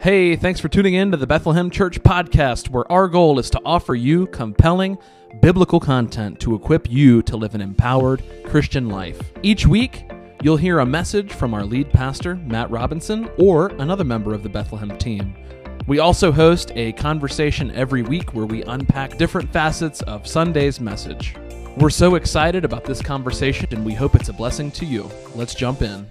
Hey, 0.00 0.34
thanks 0.34 0.60
for 0.60 0.70
tuning 0.70 0.94
in 0.94 1.10
to 1.10 1.18
the 1.18 1.26
Bethlehem 1.26 1.68
Church 1.68 2.02
podcast, 2.02 2.70
where 2.70 2.90
our 2.90 3.06
goal 3.06 3.38
is 3.38 3.50
to 3.50 3.60
offer 3.66 3.94
you 3.94 4.28
compelling 4.28 4.96
biblical 5.42 5.78
content 5.78 6.40
to 6.40 6.54
equip 6.54 6.90
you 6.90 7.20
to 7.24 7.36
live 7.36 7.54
an 7.54 7.60
empowered 7.60 8.22
Christian 8.46 8.88
life. 8.88 9.20
Each 9.42 9.66
week, 9.66 10.10
you'll 10.42 10.56
hear 10.56 10.78
a 10.78 10.86
message 10.86 11.34
from 11.34 11.52
our 11.52 11.66
lead 11.66 11.90
pastor, 11.90 12.36
Matt 12.36 12.70
Robinson, 12.70 13.28
or 13.36 13.66
another 13.78 14.04
member 14.04 14.32
of 14.32 14.42
the 14.42 14.48
Bethlehem 14.48 14.96
team. 14.96 15.34
We 15.86 15.98
also 15.98 16.32
host 16.32 16.72
a 16.76 16.92
conversation 16.92 17.70
every 17.72 18.00
week 18.00 18.32
where 18.32 18.46
we 18.46 18.62
unpack 18.62 19.18
different 19.18 19.52
facets 19.52 20.00
of 20.00 20.26
Sunday's 20.26 20.80
message. 20.80 21.36
We're 21.76 21.90
so 21.90 22.14
excited 22.14 22.64
about 22.64 22.84
this 22.84 23.02
conversation 23.02 23.66
and 23.70 23.84
we 23.84 23.92
hope 23.92 24.14
it's 24.14 24.30
a 24.30 24.32
blessing 24.32 24.70
to 24.70 24.86
you. 24.86 25.10
Let's 25.34 25.54
jump 25.54 25.82
in. 25.82 26.10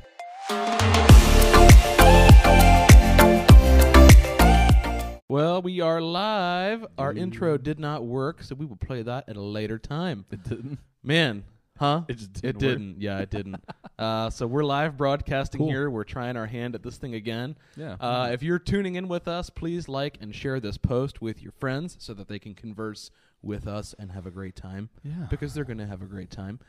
Well, 5.30 5.62
we 5.62 5.80
are 5.80 6.02
live. 6.02 6.88
Our 6.98 7.14
intro 7.14 7.56
did 7.60 7.80
not 7.80 8.04
work, 8.04 8.42
so 8.42 8.56
we 8.56 8.66
will 8.66 8.78
play 8.78 9.04
that 9.04 9.30
at 9.30 9.36
a 9.36 9.42
later 9.42 9.78
time. 9.78 10.26
It 10.32 10.42
didn't. 10.42 10.80
Man, 11.04 11.44
huh? 11.78 12.02
It 12.08 12.18
just 12.18 12.34
didn't. 12.34 12.56
work. 12.56 12.60
didn't. 12.60 13.02
Yeah, 13.02 13.20
it 13.20 13.30
didn't. 13.30 13.64
uh, 14.00 14.32
so 14.32 14.48
we're 14.48 14.64
live 14.64 14.98
broadcasting 14.98 15.60
Cool. 15.60 15.70
here. 15.70 15.92
We're 15.92 16.04
trying 16.04 16.36
our 16.36 16.48
hand 16.48 16.74
at 16.74 16.82
this 16.82 16.98
thing 16.98 17.14
again. 17.14 17.56
Yeah. 17.78 17.96
Uh, 18.00 18.30
if 18.34 18.42
you're 18.42 18.58
tuning 18.58 18.96
in 18.96 19.08
with 19.08 19.28
us, 19.28 19.52
please 19.52 19.88
like 19.88 20.18
and 20.20 20.34
share 20.34 20.60
this 20.60 20.78
post 20.80 21.22
with 21.22 21.44
your 21.44 21.52
friends 21.52 21.96
so 22.00 22.16
that 22.16 22.28
they 22.28 22.40
can 22.40 22.56
converse 22.56 23.12
with 23.44 23.68
us 23.68 23.94
and 24.00 24.14
have 24.14 24.26
a 24.26 24.32
great 24.32 24.56
time 24.56 24.90
yeah. 25.04 25.28
because 25.30 25.54
they're 25.54 25.64
going 25.64 25.78
to 25.78 25.86
have 25.86 26.02
a 26.02 26.08
great 26.08 26.32
time. 26.32 26.60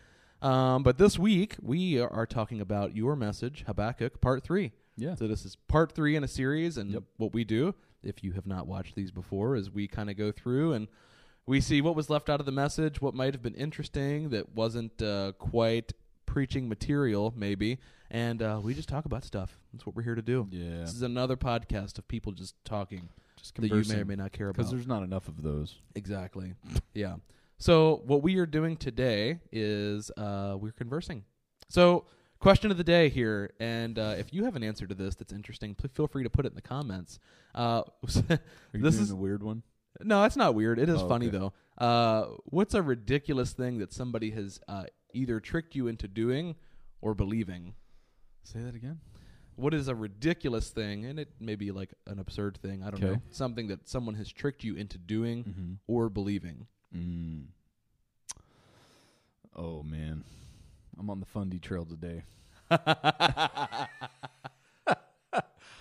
Um, 0.43 0.83
but 0.83 0.99
this 0.99 1.19
week, 1.19 1.57
we 1.63 1.99
are, 1.99 2.13
are 2.13 2.27
talking 2.27 2.61
about 2.61 2.95
your 2.95 3.17
message, 3.17 3.65
Habakkuk, 3.67 4.21
part 4.21 4.45
three. 4.45 4.73
Yeah. 4.99 5.15
So 5.15 5.27
this 5.27 5.47
is 5.47 5.57
part 5.57 5.93
three 5.93 6.15
in 6.15 6.25
a 6.25 6.29
series, 6.29 6.77
and 6.77 6.91
Yep. 6.91 7.03
what 7.17 7.33
we 7.33 7.45
do, 7.45 7.75
if 8.03 8.23
you 8.25 8.33
have 8.33 8.47
not 8.47 8.67
watched 8.67 8.95
these 8.95 9.11
before, 9.11 9.55
as 9.57 9.71
we 9.71 9.87
kind 9.89 10.11
of 10.11 10.17
go 10.17 10.33
through 10.33 10.73
and 10.73 10.89
we 11.47 11.61
see 11.61 11.81
what 11.81 11.97
was 11.97 12.09
left 12.11 12.29
out 12.29 12.41
of 12.41 12.47
the 12.47 12.53
message, 12.53 13.01
what 13.01 13.15
might 13.15 13.35
have 13.35 13.43
been 13.43 13.55
interesting 13.55 14.31
that 14.31 14.55
wasn't 14.55 15.01
uh, 15.03 15.33
quite 15.39 15.93
preaching 16.27 16.69
material, 16.69 17.35
maybe, 17.37 17.79
and 18.11 18.41
uh, 18.43 18.61
we 18.63 18.73
just 18.75 18.89
talk 18.89 19.05
about 19.05 19.25
stuff. 19.25 19.59
That's 19.73 19.85
what 19.85 19.97
we're 19.97 20.03
here 20.03 20.15
to 20.15 20.23
do. 20.23 20.47
Yeah. 20.51 20.81
This 20.81 20.95
is 20.95 21.03
another 21.03 21.37
podcast 21.37 21.99
of 21.99 22.07
people 22.07 22.33
just 22.33 22.55
talking 22.65 23.09
Just 23.37 23.55
that 23.57 23.69
you 23.69 23.83
may 23.89 24.01
or 24.01 24.05
may 24.05 24.17
not 24.17 24.33
care 24.33 24.49
about. 24.49 24.59
because 24.59 24.71
there's 24.71 24.87
not 24.87 25.03
enough 25.03 25.27
of 25.29 25.43
those. 25.43 25.77
Exactly. 25.95 26.55
yeah. 26.95 27.17
So 27.59 28.03
what 28.07 28.23
we 28.23 28.37
are 28.39 28.47
doing 28.47 28.77
today 28.77 29.39
is 29.53 30.11
uh, 30.17 30.57
we're 30.59 30.73
conversing. 30.73 31.25
So 31.69 32.07
question 32.41 32.71
of 32.71 32.77
the 32.77 32.85
day 32.85 33.09
here, 33.09 33.53
and 33.61 33.99
uh, 33.99 34.15
if 34.19 34.33
you 34.35 34.45
have 34.45 34.57
an 34.57 34.63
answer 34.65 34.87
to 34.87 34.95
this 34.95 35.15
that's 35.15 35.33
interesting, 35.33 35.75
please 35.75 35.91
feel 35.95 36.09
free 36.09 36.25
to 36.25 36.31
put 36.31 36.45
it 36.47 36.49
in 36.49 36.55
the 36.57 36.63
comments. 36.63 37.19
Uh, 37.55 37.83
This 38.73 38.99
is- 38.99 39.11
a 39.11 39.17
weird 39.17 39.43
one. 39.43 39.63
no, 40.03 40.25
it's 40.25 40.37
not 40.37 40.55
weird. 40.55 40.79
It 40.79 40.89
is 40.89 41.01
Oh, 41.03 41.09
funny 41.09 41.29
okay. 41.29 41.39
though. 41.39 41.53
Uh, 41.79 42.27
what's 42.47 42.75
a 42.75 42.83
ridiculous 42.83 43.53
thing 43.53 43.79
that 43.79 43.93
somebody 43.93 44.31
has 44.33 44.61
uh, 44.69 44.85
either 45.15 45.41
tricked 45.41 45.75
you 45.75 45.87
into 45.89 46.07
doing 46.09 46.55
or 47.01 47.15
believing? 47.15 47.75
Say 48.43 48.61
that 48.61 48.75
again. 48.75 49.01
What 49.57 49.75
is 49.75 49.89
a 49.89 49.95
ridiculous 49.95 50.71
thing, 50.71 51.05
and 51.05 51.19
it 51.19 51.29
may 51.39 51.55
be 51.55 51.71
like 51.71 51.93
an 52.07 52.19
absurd 52.19 52.57
thing. 52.63 52.83
I 52.83 52.91
don't 52.91 53.03
know. 53.03 53.21
Something 53.31 53.67
that 53.69 53.89
someone 53.89 54.15
has 54.15 54.33
tricked 54.33 54.65
you 54.65 54.75
into 54.77 54.97
doing 54.97 55.45
Mm-hmm. 55.45 55.73
or 55.87 56.09
believing. 56.09 56.67
Mm. 56.97 57.47
Oh 59.55 59.83
man, 59.83 60.25
I'm 61.01 61.09
on 61.09 61.19
the 61.19 61.27
Fundy 61.27 61.59
Trail 61.59 61.87
today. 61.87 62.25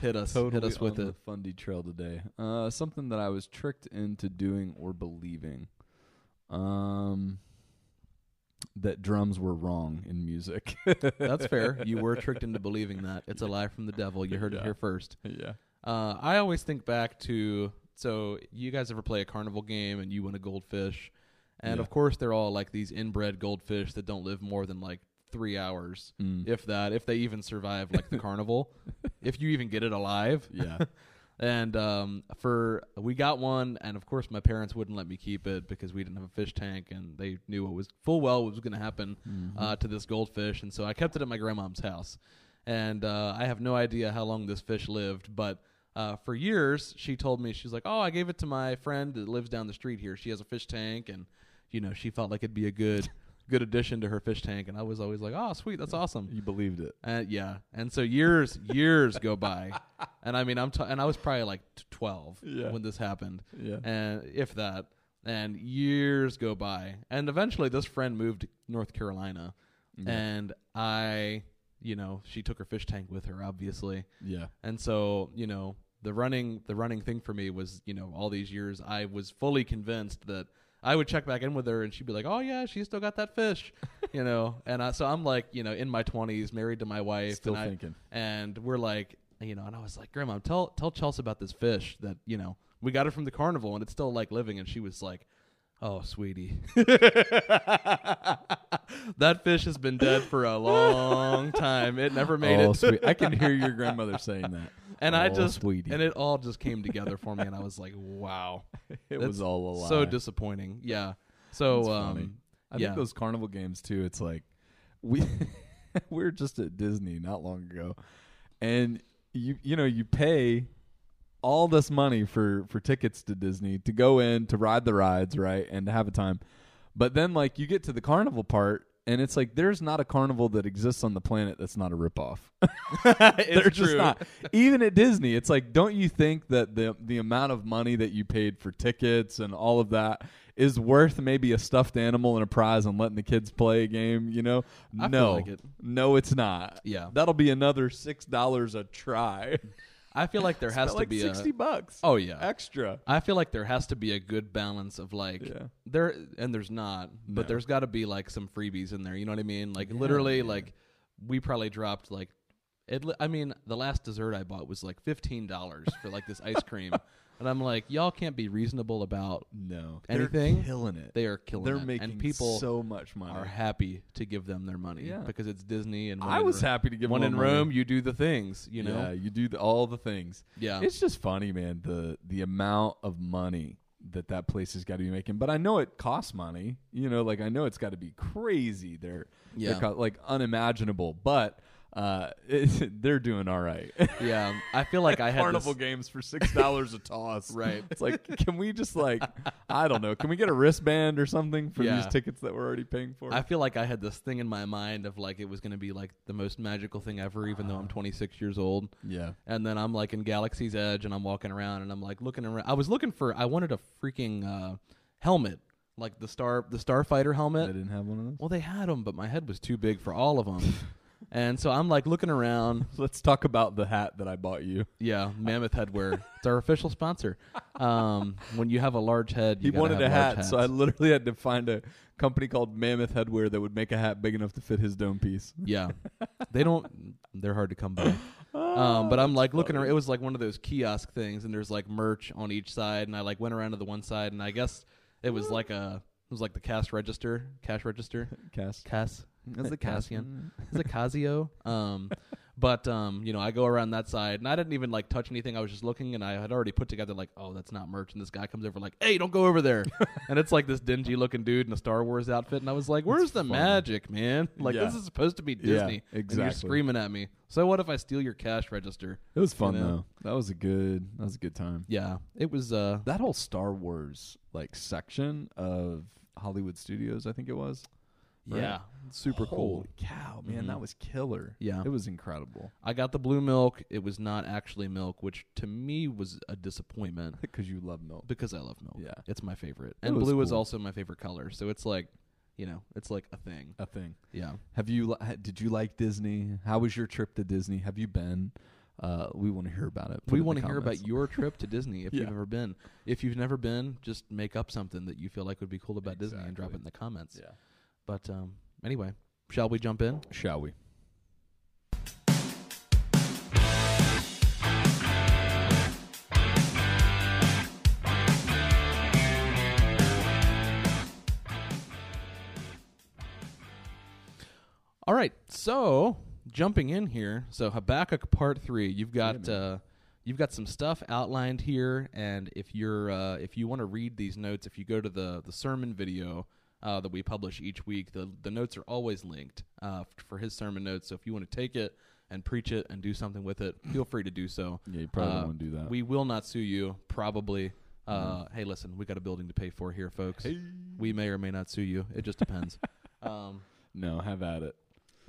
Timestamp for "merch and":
257.90-258.22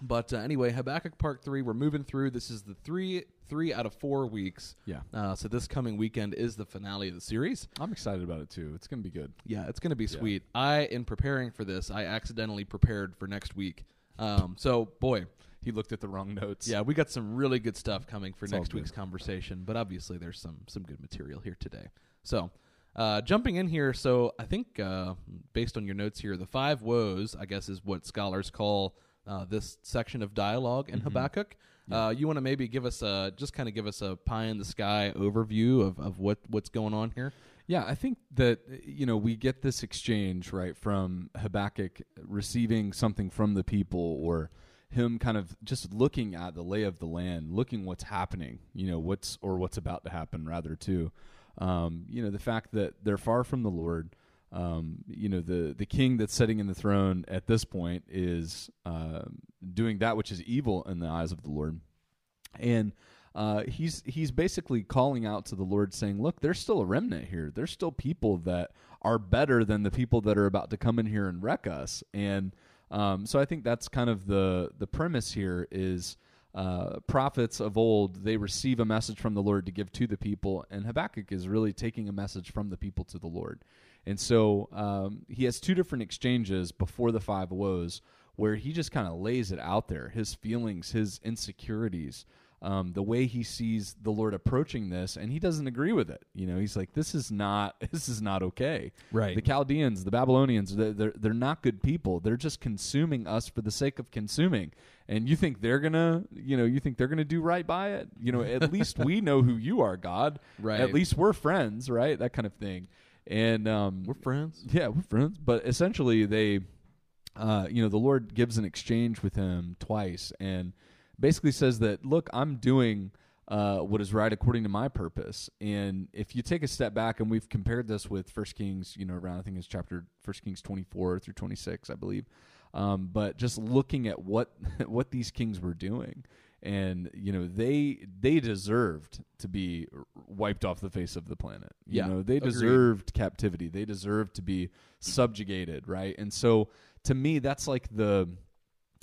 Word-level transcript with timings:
But 0.02 0.32
uh, 0.32 0.38
anyway, 0.38 0.70
Habakkuk 0.72 1.18
Part 1.18 1.42
Three. 1.42 1.62
We're 1.62 1.74
moving 1.74 2.04
through. 2.04 2.30
This 2.30 2.50
is 2.50 2.62
the 2.62 2.74
three 2.74 3.24
three 3.48 3.72
out 3.74 3.84
of 3.84 3.92
four 3.94 4.26
weeks. 4.26 4.76
Yeah, 4.86 5.00
Uh, 5.12 5.34
so 5.34 5.48
this 5.48 5.66
coming 5.66 5.96
weekend 5.96 6.34
is 6.34 6.54
the 6.54 6.64
finale 6.64 7.08
of 7.08 7.14
the 7.14 7.20
series. 7.20 7.66
I'm 7.80 7.90
excited 7.90 8.22
about 8.22 8.40
it 8.42 8.48
too. 8.50 8.72
It's 8.76 8.86
gonna 8.86 9.02
be 9.02 9.10
good. 9.10 9.32
Yeah, 9.44 9.66
it's 9.68 9.80
going 9.80 9.90
to 9.90 9.96
be 9.96 10.04
Yeah. 10.04 10.18
sweet. 10.20 10.42
I, 10.54 10.82
in 10.82 11.04
preparing 11.04 11.50
for 11.50 11.64
this, 11.64 11.90
I 11.90 12.04
accidentally 12.04 12.64
prepared 12.64 13.16
for 13.16 13.26
next 13.26 13.56
week. 13.56 13.84
Um, 14.20 14.54
so 14.56 14.84
boy, 15.00 15.26
He 15.62 15.72
looked 15.72 15.90
at 15.90 16.00
the 16.00 16.06
wrong 16.06 16.32
notes. 16.34 16.68
yeah, 16.68 16.80
we 16.80 16.94
got 16.94 17.10
some 17.10 17.34
really 17.34 17.58
good 17.58 17.76
stuff 17.76 18.06
coming 18.06 18.32
for 18.34 18.44
It's 18.44 18.52
next 18.52 18.72
week's 18.72 18.92
conversation. 18.92 19.64
But 19.64 19.76
obviously, 19.76 20.16
there's 20.16 20.38
some 20.40 20.58
some 20.68 20.84
good 20.84 21.00
material 21.00 21.40
here 21.40 21.56
today. 21.58 21.88
So. 22.22 22.50
Uh, 22.96 23.20
jumping 23.20 23.54
in 23.54 23.68
here, 23.68 23.92
so 23.92 24.34
I 24.36 24.44
think 24.44 24.80
uh, 24.80 25.14
based 25.52 25.76
on 25.76 25.86
your 25.86 25.94
notes 25.94 26.18
here, 26.18 26.36
the 26.36 26.44
five 26.44 26.82
woes, 26.82 27.36
I 27.38 27.46
guess, 27.46 27.68
is 27.68 27.84
what 27.84 28.04
scholars 28.04 28.50
call 28.50 28.96
uh, 29.26 29.44
this 29.44 29.78
section 29.82 30.22
of 30.22 30.34
dialogue 30.34 30.88
in 30.90 31.00
Mhm. 31.00 31.04
Habakkuk. 31.04 31.56
Uh, 31.90 32.14
you 32.16 32.26
want 32.28 32.36
to 32.36 32.40
maybe 32.40 32.68
give 32.68 32.84
us 32.84 33.02
a 33.02 33.32
just 33.36 33.52
kind 33.52 33.68
of 33.68 33.74
give 33.74 33.84
us 33.86 34.00
a 34.00 34.14
pie 34.14 34.44
in 34.44 34.58
the 34.58 34.64
sky 34.64 35.12
overview 35.16 35.80
of, 35.84 35.98
of 35.98 36.20
what 36.20 36.38
what's 36.48 36.68
going 36.68 36.94
on 36.94 37.10
here. 37.16 37.32
Yeah, 37.66 37.84
I 37.84 37.96
think 37.96 38.18
that 38.34 38.60
you 38.84 39.06
know 39.06 39.16
we 39.16 39.34
get 39.36 39.62
this 39.62 39.82
exchange 39.82 40.52
right 40.52 40.76
from 40.76 41.30
Habakkuk 41.36 42.02
receiving 42.22 42.92
something 42.92 43.28
from 43.28 43.54
the 43.54 43.64
people, 43.64 44.00
or 44.22 44.50
him 44.88 45.18
kind 45.18 45.36
of 45.36 45.56
just 45.64 45.92
looking 45.92 46.34
at 46.36 46.54
the 46.54 46.62
lay 46.62 46.84
of 46.84 46.98
the 47.00 47.06
land, 47.06 47.50
looking 47.52 47.84
what's 47.84 48.04
happening, 48.04 48.60
you 48.72 48.86
know, 48.88 48.98
what's 49.00 49.36
or 49.42 49.56
what's 49.56 49.76
about 49.76 50.04
to 50.04 50.10
happen, 50.10 50.46
rather 50.46 50.76
too. 50.76 51.10
Um, 51.58 52.06
you 52.08 52.22
know, 52.22 52.30
the 52.30 52.38
fact 52.38 52.72
that 52.72 53.02
they're 53.04 53.18
far 53.18 53.42
from 53.44 53.62
the 53.64 53.70
Lord. 53.70 54.14
Um, 54.52 55.04
you 55.06 55.28
know, 55.28 55.40
the 55.40 55.74
the 55.76 55.86
king 55.86 56.16
that's 56.16 56.34
sitting 56.34 56.58
in 56.58 56.66
the 56.66 56.74
throne 56.74 57.24
at 57.28 57.46
this 57.46 57.64
point 57.64 58.04
is 58.08 58.68
uh, 58.84 59.22
doing 59.74 59.98
that 59.98 60.16
which 60.16 60.32
is 60.32 60.42
evil 60.42 60.82
in 60.84 60.98
the 60.98 61.06
eyes 61.06 61.30
of 61.30 61.42
the 61.42 61.50
Lord, 61.50 61.80
and 62.58 62.92
uh, 63.34 63.62
he's 63.62 64.02
he's 64.06 64.32
basically 64.32 64.82
calling 64.82 65.24
out 65.24 65.46
to 65.46 65.54
the 65.54 65.62
Lord, 65.62 65.94
saying, 65.94 66.20
"Look, 66.20 66.40
there's 66.40 66.58
still 66.58 66.80
a 66.80 66.84
remnant 66.84 67.28
here. 67.28 67.52
There's 67.54 67.70
still 67.70 67.92
people 67.92 68.38
that 68.38 68.72
are 69.02 69.18
better 69.18 69.64
than 69.64 69.84
the 69.84 69.90
people 69.90 70.20
that 70.22 70.36
are 70.36 70.46
about 70.46 70.70
to 70.70 70.76
come 70.76 70.98
in 70.98 71.06
here 71.06 71.28
and 71.28 71.42
wreck 71.42 71.66
us." 71.66 72.02
And 72.12 72.54
um, 72.90 73.26
so 73.26 73.38
I 73.38 73.44
think 73.44 73.62
that's 73.62 73.86
kind 73.86 74.10
of 74.10 74.26
the 74.26 74.70
the 74.78 74.88
premise 74.88 75.32
here 75.32 75.68
is 75.70 76.16
uh, 76.56 76.98
prophets 77.06 77.60
of 77.60 77.78
old 77.78 78.24
they 78.24 78.36
receive 78.36 78.80
a 78.80 78.84
message 78.84 79.20
from 79.20 79.34
the 79.34 79.42
Lord 79.42 79.66
to 79.66 79.72
give 79.72 79.92
to 79.92 80.08
the 80.08 80.16
people, 80.16 80.64
and 80.68 80.84
Habakkuk 80.84 81.30
is 81.30 81.46
really 81.46 81.72
taking 81.72 82.08
a 82.08 82.12
message 82.12 82.52
from 82.52 82.70
the 82.70 82.76
people 82.76 83.04
to 83.06 83.18
the 83.18 83.28
Lord. 83.28 83.62
And 84.06 84.18
so 84.18 84.68
um, 84.72 85.26
he 85.28 85.44
has 85.44 85.60
two 85.60 85.74
different 85.74 86.02
exchanges 86.02 86.72
before 86.72 87.12
the 87.12 87.20
five 87.20 87.50
woes 87.50 88.02
where 88.36 88.54
he 88.54 88.72
just 88.72 88.90
kind 88.90 89.06
of 89.06 89.20
lays 89.20 89.52
it 89.52 89.58
out 89.58 89.88
there 89.88 90.08
his 90.08 90.34
feelings, 90.34 90.92
his 90.92 91.20
insecurities, 91.22 92.24
um, 92.62 92.92
the 92.92 93.02
way 93.02 93.26
he 93.26 93.42
sees 93.42 93.96
the 94.02 94.10
Lord 94.10 94.34
approaching 94.34 94.90
this, 94.90 95.16
and 95.16 95.32
he 95.32 95.38
doesn't 95.38 95.66
agree 95.66 95.92
with 95.92 96.10
it. 96.10 96.22
You 96.34 96.46
know, 96.46 96.58
he's 96.58 96.76
like, 96.76 96.92
"This 96.92 97.14
is 97.14 97.30
not, 97.30 97.76
this 97.90 98.08
is 98.08 98.20
not 98.20 98.42
okay." 98.42 98.92
Right. 99.12 99.34
The 99.34 99.40
Chaldeans, 99.40 100.04
the 100.04 100.10
Babylonians, 100.10 100.76
they're, 100.76 100.92
they're 100.92 101.12
they're 101.16 101.32
not 101.32 101.62
good 101.62 101.82
people. 101.82 102.20
They're 102.20 102.36
just 102.36 102.60
consuming 102.60 103.26
us 103.26 103.48
for 103.48 103.62
the 103.62 103.70
sake 103.70 103.98
of 103.98 104.10
consuming. 104.10 104.72
And 105.08 105.28
you 105.28 105.36
think 105.36 105.60
they're 105.60 105.80
gonna, 105.80 106.24
you 106.34 106.56
know, 106.56 106.64
you 106.64 106.80
think 106.80 106.98
they're 106.98 107.08
gonna 107.08 107.24
do 107.24 107.40
right 107.40 107.66
by 107.66 107.92
it? 107.92 108.08
You 108.20 108.32
know, 108.32 108.42
at 108.42 108.70
least 108.72 108.98
we 108.98 109.22
know 109.22 109.42
who 109.42 109.56
you 109.56 109.80
are, 109.80 109.96
God. 109.96 110.38
Right. 110.58 110.80
At 110.80 110.92
least 110.92 111.16
we're 111.16 111.32
friends, 111.32 111.88
right? 111.88 112.18
That 112.18 112.32
kind 112.34 112.46
of 112.46 112.52
thing. 112.54 112.88
And 113.26 113.68
um, 113.68 114.04
We're 114.04 114.14
friends. 114.14 114.64
yeah, 114.70 114.88
we're 114.88 115.02
friends. 115.02 115.38
But 115.38 115.66
essentially, 115.66 116.24
they, 116.26 116.60
uh, 117.36 117.66
you 117.70 117.82
know, 117.82 117.88
the 117.88 117.98
Lord 117.98 118.34
gives 118.34 118.58
an 118.58 118.64
exchange 118.64 119.22
with 119.22 119.34
him 119.36 119.76
twice, 119.78 120.32
and 120.40 120.72
basically 121.18 121.52
says 121.52 121.78
that, 121.80 122.04
look, 122.04 122.28
I'm 122.32 122.56
doing 122.56 123.12
uh, 123.48 123.78
what 123.78 124.00
is 124.00 124.14
right 124.14 124.32
according 124.32 124.62
to 124.62 124.68
my 124.68 124.88
purpose. 124.88 125.50
And 125.60 126.08
if 126.12 126.34
you 126.36 126.42
take 126.42 126.62
a 126.62 126.68
step 126.68 126.94
back, 126.94 127.20
and 127.20 127.30
we've 127.30 127.48
compared 127.48 127.88
this 127.88 128.08
with 128.08 128.30
First 128.30 128.54
Kings, 128.56 128.94
you 128.96 129.04
know, 129.04 129.14
around 129.14 129.38
I 129.38 129.42
think 129.42 129.58
it's 129.58 129.66
chapter 129.66 130.06
First 130.22 130.42
Kings 130.44 130.62
24 130.62 131.18
through 131.18 131.34
26, 131.34 131.90
I 131.90 131.94
believe. 131.94 132.26
Um, 132.72 133.10
but 133.12 133.36
just 133.36 133.58
looking 133.58 134.06
at 134.06 134.22
what 134.24 134.52
what 134.86 135.10
these 135.10 135.30
kings 135.30 135.60
were 135.60 135.74
doing, 135.74 136.24
and 136.62 137.10
you 137.14 137.32
know 137.32 137.46
they 137.46 138.04
they 138.20 138.40
deserved 138.40 139.22
to 139.38 139.48
be 139.48 139.86
wiped 140.26 140.64
off 140.64 140.80
the 140.80 140.90
face 140.90 141.16
of 141.16 141.28
the 141.28 141.36
planet. 141.36 141.72
You 141.86 141.98
Yeah, 141.98 142.06
know 142.08 142.22
they 142.22 142.36
agreed. 142.36 142.50
deserved 142.52 143.14
captivity. 143.14 143.68
They 143.68 143.84
deserved 143.84 144.34
to 144.36 144.42
be 144.42 144.70
subjugated, 145.00 145.88
right? 145.88 146.14
And 146.18 146.32
so 146.32 146.68
to 147.04 147.14
me, 147.14 147.38
that's 147.38 147.66
like 147.66 147.88
the 147.94 148.28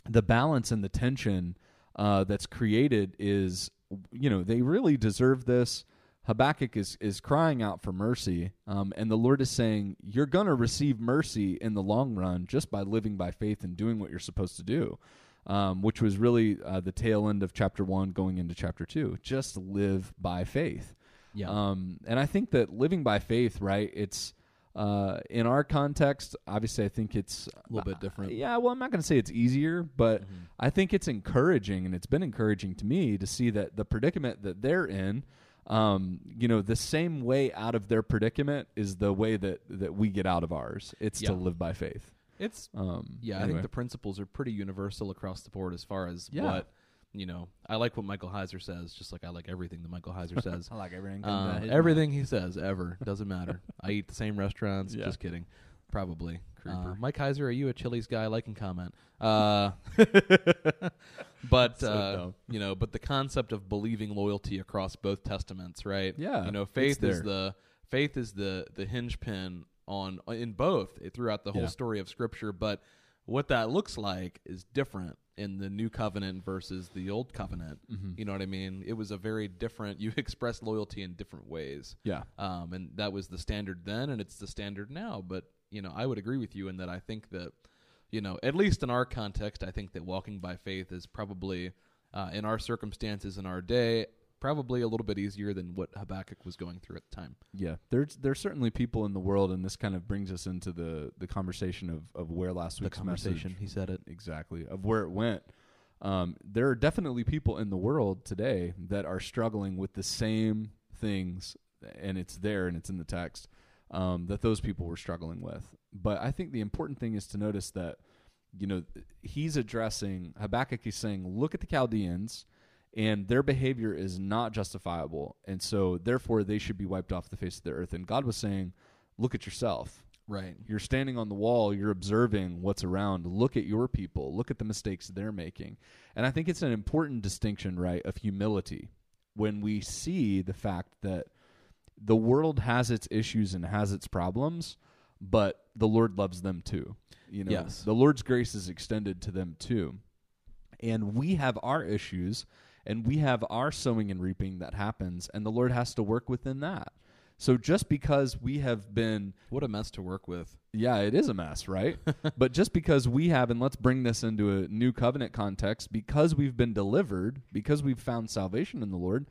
the 0.09 0.21
balance 0.21 0.71
and 0.71 0.83
the 0.83 0.89
tension 0.89 1.57
uh, 1.95 2.23
that's 2.23 2.45
created 2.45 3.15
is 3.19 3.71
you 4.11 4.29
know 4.29 4.43
they 4.43 4.61
really 4.61 4.97
deserve 4.97 5.45
this. 5.45 5.83
Habakkuk 6.25 6.75
is 6.75 6.97
is 6.99 7.19
crying 7.21 7.63
out 7.63 7.81
for 7.81 7.93
mercy, 7.93 8.51
um, 8.67 8.91
and 8.97 9.09
the 9.09 9.15
Lord 9.15 9.41
is 9.41 9.49
saying 9.49 9.95
you're 10.03 10.25
gonna 10.25 10.53
receive 10.55 10.99
mercy 10.99 11.53
in 11.61 11.73
the 11.73 11.81
long 11.81 12.15
run 12.15 12.45
just 12.47 12.69
by 12.69 12.81
living 12.81 13.15
by 13.15 13.31
faith 13.31 13.63
and 13.63 13.77
doing 13.77 13.97
what 13.97 14.09
you're 14.09 14.19
supposed 14.19 14.57
to 14.57 14.63
do, 14.63 14.99
um, 15.47 15.81
which 15.81 16.01
was 16.01 16.17
really 16.17 16.57
uh, 16.63 16.79
the 16.81 16.91
tail 16.91 17.27
end 17.29 17.41
of 17.43 17.53
chapter 17.53 17.83
one 17.83 18.11
going 18.11 18.37
into 18.37 18.53
chapter 18.53 18.85
two. 18.85 19.17
Just 19.21 19.57
live 19.57 20.13
by 20.19 20.43
faith. 20.43 20.93
Yeah. 21.33 21.49
Um, 21.49 21.99
and 22.07 22.19
I 22.19 22.25
think 22.25 22.51
that 22.51 22.71
living 22.73 23.03
by 23.03 23.19
faith, 23.19 23.59
right? 23.61 23.89
It's 23.93 24.33
uh, 24.75 25.19
in 25.29 25.47
our 25.47 25.63
context. 25.63 26.35
Obviously, 26.47 26.85
I 26.85 26.89
think 26.89 27.15
it's 27.15 27.47
A 27.47 27.73
little 27.73 27.91
bit 27.91 27.99
different. 27.99 28.33
yeah, 28.33 28.57
well, 28.57 28.71
I'm 28.71 28.77
not 28.79 28.91
going 28.91 29.01
to 29.01 29.07
say 29.07 29.17
it's 29.17 29.31
easier, 29.31 29.81
but 29.83 30.21
Mm-hmm. 30.21 30.33
I 30.59 30.69
think 30.71 30.93
it's 30.93 31.07
encouraging, 31.07 31.85
and 31.85 31.93
it's 31.95 32.05
been 32.07 32.23
encouraging 32.23 32.75
to 32.75 32.85
me 32.85 33.17
to 33.17 33.25
see 33.27 33.49
that 33.51 33.75
the 33.75 33.85
predicament 33.85 34.41
that 34.43 34.61
they're 34.61 34.85
in, 34.85 35.23
um, 35.67 36.19
you 36.37 36.47
know, 36.47 36.61
the 36.61 36.75
same 36.75 37.21
way 37.21 37.51
out 37.53 37.75
of 37.75 37.87
their 37.87 38.01
predicament 38.01 38.67
is 38.75 38.95
the 38.97 39.11
way 39.13 39.37
that 39.37 39.61
that 39.69 39.93
we 39.95 40.09
get 40.09 40.25
out 40.25 40.43
of 40.43 40.51
ours. 40.51 40.95
It's 40.99 41.21
Yeah. 41.21 41.29
to 41.29 41.35
live 41.35 41.57
by 41.59 41.73
faith. 41.73 42.11
It's 42.39 42.69
Um, 42.75 43.17
yeah. 43.21 43.43
I 43.43 43.47
think 43.47 43.61
the 43.61 43.69
principles 43.69 44.19
are 44.19 44.25
pretty 44.25 44.51
universal 44.51 45.09
across 45.11 45.41
the 45.41 45.49
board 45.49 45.73
as 45.73 45.83
far 45.83 46.07
as 46.07 46.29
Yeah. 46.31 46.43
what 46.43 46.71
you 47.13 47.25
know. 47.25 47.47
I 47.67 47.77
like 47.77 47.97
what 47.97 48.05
Michael 48.05 48.29
Heiser 48.29 48.61
says, 48.61 48.93
just 48.93 49.11
like 49.11 49.23
I 49.23 49.29
like 49.29 49.47
everything 49.49 49.81
that 49.81 49.89
Michael 49.89 50.13
Heiser 50.13 50.41
says. 50.43 50.69
I 50.71 50.75
like 50.75 50.93
everything. 50.93 51.23
Uh, 51.25 51.65
everything 51.69 52.11
he 52.11 52.23
says 52.25 52.57
ever 52.57 52.97
doesn't 53.03 53.27
matter. 53.27 53.61
I 53.81 53.91
eat 53.91 54.07
the 54.07 54.13
same 54.15 54.37
restaurants. 54.37 54.93
Yeah. 54.93 55.05
Just 55.05 55.19
kidding. 55.19 55.45
Probably. 55.91 56.41
Creeper. 56.61 56.91
Uh, 56.91 56.95
Mike 56.99 57.17
Heiser, 57.17 57.41
are 57.41 57.51
you 57.51 57.69
a 57.69 57.73
Chili's 57.73 58.07
guy? 58.07 58.27
Like 58.27 58.45
and 58.47 58.55
comment. 58.55 58.93
Uh, 59.21 59.71
but 61.49 61.79
So 61.79 61.91
uh, 61.91 62.31
you 62.51 62.59
know, 62.59 62.75
but 62.75 62.91
the 62.91 62.99
concept 62.99 63.51
of 63.51 63.69
believing 63.69 64.13
loyalty 64.15 64.59
across 64.59 64.95
both 64.95 65.23
testaments, 65.23 65.85
right? 65.85 66.13
Yeah, 66.17 66.45
You 66.45 66.51
know, 66.51 66.65
faith 66.65 67.03
is 67.03 67.21
the 67.21 67.55
faith 67.89 68.17
is 68.17 68.33
the 68.33 68.65
the 68.75 68.85
hinge 68.85 69.19
pin 69.19 69.65
on 69.87 70.19
in 70.27 70.53
both 70.53 70.99
eh, 71.03 71.09
throughout 71.13 71.43
the 71.43 71.51
whole 71.51 71.63
Yeah. 71.63 71.67
story 71.67 71.99
of 71.99 72.09
Scripture. 72.09 72.51
But 72.51 72.81
what 73.25 73.47
that 73.49 73.69
looks 73.69 73.97
like 73.97 74.39
is 74.45 74.63
different 74.63 75.17
in 75.37 75.59
the 75.59 75.69
new 75.69 75.89
covenant 75.89 76.43
versus 76.43 76.89
the 76.89 77.09
old 77.09 77.31
covenant. 77.33 77.79
Mm-hmm. 77.91 78.13
You 78.17 78.25
know 78.25 78.31
what 78.31 78.41
I 78.41 78.47
mean? 78.47 78.83
It 78.85 78.93
was 78.93 79.11
a 79.11 79.17
very 79.17 79.47
different. 79.47 79.99
You 80.07 80.11
express 80.17 80.61
loyalty 80.63 81.03
in 81.03 81.13
different 81.13 81.47
ways. 81.47 81.95
Yeah. 82.03 82.23
Um, 82.37 82.73
and 82.73 82.89
that 82.95 83.11
was 83.13 83.27
the 83.27 83.37
standard 83.37 83.81
then, 83.85 84.09
and 84.09 84.19
it's 84.21 84.37
the 84.37 84.47
standard 84.47 84.89
now. 84.91 85.23
But 85.25 85.45
you 85.69 85.81
know, 85.81 85.91
I 85.95 86.05
would 86.05 86.17
agree 86.17 86.37
with 86.37 86.55
you 86.55 86.69
in 86.69 86.77
that 86.77 86.87
I 86.87 86.99
think 86.99 87.29
that, 87.31 87.51
you 88.09 88.21
know, 88.21 88.39
at 88.41 88.55
least 88.55 88.83
in 88.83 88.89
our 88.89 89.05
context, 89.05 89.63
I 89.63 89.71
think 89.71 89.91
that 89.93 90.05
walking 90.05 90.39
by 90.39 90.55
faith 90.55 90.93
is 90.93 91.05
probably, 91.05 91.73
uh, 92.13 92.29
in 92.31 92.45
our 92.45 92.57
circumstances 92.57 93.37
in 93.37 93.45
our 93.45 93.61
day, 93.61 94.05
probably 94.39 94.81
a 94.81 94.87
little 94.87 95.05
bit 95.05 95.17
easier 95.17 95.53
than 95.53 95.73
what 95.75 95.89
Habakkuk 95.95 96.45
was 96.45 96.55
going 96.55 96.79
through 96.79 96.97
at 96.97 97.03
the 97.09 97.15
time. 97.15 97.35
Yeah, 97.53 97.75
there's 97.89 98.17
there's 98.17 98.39
certainly 98.39 98.69
people 98.69 99.05
in 99.05 99.13
the 99.13 99.19
world, 99.19 99.51
and 99.51 99.63
this 99.65 99.75
kind 99.75 99.95
of 99.95 100.07
brings 100.07 100.31
us 100.31 100.45
into 100.45 100.71
the 100.71 101.11
the 101.17 101.27
conversation 101.27 101.89
of 101.89 102.03
of 102.15 102.31
where 102.31 102.53
last 102.53 102.79
The 102.79 102.85
week's 102.85 102.97
conversation, 102.97 103.51
message 103.51 103.57
he 103.59 103.67
said 103.67 103.89
it. 103.89 104.01
exactly 104.07 104.65
of 104.67 104.85
where 104.85 105.01
it 105.03 105.09
went. 105.09 105.43
Um, 106.01 106.35
there 106.43 106.67
are 106.67 106.75
definitely 106.75 107.23
people 107.23 107.57
in 107.57 107.69
the 107.71 107.77
world 107.77 108.23
today 108.23 108.73
that 108.87 109.05
are 109.05 109.19
struggling 109.19 109.77
with 109.77 109.93
the 109.93 110.03
same 110.03 110.71
things, 110.93 111.57
and 111.99 112.17
it's 112.17 112.37
there 112.37 112.67
and 112.67 112.77
it's 112.77 112.89
in 112.89 112.97
the 112.99 113.03
text 113.03 113.47
um, 113.89 114.27
that 114.27 114.41
those 114.41 114.61
people 114.61 114.85
were 114.85 114.97
struggling 114.97 115.41
with. 115.41 115.67
But 115.91 116.21
I 116.21 116.29
think 116.31 116.51
the 116.51 116.61
important 116.61 116.99
thing 116.99 117.15
is 117.15 117.25
to 117.27 117.37
notice 117.39 117.71
that 117.71 117.97
you 118.57 118.67
know 118.67 118.83
he's 119.23 119.57
addressing 119.57 120.33
Habakkuk 120.39 120.85
is 120.85 120.95
saying, 120.95 121.27
look 121.27 121.53
at 121.55 121.61
the 121.61 121.67
Chaldeans. 121.67 122.45
And 122.97 123.27
their 123.27 123.43
behavior 123.43 123.93
is 123.93 124.17
not 124.19 124.51
justifiable, 124.51 125.37
and 125.45 125.61
so 125.61 125.97
therefore 125.99 126.43
they 126.43 126.57
should 126.57 126.77
be 126.79 126.85
wiped 126.87 127.13
off 127.13 127.29
the 127.29 127.37
face 127.37 127.57
of 127.57 127.63
the 127.63 127.71
earth. 127.71 127.93
And 127.93 128.05
God 128.07 128.25
was 128.25 128.35
saying, 128.35 128.73
"Look 129.19 129.35
at 129.35 129.45
yourself. 129.45 130.03
Right. 130.27 130.55
You're 130.65 130.79
standing 130.79 131.17
on 131.17 131.29
the 131.29 131.35
wall, 131.35 131.73
you're 131.73 131.91
observing 131.91 132.61
what's 132.61 132.83
around. 132.83 133.25
Look 133.25 133.55
at 133.55 133.63
your 133.65 133.87
people, 133.87 134.35
look 134.35 134.51
at 134.51 134.57
the 134.59 134.65
mistakes 134.65 135.07
they're 135.07 135.31
making. 135.31 135.77
And 136.17 136.25
I 136.25 136.31
think 136.31 136.49
it's 136.49 136.63
an 136.63 136.73
important 136.73 137.21
distinction, 137.21 137.79
right, 137.79 138.01
of 138.05 138.17
humility 138.17 138.89
when 139.35 139.61
we 139.61 139.79
see 139.79 140.41
the 140.41 140.53
fact 140.53 140.89
that 141.01 141.27
the 141.97 142.15
world 142.15 142.59
has 142.59 142.91
its 142.91 143.07
issues 143.09 143.53
and 143.53 143.65
has 143.65 143.93
its 143.93 144.07
problems, 144.07 144.75
but 145.21 145.65
the 145.75 145.87
Lord 145.87 146.17
loves 146.17 146.41
them 146.41 146.61
too. 146.61 146.95
You 147.29 147.43
know, 147.45 147.51
Yes. 147.51 147.83
the 147.83 147.95
Lord's 147.95 148.21
grace 148.21 148.53
is 148.53 148.67
extended 148.67 149.21
to 149.21 149.31
them 149.31 149.55
too. 149.59 149.99
And 150.81 151.15
we 151.15 151.35
have 151.35 151.57
our 151.63 151.83
issues 151.83 152.45
and 152.87 153.05
we 153.05 153.17
have 153.17 153.45
our 153.51 153.71
sowing 153.71 154.09
and 154.09 154.19
reaping 154.21 154.57
that 154.59 154.73
happens, 154.73 155.29
and 155.33 155.45
the 155.45 155.51
Lord 155.51 155.71
has 155.71 155.93
to 155.95 156.01
work 156.03 156.27
within 156.29 156.61
that. 156.61 156.93
So 157.37 157.55
just 157.55 157.87
because 157.87 158.41
we 158.41 158.59
have 158.59 158.95
been 158.95 159.33
What 159.51 159.61
a 159.63 159.67
mess 159.67 159.91
to 159.91 160.01
work 160.01 160.27
with. 160.27 160.57
yeah, 160.73 160.97
it 161.01 161.13
is 161.13 161.29
a 161.29 161.35
mess, 161.35 161.67
right? 161.67 161.97
but 162.37 162.51
just 162.51 162.73
because 162.73 163.07
we 163.07 163.29
have, 163.29 163.51
and 163.51 163.59
let's 163.59 163.75
bring 163.75 164.01
this 164.01 164.23
into 164.23 164.49
a 164.49 164.67
new 164.69 164.91
covenant 164.91 165.33
context, 165.33 165.91
because 165.91 166.33
we've 166.33 166.57
been 166.57 166.73
delivered, 166.73 167.43
because 167.51 167.83
we've 167.83 167.99
found 167.99 168.31
salvation 168.31 168.81
in 168.81 168.89
the 168.89 168.97
Lord, 168.97 169.27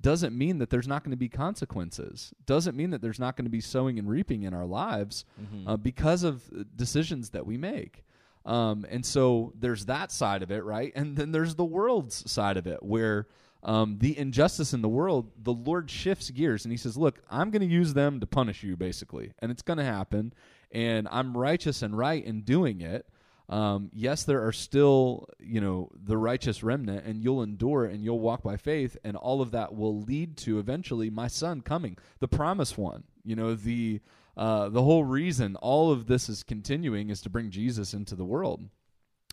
doesn't 0.00 0.34
mean 0.38 0.56
that 0.58 0.70
there's 0.70 0.88
not 0.88 1.04
going 1.04 1.10
to 1.10 1.16
be 1.18 1.28
consequences. 1.28 2.32
Doesn't 2.46 2.74
mean 2.74 2.88
that 2.90 3.02
there's 3.02 3.20
not 3.20 3.36
going 3.36 3.44
to 3.44 3.50
be 3.50 3.60
sowing 3.60 3.98
and 3.98 4.08
reaping 4.08 4.44
in 4.44 4.54
our 4.54 4.64
lives 4.64 5.26
uh, 5.66 5.76
because 5.76 6.22
of 6.22 6.44
uh, 6.58 6.62
decisions 6.74 7.30
that 7.30 7.44
we 7.44 7.58
make. 7.58 8.04
Um, 8.46 8.86
and 8.88 9.04
so 9.04 9.52
there's 9.58 9.86
that 9.86 10.10
side 10.10 10.42
of 10.42 10.50
it, 10.50 10.64
right? 10.64 10.92
And 10.94 11.16
then 11.16 11.32
there's 11.32 11.54
the 11.54 11.64
world's 11.64 12.30
side 12.30 12.56
of 12.56 12.66
it, 12.66 12.82
where 12.82 13.26
um, 13.62 13.98
the 13.98 14.16
injustice 14.18 14.72
in 14.72 14.80
the 14.80 14.88
world, 14.88 15.30
the 15.36 15.52
Lord 15.52 15.90
shifts 15.90 16.30
gears 16.30 16.64
and 16.64 16.72
He 16.72 16.78
says, 16.78 16.96
"Look, 16.96 17.20
I'm 17.30 17.50
going 17.50 17.60
to 17.60 17.74
use 17.74 17.92
them 17.92 18.20
to 18.20 18.26
punish 18.26 18.62
you, 18.62 18.76
basically, 18.76 19.32
and 19.40 19.50
it's 19.50 19.62
going 19.62 19.78
to 19.78 19.84
happen. 19.84 20.32
And 20.72 21.08
I'm 21.10 21.36
righteous 21.36 21.82
and 21.82 21.96
right 21.96 22.24
in 22.24 22.42
doing 22.42 22.80
it. 22.80 23.06
Um, 23.50 23.90
yes, 23.92 24.22
there 24.22 24.46
are 24.46 24.52
still, 24.52 25.28
you 25.40 25.60
know, 25.60 25.90
the 25.92 26.16
righteous 26.16 26.62
remnant, 26.62 27.04
and 27.04 27.20
you'll 27.20 27.42
endure 27.42 27.84
and 27.84 28.04
you'll 28.04 28.20
walk 28.20 28.44
by 28.44 28.56
faith, 28.56 28.96
and 29.02 29.16
all 29.16 29.42
of 29.42 29.50
that 29.50 29.74
will 29.74 30.00
lead 30.02 30.36
to 30.38 30.60
eventually 30.60 31.10
my 31.10 31.26
son 31.26 31.60
coming, 31.60 31.98
the 32.20 32.28
promised 32.28 32.78
one. 32.78 33.02
You 33.24 33.34
know, 33.34 33.54
the 33.56 34.00
uh, 34.36 34.68
the 34.68 34.82
whole 34.82 35.04
reason 35.04 35.56
all 35.56 35.90
of 35.90 36.06
this 36.06 36.28
is 36.28 36.42
continuing 36.42 37.10
is 37.10 37.20
to 37.22 37.30
bring 37.30 37.50
Jesus 37.50 37.94
into 37.94 38.14
the 38.14 38.24
world. 38.24 38.62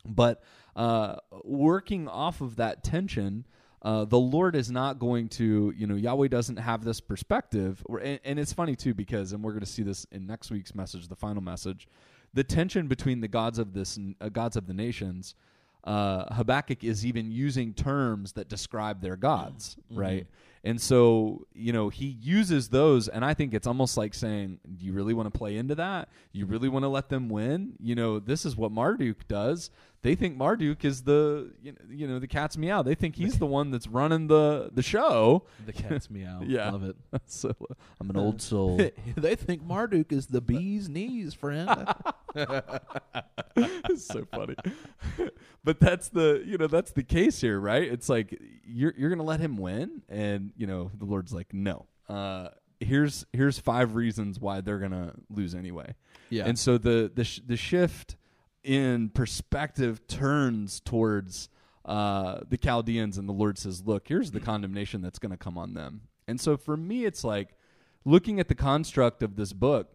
But 0.05 0.41
uh, 0.75 1.17
working 1.43 2.07
off 2.07 2.41
of 2.41 2.55
that 2.57 2.83
tension, 2.83 3.45
uh, 3.81 4.05
the 4.05 4.19
Lord 4.19 4.55
is 4.55 4.71
not 4.71 4.99
going 4.99 5.29
to, 5.29 5.73
you 5.75 5.85
know, 5.87 5.95
Yahweh 5.95 6.27
doesn't 6.29 6.57
have 6.57 6.83
this 6.83 6.99
perspective. 6.99 7.83
Or- 7.85 7.99
And, 7.99 8.19
and 8.23 8.39
it's 8.39 8.53
funny, 8.53 8.75
too, 8.75 8.93
because, 8.93 9.33
and 9.33 9.43
we're 9.43 9.51
going 9.51 9.61
to 9.61 9.65
see 9.65 9.83
this 9.83 10.05
in 10.11 10.25
next 10.25 10.49
week's 10.51 10.73
message, 10.73 11.07
the 11.07 11.15
final 11.15 11.41
message, 11.41 11.87
the 12.33 12.43
tension 12.43 12.87
between 12.87 13.21
the 13.21 13.27
gods 13.27 13.59
of 13.59 13.73
this, 13.73 13.99
uh, 14.21 14.29
gods 14.29 14.55
of 14.57 14.67
the 14.67 14.73
nations. 14.73 15.35
Uh, 15.83 16.33
Habakkuk 16.33 16.83
is 16.83 17.05
even 17.05 17.31
using 17.31 17.73
terms 17.73 18.33
that 18.33 18.49
describe 18.49 19.01
their 19.01 19.15
gods, 19.15 19.77
right? 19.91 20.27
And 20.63 20.81
so, 20.81 21.47
you 21.53 21.71
know, 21.71 21.89
he 21.89 22.17
uses 22.21 22.69
those, 22.69 23.07
and 23.07 23.23
I 23.23 23.33
think 23.33 23.53
it's 23.53 23.67
almost 23.67 23.97
like 23.97 24.13
saying, 24.13 24.59
Do 24.77 24.85
you 24.85 24.93
really 24.93 25.13
want 25.13 25.31
to 25.31 25.37
play 25.37 25.57
into 25.57 25.75
that? 25.75 26.09
You 26.31 26.45
really 26.45 26.69
want 26.69 26.83
to 26.83 26.89
let 26.89 27.09
them 27.09 27.29
win? 27.29 27.73
You 27.79 27.95
know, 27.95 28.19
this 28.19 28.45
is 28.45 28.55
what 28.55 28.71
Marduk 28.71 29.27
does. 29.27 29.69
They 30.07 30.15
think 30.15 30.37
Marduk 30.37 30.85
is 30.85 31.01
the, 31.01 31.51
you 31.61 31.73
know, 31.73 31.77
you 31.89 32.07
know 32.07 32.17
the 32.17 32.27
cat's 32.27 32.57
meow. 32.57 32.81
They 32.81 32.95
think 32.95 33.17
he's 33.17 33.39
the 33.39 33.45
one 33.45 33.71
that's 33.71 33.87
running 33.87 34.27
the, 34.27 34.69
the 34.71 34.81
show. 34.81 35.43
The 35.65 35.73
cat's 35.73 36.09
meow. 36.09 36.39
Yeah. 36.47 36.71
Love 36.71 36.83
it. 36.85 36.95
so 37.25 37.53
I'm 37.99 38.09
an 38.09 38.15
old 38.15 38.41
soul. 38.41 38.77
they 39.17 39.35
think 39.35 39.63
Marduk 39.63 40.13
is 40.13 40.27
the 40.27 40.39
bee's 40.39 40.87
knees, 40.87 41.33
friend. 41.33 41.89
it's 43.57 44.05
so 44.05 44.25
funny. 44.31 44.55
but 45.65 45.81
that's 45.81 46.07
the 46.07 46.41
you 46.45 46.57
know 46.57 46.67
that's 46.67 46.91
the 46.91 47.03
case 47.03 47.41
here, 47.41 47.59
right? 47.59 47.83
It's 47.83 48.07
like 48.07 48.39
you're 48.65 48.93
you're 48.97 49.09
gonna 49.09 49.23
let 49.23 49.41
him 49.41 49.57
win, 49.57 50.03
and 50.07 50.51
you 50.55 50.67
know 50.67 50.89
the 50.97 51.05
Lord's 51.05 51.33
like, 51.33 51.53
no. 51.53 51.85
Uh, 52.07 52.47
here's 52.79 53.25
here's 53.33 53.59
five 53.59 53.95
reasons 53.95 54.39
why 54.39 54.61
they're 54.61 54.79
gonna 54.79 55.13
lose 55.29 55.53
anyway. 55.53 55.95
yeah. 56.29 56.45
And 56.45 56.57
so 56.57 56.77
the 56.77 57.11
the 57.13 57.25
sh- 57.25 57.41
the 57.45 57.57
shift 57.57 58.15
in 58.67 59.09
perspective 59.09 60.05
turns 60.07 60.81
towards 60.81 61.47
uh, 61.85 62.41
the 62.49 62.57
Chaldeans, 62.57 63.17
and 63.17 63.27
the 63.27 63.33
Lord 63.33 63.57
says, 63.57 63.83
"Look, 63.85 64.09
here's 64.09 64.31
the 64.31 64.41
condemnation 64.41 65.01
that's 65.01 65.19
going 65.19 65.31
to 65.31 65.37
come 65.37 65.57
on 65.57 65.73
them." 65.73 66.01
And 66.27 66.39
so 66.39 66.57
for 66.57 66.75
me, 66.75 67.05
it's 67.05 67.23
like 67.23 67.55
looking 68.03 68.41
at 68.41 68.49
the 68.49 68.55
construct 68.55 69.23
of 69.23 69.37
this 69.37 69.53
book. 69.53 69.87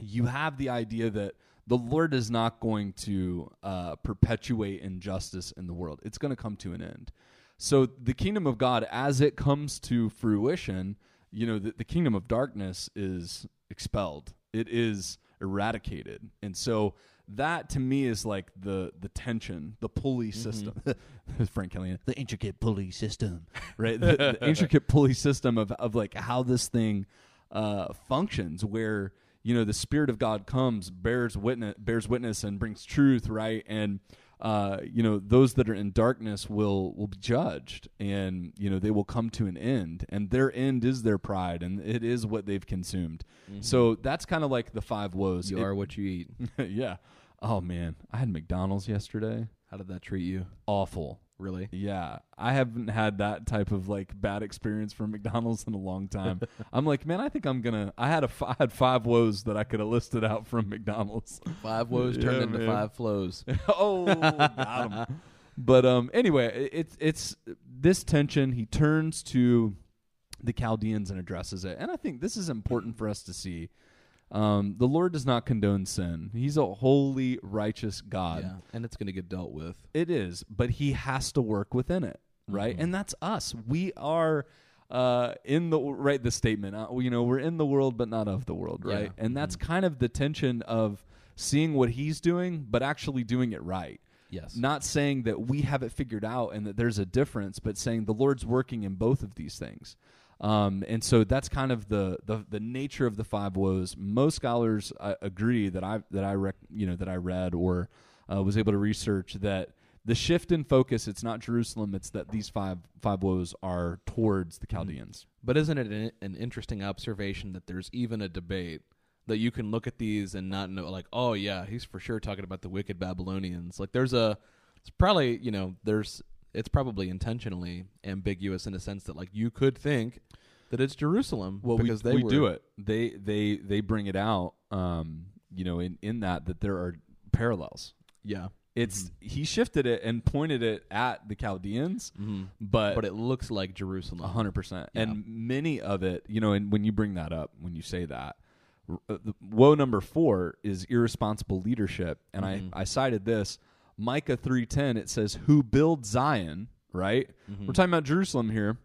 You 0.00 0.26
have 0.26 0.58
the 0.58 0.68
idea 0.68 1.10
that 1.10 1.34
the 1.68 1.76
Lord 1.78 2.12
is 2.12 2.28
not 2.28 2.58
going 2.58 2.92
to 2.94 3.50
uh, 3.62 3.94
perpetuate 3.96 4.82
injustice 4.82 5.52
in 5.52 5.68
the 5.68 5.74
world; 5.74 6.00
it's 6.02 6.18
going 6.18 6.34
to 6.34 6.42
come 6.42 6.56
to 6.56 6.72
an 6.72 6.82
end. 6.82 7.12
So 7.56 7.86
the 7.86 8.14
kingdom 8.14 8.48
of 8.48 8.58
God, 8.58 8.84
as 8.90 9.20
it 9.20 9.36
comes 9.36 9.78
to 9.80 10.10
fruition, 10.10 10.96
you 11.30 11.46
know, 11.46 11.60
the, 11.60 11.72
the 11.78 11.84
kingdom 11.84 12.16
of 12.16 12.26
darkness 12.26 12.90
is 12.96 13.46
expelled. 13.70 14.34
It 14.52 14.68
is 14.68 15.18
eradicated, 15.40 16.30
and 16.42 16.56
so 16.56 16.94
that 17.28 17.70
to 17.70 17.80
me 17.80 18.06
is 18.06 18.24
like 18.24 18.50
the 18.58 18.92
the 19.00 19.08
tension, 19.08 19.76
the 19.80 19.88
pulley 19.88 20.30
system. 20.30 20.74
Frank 21.50 21.72
Kellyanne, 21.72 21.98
the 22.06 22.14
intricate 22.14 22.60
pulley 22.60 22.90
system, 22.90 23.46
right? 23.76 24.00
the, 24.00 24.36
the 24.38 24.38
intricate 24.48 24.88
pulley 24.88 25.14
system 25.14 25.58
of 25.58 25.72
of 25.72 25.94
like 25.94 26.14
how 26.14 26.42
this 26.42 26.68
thing 26.68 27.06
uh, 27.50 27.92
functions, 28.08 28.64
where 28.64 29.12
you 29.42 29.54
know 29.54 29.64
the 29.64 29.72
spirit 29.72 30.10
of 30.10 30.18
God 30.18 30.46
comes, 30.46 30.90
bears 30.90 31.36
witness, 31.36 31.74
bears 31.78 32.08
witness, 32.08 32.44
and 32.44 32.58
brings 32.58 32.84
truth, 32.84 33.28
right? 33.28 33.64
And 33.66 34.00
uh, 34.40 34.78
you 34.84 35.02
know 35.02 35.18
those 35.18 35.54
that 35.54 35.68
are 35.68 35.74
in 35.74 35.92
darkness 35.92 36.48
will 36.50 36.94
will 36.94 37.06
be 37.06 37.16
judged, 37.18 37.88
and 37.98 38.52
you 38.58 38.68
know 38.70 38.78
they 38.78 38.90
will 38.90 39.04
come 39.04 39.30
to 39.30 39.46
an 39.46 39.56
end, 39.56 40.04
and 40.10 40.30
their 40.30 40.54
end 40.54 40.84
is 40.84 41.02
their 41.02 41.18
pride, 41.18 41.62
and 41.62 41.80
it 41.80 42.04
is 42.04 42.26
what 42.26 42.46
they've 42.46 42.66
consumed. 42.66 43.24
So 43.60 43.94
that's 43.94 44.26
kind 44.26 44.44
of 44.44 44.50
like 44.50 44.72
the 44.72 44.82
five 44.82 45.14
woes. 45.14 45.50
you 45.50 45.58
It- 45.58 45.62
are 45.62 45.74
what 45.74 45.96
you 45.96 46.04
eat. 46.06 46.30
yeah. 46.68 46.96
Oh 47.42 47.60
man, 47.60 47.96
I 48.12 48.18
had 48.18 48.28
McDonald's 48.30 48.88
yesterday. 48.88 49.48
How 49.70 49.76
did 49.76 49.88
that 49.88 50.02
treat 50.02 50.24
you? 50.24 50.46
Awful. 50.66 51.20
Really? 51.38 51.68
Yeah, 51.70 52.20
I 52.38 52.54
haven't 52.54 52.88
had 52.88 53.18
that 53.18 53.46
type 53.46 53.70
of 53.70 53.88
like 53.88 54.18
bad 54.18 54.42
experience 54.42 54.92
from 54.94 55.10
McDonald's 55.12 55.64
in 55.66 55.74
a 55.74 55.78
long 55.78 56.08
time. 56.08 56.40
I'm 56.72 56.86
like, 56.86 57.04
man, 57.04 57.20
I 57.20 57.28
think 57.28 57.44
I'm 57.46 57.60
gonna. 57.60 57.92
I 57.98 58.08
had 58.08 58.22
a 58.24 58.28
f- 58.28 58.42
I 58.42 58.56
had 58.58 58.72
five 58.72 59.04
woes 59.04 59.42
that 59.44 59.56
I 59.56 59.64
could 59.64 59.80
have 59.80 59.88
listed 59.90 60.24
out 60.24 60.46
from 60.46 60.68
McDonald's. 60.70 61.40
Five 61.62 61.90
woes 61.90 62.16
Yeah, 62.16 62.22
turned 62.22 62.54
into 62.54 62.66
five 62.66 62.94
flows. 62.94 63.44
oh, 63.68 64.06
got 64.14 64.90
him. 65.08 65.20
But 65.58 65.84
um, 65.84 66.10
anyway, 66.14 66.46
it- 66.64 66.70
it's 66.72 66.96
it's 67.00 67.36
this 67.78 68.02
tension. 68.02 68.52
He 68.52 68.64
turns 68.64 69.22
to 69.24 69.76
the 70.42 70.52
Chaldeans 70.54 71.10
and 71.10 71.18
addresses 71.20 71.64
it, 71.66 71.76
and 71.78 71.90
I 71.90 71.96
think 71.96 72.20
this 72.22 72.36
is 72.38 72.48
important 72.48 72.96
for 72.96 73.08
us 73.08 73.22
to 73.24 73.34
see. 73.34 73.68
Um, 74.32 74.74
the 74.78 74.88
Lord 74.88 75.12
does 75.12 75.24
not 75.24 75.46
condone 75.46 75.86
sin. 75.86 76.30
He's 76.34 76.56
a 76.56 76.66
holy, 76.66 77.38
righteous 77.42 78.00
God. 78.00 78.42
yeah. 78.42 78.54
And 78.72 78.84
it's 78.84 78.96
going 78.96 79.06
to 79.06 79.12
get 79.12 79.28
dealt 79.28 79.52
with. 79.52 79.76
It 79.94 80.10
is, 80.10 80.44
but 80.50 80.70
he 80.70 80.92
has 80.92 81.30
to 81.32 81.40
work 81.42 81.72
within 81.74 82.02
it, 82.02 82.18
right? 82.48 82.76
Mhm. 82.76 82.82
And 82.82 82.94
that's 82.94 83.14
us. 83.22 83.54
We 83.66 83.92
are 83.96 84.46
uh, 84.88 85.34
in 85.44 85.70
the 85.70 85.80
right. 85.80 86.22
The 86.22 86.30
statement, 86.30 86.76
uh, 86.76 86.86
you 86.98 87.10
know, 87.10 87.24
we're 87.24 87.40
in 87.40 87.56
the 87.56 87.66
world, 87.66 87.96
but 87.96 88.08
not 88.08 88.28
of 88.28 88.46
the 88.46 88.54
world, 88.54 88.84
Yeah. 88.86 88.94
right? 88.94 89.12
And 89.18 89.36
that's 89.36 89.56
kind 89.56 89.84
of 89.84 89.98
the 89.98 90.08
tension 90.08 90.62
of 90.62 91.04
seeing 91.34 91.74
what 91.74 91.90
he's 91.90 92.20
doing, 92.20 92.64
but 92.70 92.84
actually 92.84 93.24
doing 93.24 93.50
it 93.52 93.60
right. 93.64 94.00
Yes. 94.30 94.56
Not 94.56 94.84
saying 94.84 95.22
that 95.24 95.48
we 95.48 95.62
have 95.62 95.82
it 95.82 95.90
figured 95.90 96.24
out 96.24 96.50
and 96.50 96.66
that 96.68 96.76
there's 96.76 96.98
a 97.00 97.06
difference, 97.06 97.58
but 97.58 97.76
saying 97.76 98.04
the 98.04 98.14
Lord's 98.14 98.46
working 98.46 98.84
in 98.84 98.94
both 98.94 99.22
of 99.24 99.34
these 99.34 99.58
things. 99.58 99.96
Um, 100.40 100.84
and 100.86 101.02
so 101.02 101.24
that's 101.24 101.48
kind 101.48 101.72
of 101.72 101.88
the, 101.88 102.18
the 102.24 102.44
the 102.48 102.60
nature 102.60 103.06
of 103.06 103.16
the 103.16 103.24
five 103.24 103.56
woes. 103.56 103.96
Most 103.96 104.36
scholars 104.36 104.92
uh, 105.00 105.14
agree 105.22 105.68
that 105.70 105.82
I 105.82 106.02
that 106.10 106.24
I 106.24 106.34
rec- 106.34 106.56
you 106.70 106.86
know 106.86 106.96
that 106.96 107.08
I 107.08 107.16
read 107.16 107.54
or 107.54 107.88
uh, 108.30 108.42
was 108.42 108.58
able 108.58 108.72
to 108.72 108.78
research 108.78 109.34
that 109.34 109.70
the 110.04 110.14
shift 110.14 110.52
in 110.52 110.62
focus 110.64 111.08
it's 111.08 111.22
not 111.22 111.40
Jerusalem 111.40 111.94
it's 111.94 112.10
that 112.10 112.28
these 112.28 112.48
five 112.50 112.78
five 113.00 113.22
woes 113.22 113.54
are 113.62 114.00
towards 114.04 114.58
the 114.58 114.66
Chaldeans. 114.66 115.26
But 115.42 115.56
isn't 115.56 115.78
it 115.78 115.86
an, 115.86 116.12
an 116.20 116.36
interesting 116.36 116.82
observation 116.82 117.54
that 117.54 117.66
there's 117.66 117.88
even 117.92 118.20
a 118.20 118.28
debate 118.28 118.82
that 119.26 119.38
you 119.38 119.50
can 119.50 119.70
look 119.70 119.86
at 119.86 119.98
these 119.98 120.34
and 120.34 120.48
not 120.48 120.70
know, 120.70 120.88
like, 120.90 121.06
oh 121.12 121.32
yeah, 121.32 121.66
he's 121.66 121.84
for 121.84 121.98
sure 121.98 122.20
talking 122.20 122.44
about 122.44 122.62
the 122.62 122.68
wicked 122.68 122.98
Babylonians. 122.98 123.80
Like, 123.80 123.92
there's 123.92 124.12
a, 124.12 124.38
it's 124.76 124.90
probably 124.90 125.38
you 125.38 125.50
know, 125.50 125.74
there's, 125.84 126.22
it's 126.56 126.68
probably 126.68 127.08
intentionally 127.10 127.84
ambiguous 128.04 128.66
in 128.66 128.74
a 128.74 128.80
sense 128.80 129.04
that 129.04 129.14
like 129.16 129.28
you 129.32 129.50
could 129.50 129.76
think 129.78 130.20
that 130.70 130.80
it's 130.80 130.96
Jerusalem 130.96 131.60
Well, 131.62 131.78
because 131.78 132.02
we, 132.02 132.10
they 132.10 132.16
we 132.16 132.24
were, 132.24 132.30
do 132.30 132.46
it. 132.46 132.62
They 132.78 133.10
they 133.10 133.56
they 133.56 133.80
bring 133.80 134.06
it 134.06 134.16
out. 134.16 134.54
Um, 134.70 135.26
you 135.54 135.64
know, 135.64 135.78
in 135.80 135.98
in 136.02 136.20
that 136.20 136.46
that 136.46 136.60
there 136.60 136.74
are 136.74 136.96
parallels. 137.32 137.94
Yeah. 138.24 138.48
It's 138.74 139.10
he 139.20 139.44
shifted 139.44 139.86
it 139.86 140.02
and 140.02 140.22
pointed 140.22 140.62
it 140.62 140.84
at 140.90 141.26
the 141.28 141.34
Chaldeans, 141.34 142.12
hmm 142.14 142.42
but 142.60 142.94
But 142.94 143.06
it 143.06 143.14
looks 143.14 143.50
like 143.50 143.72
Jerusalem. 143.74 144.20
a 144.20 144.26
hundred 144.28 144.52
percent. 144.52 144.90
And 144.94 145.24
many 145.26 145.80
of 145.80 146.02
it, 146.02 146.24
you 146.28 146.40
know, 146.42 146.52
and 146.52 146.70
when 146.70 146.84
you 146.84 146.92
bring 146.92 147.14
that 147.14 147.32
up, 147.32 147.52
when 147.58 147.74
you 147.74 147.80
say 147.80 148.04
that, 148.04 148.36
r- 148.86 148.98
uh, 149.08 149.16
the 149.24 149.34
woe 149.40 149.74
number 149.74 150.02
four 150.02 150.56
is 150.62 150.84
irresponsible 150.90 151.62
leadership, 151.62 152.18
and 152.34 152.44
Mhm. 152.44 152.68
I 152.74 152.80
I 152.82 152.84
cited 152.84 153.24
this 153.24 153.58
Micah 153.98 154.36
three 154.36 154.66
ten. 154.66 154.96
It 154.96 155.08
says, 155.08 155.34
"Who 155.46 155.62
builds 155.62 156.08
Zion?" 156.10 156.68
Right. 156.92 157.30
Mhm. 157.50 157.66
We're 157.66 157.72
talking 157.72 157.90
about 157.90 158.04
Jerusalem 158.04 158.50
here, 158.50 158.78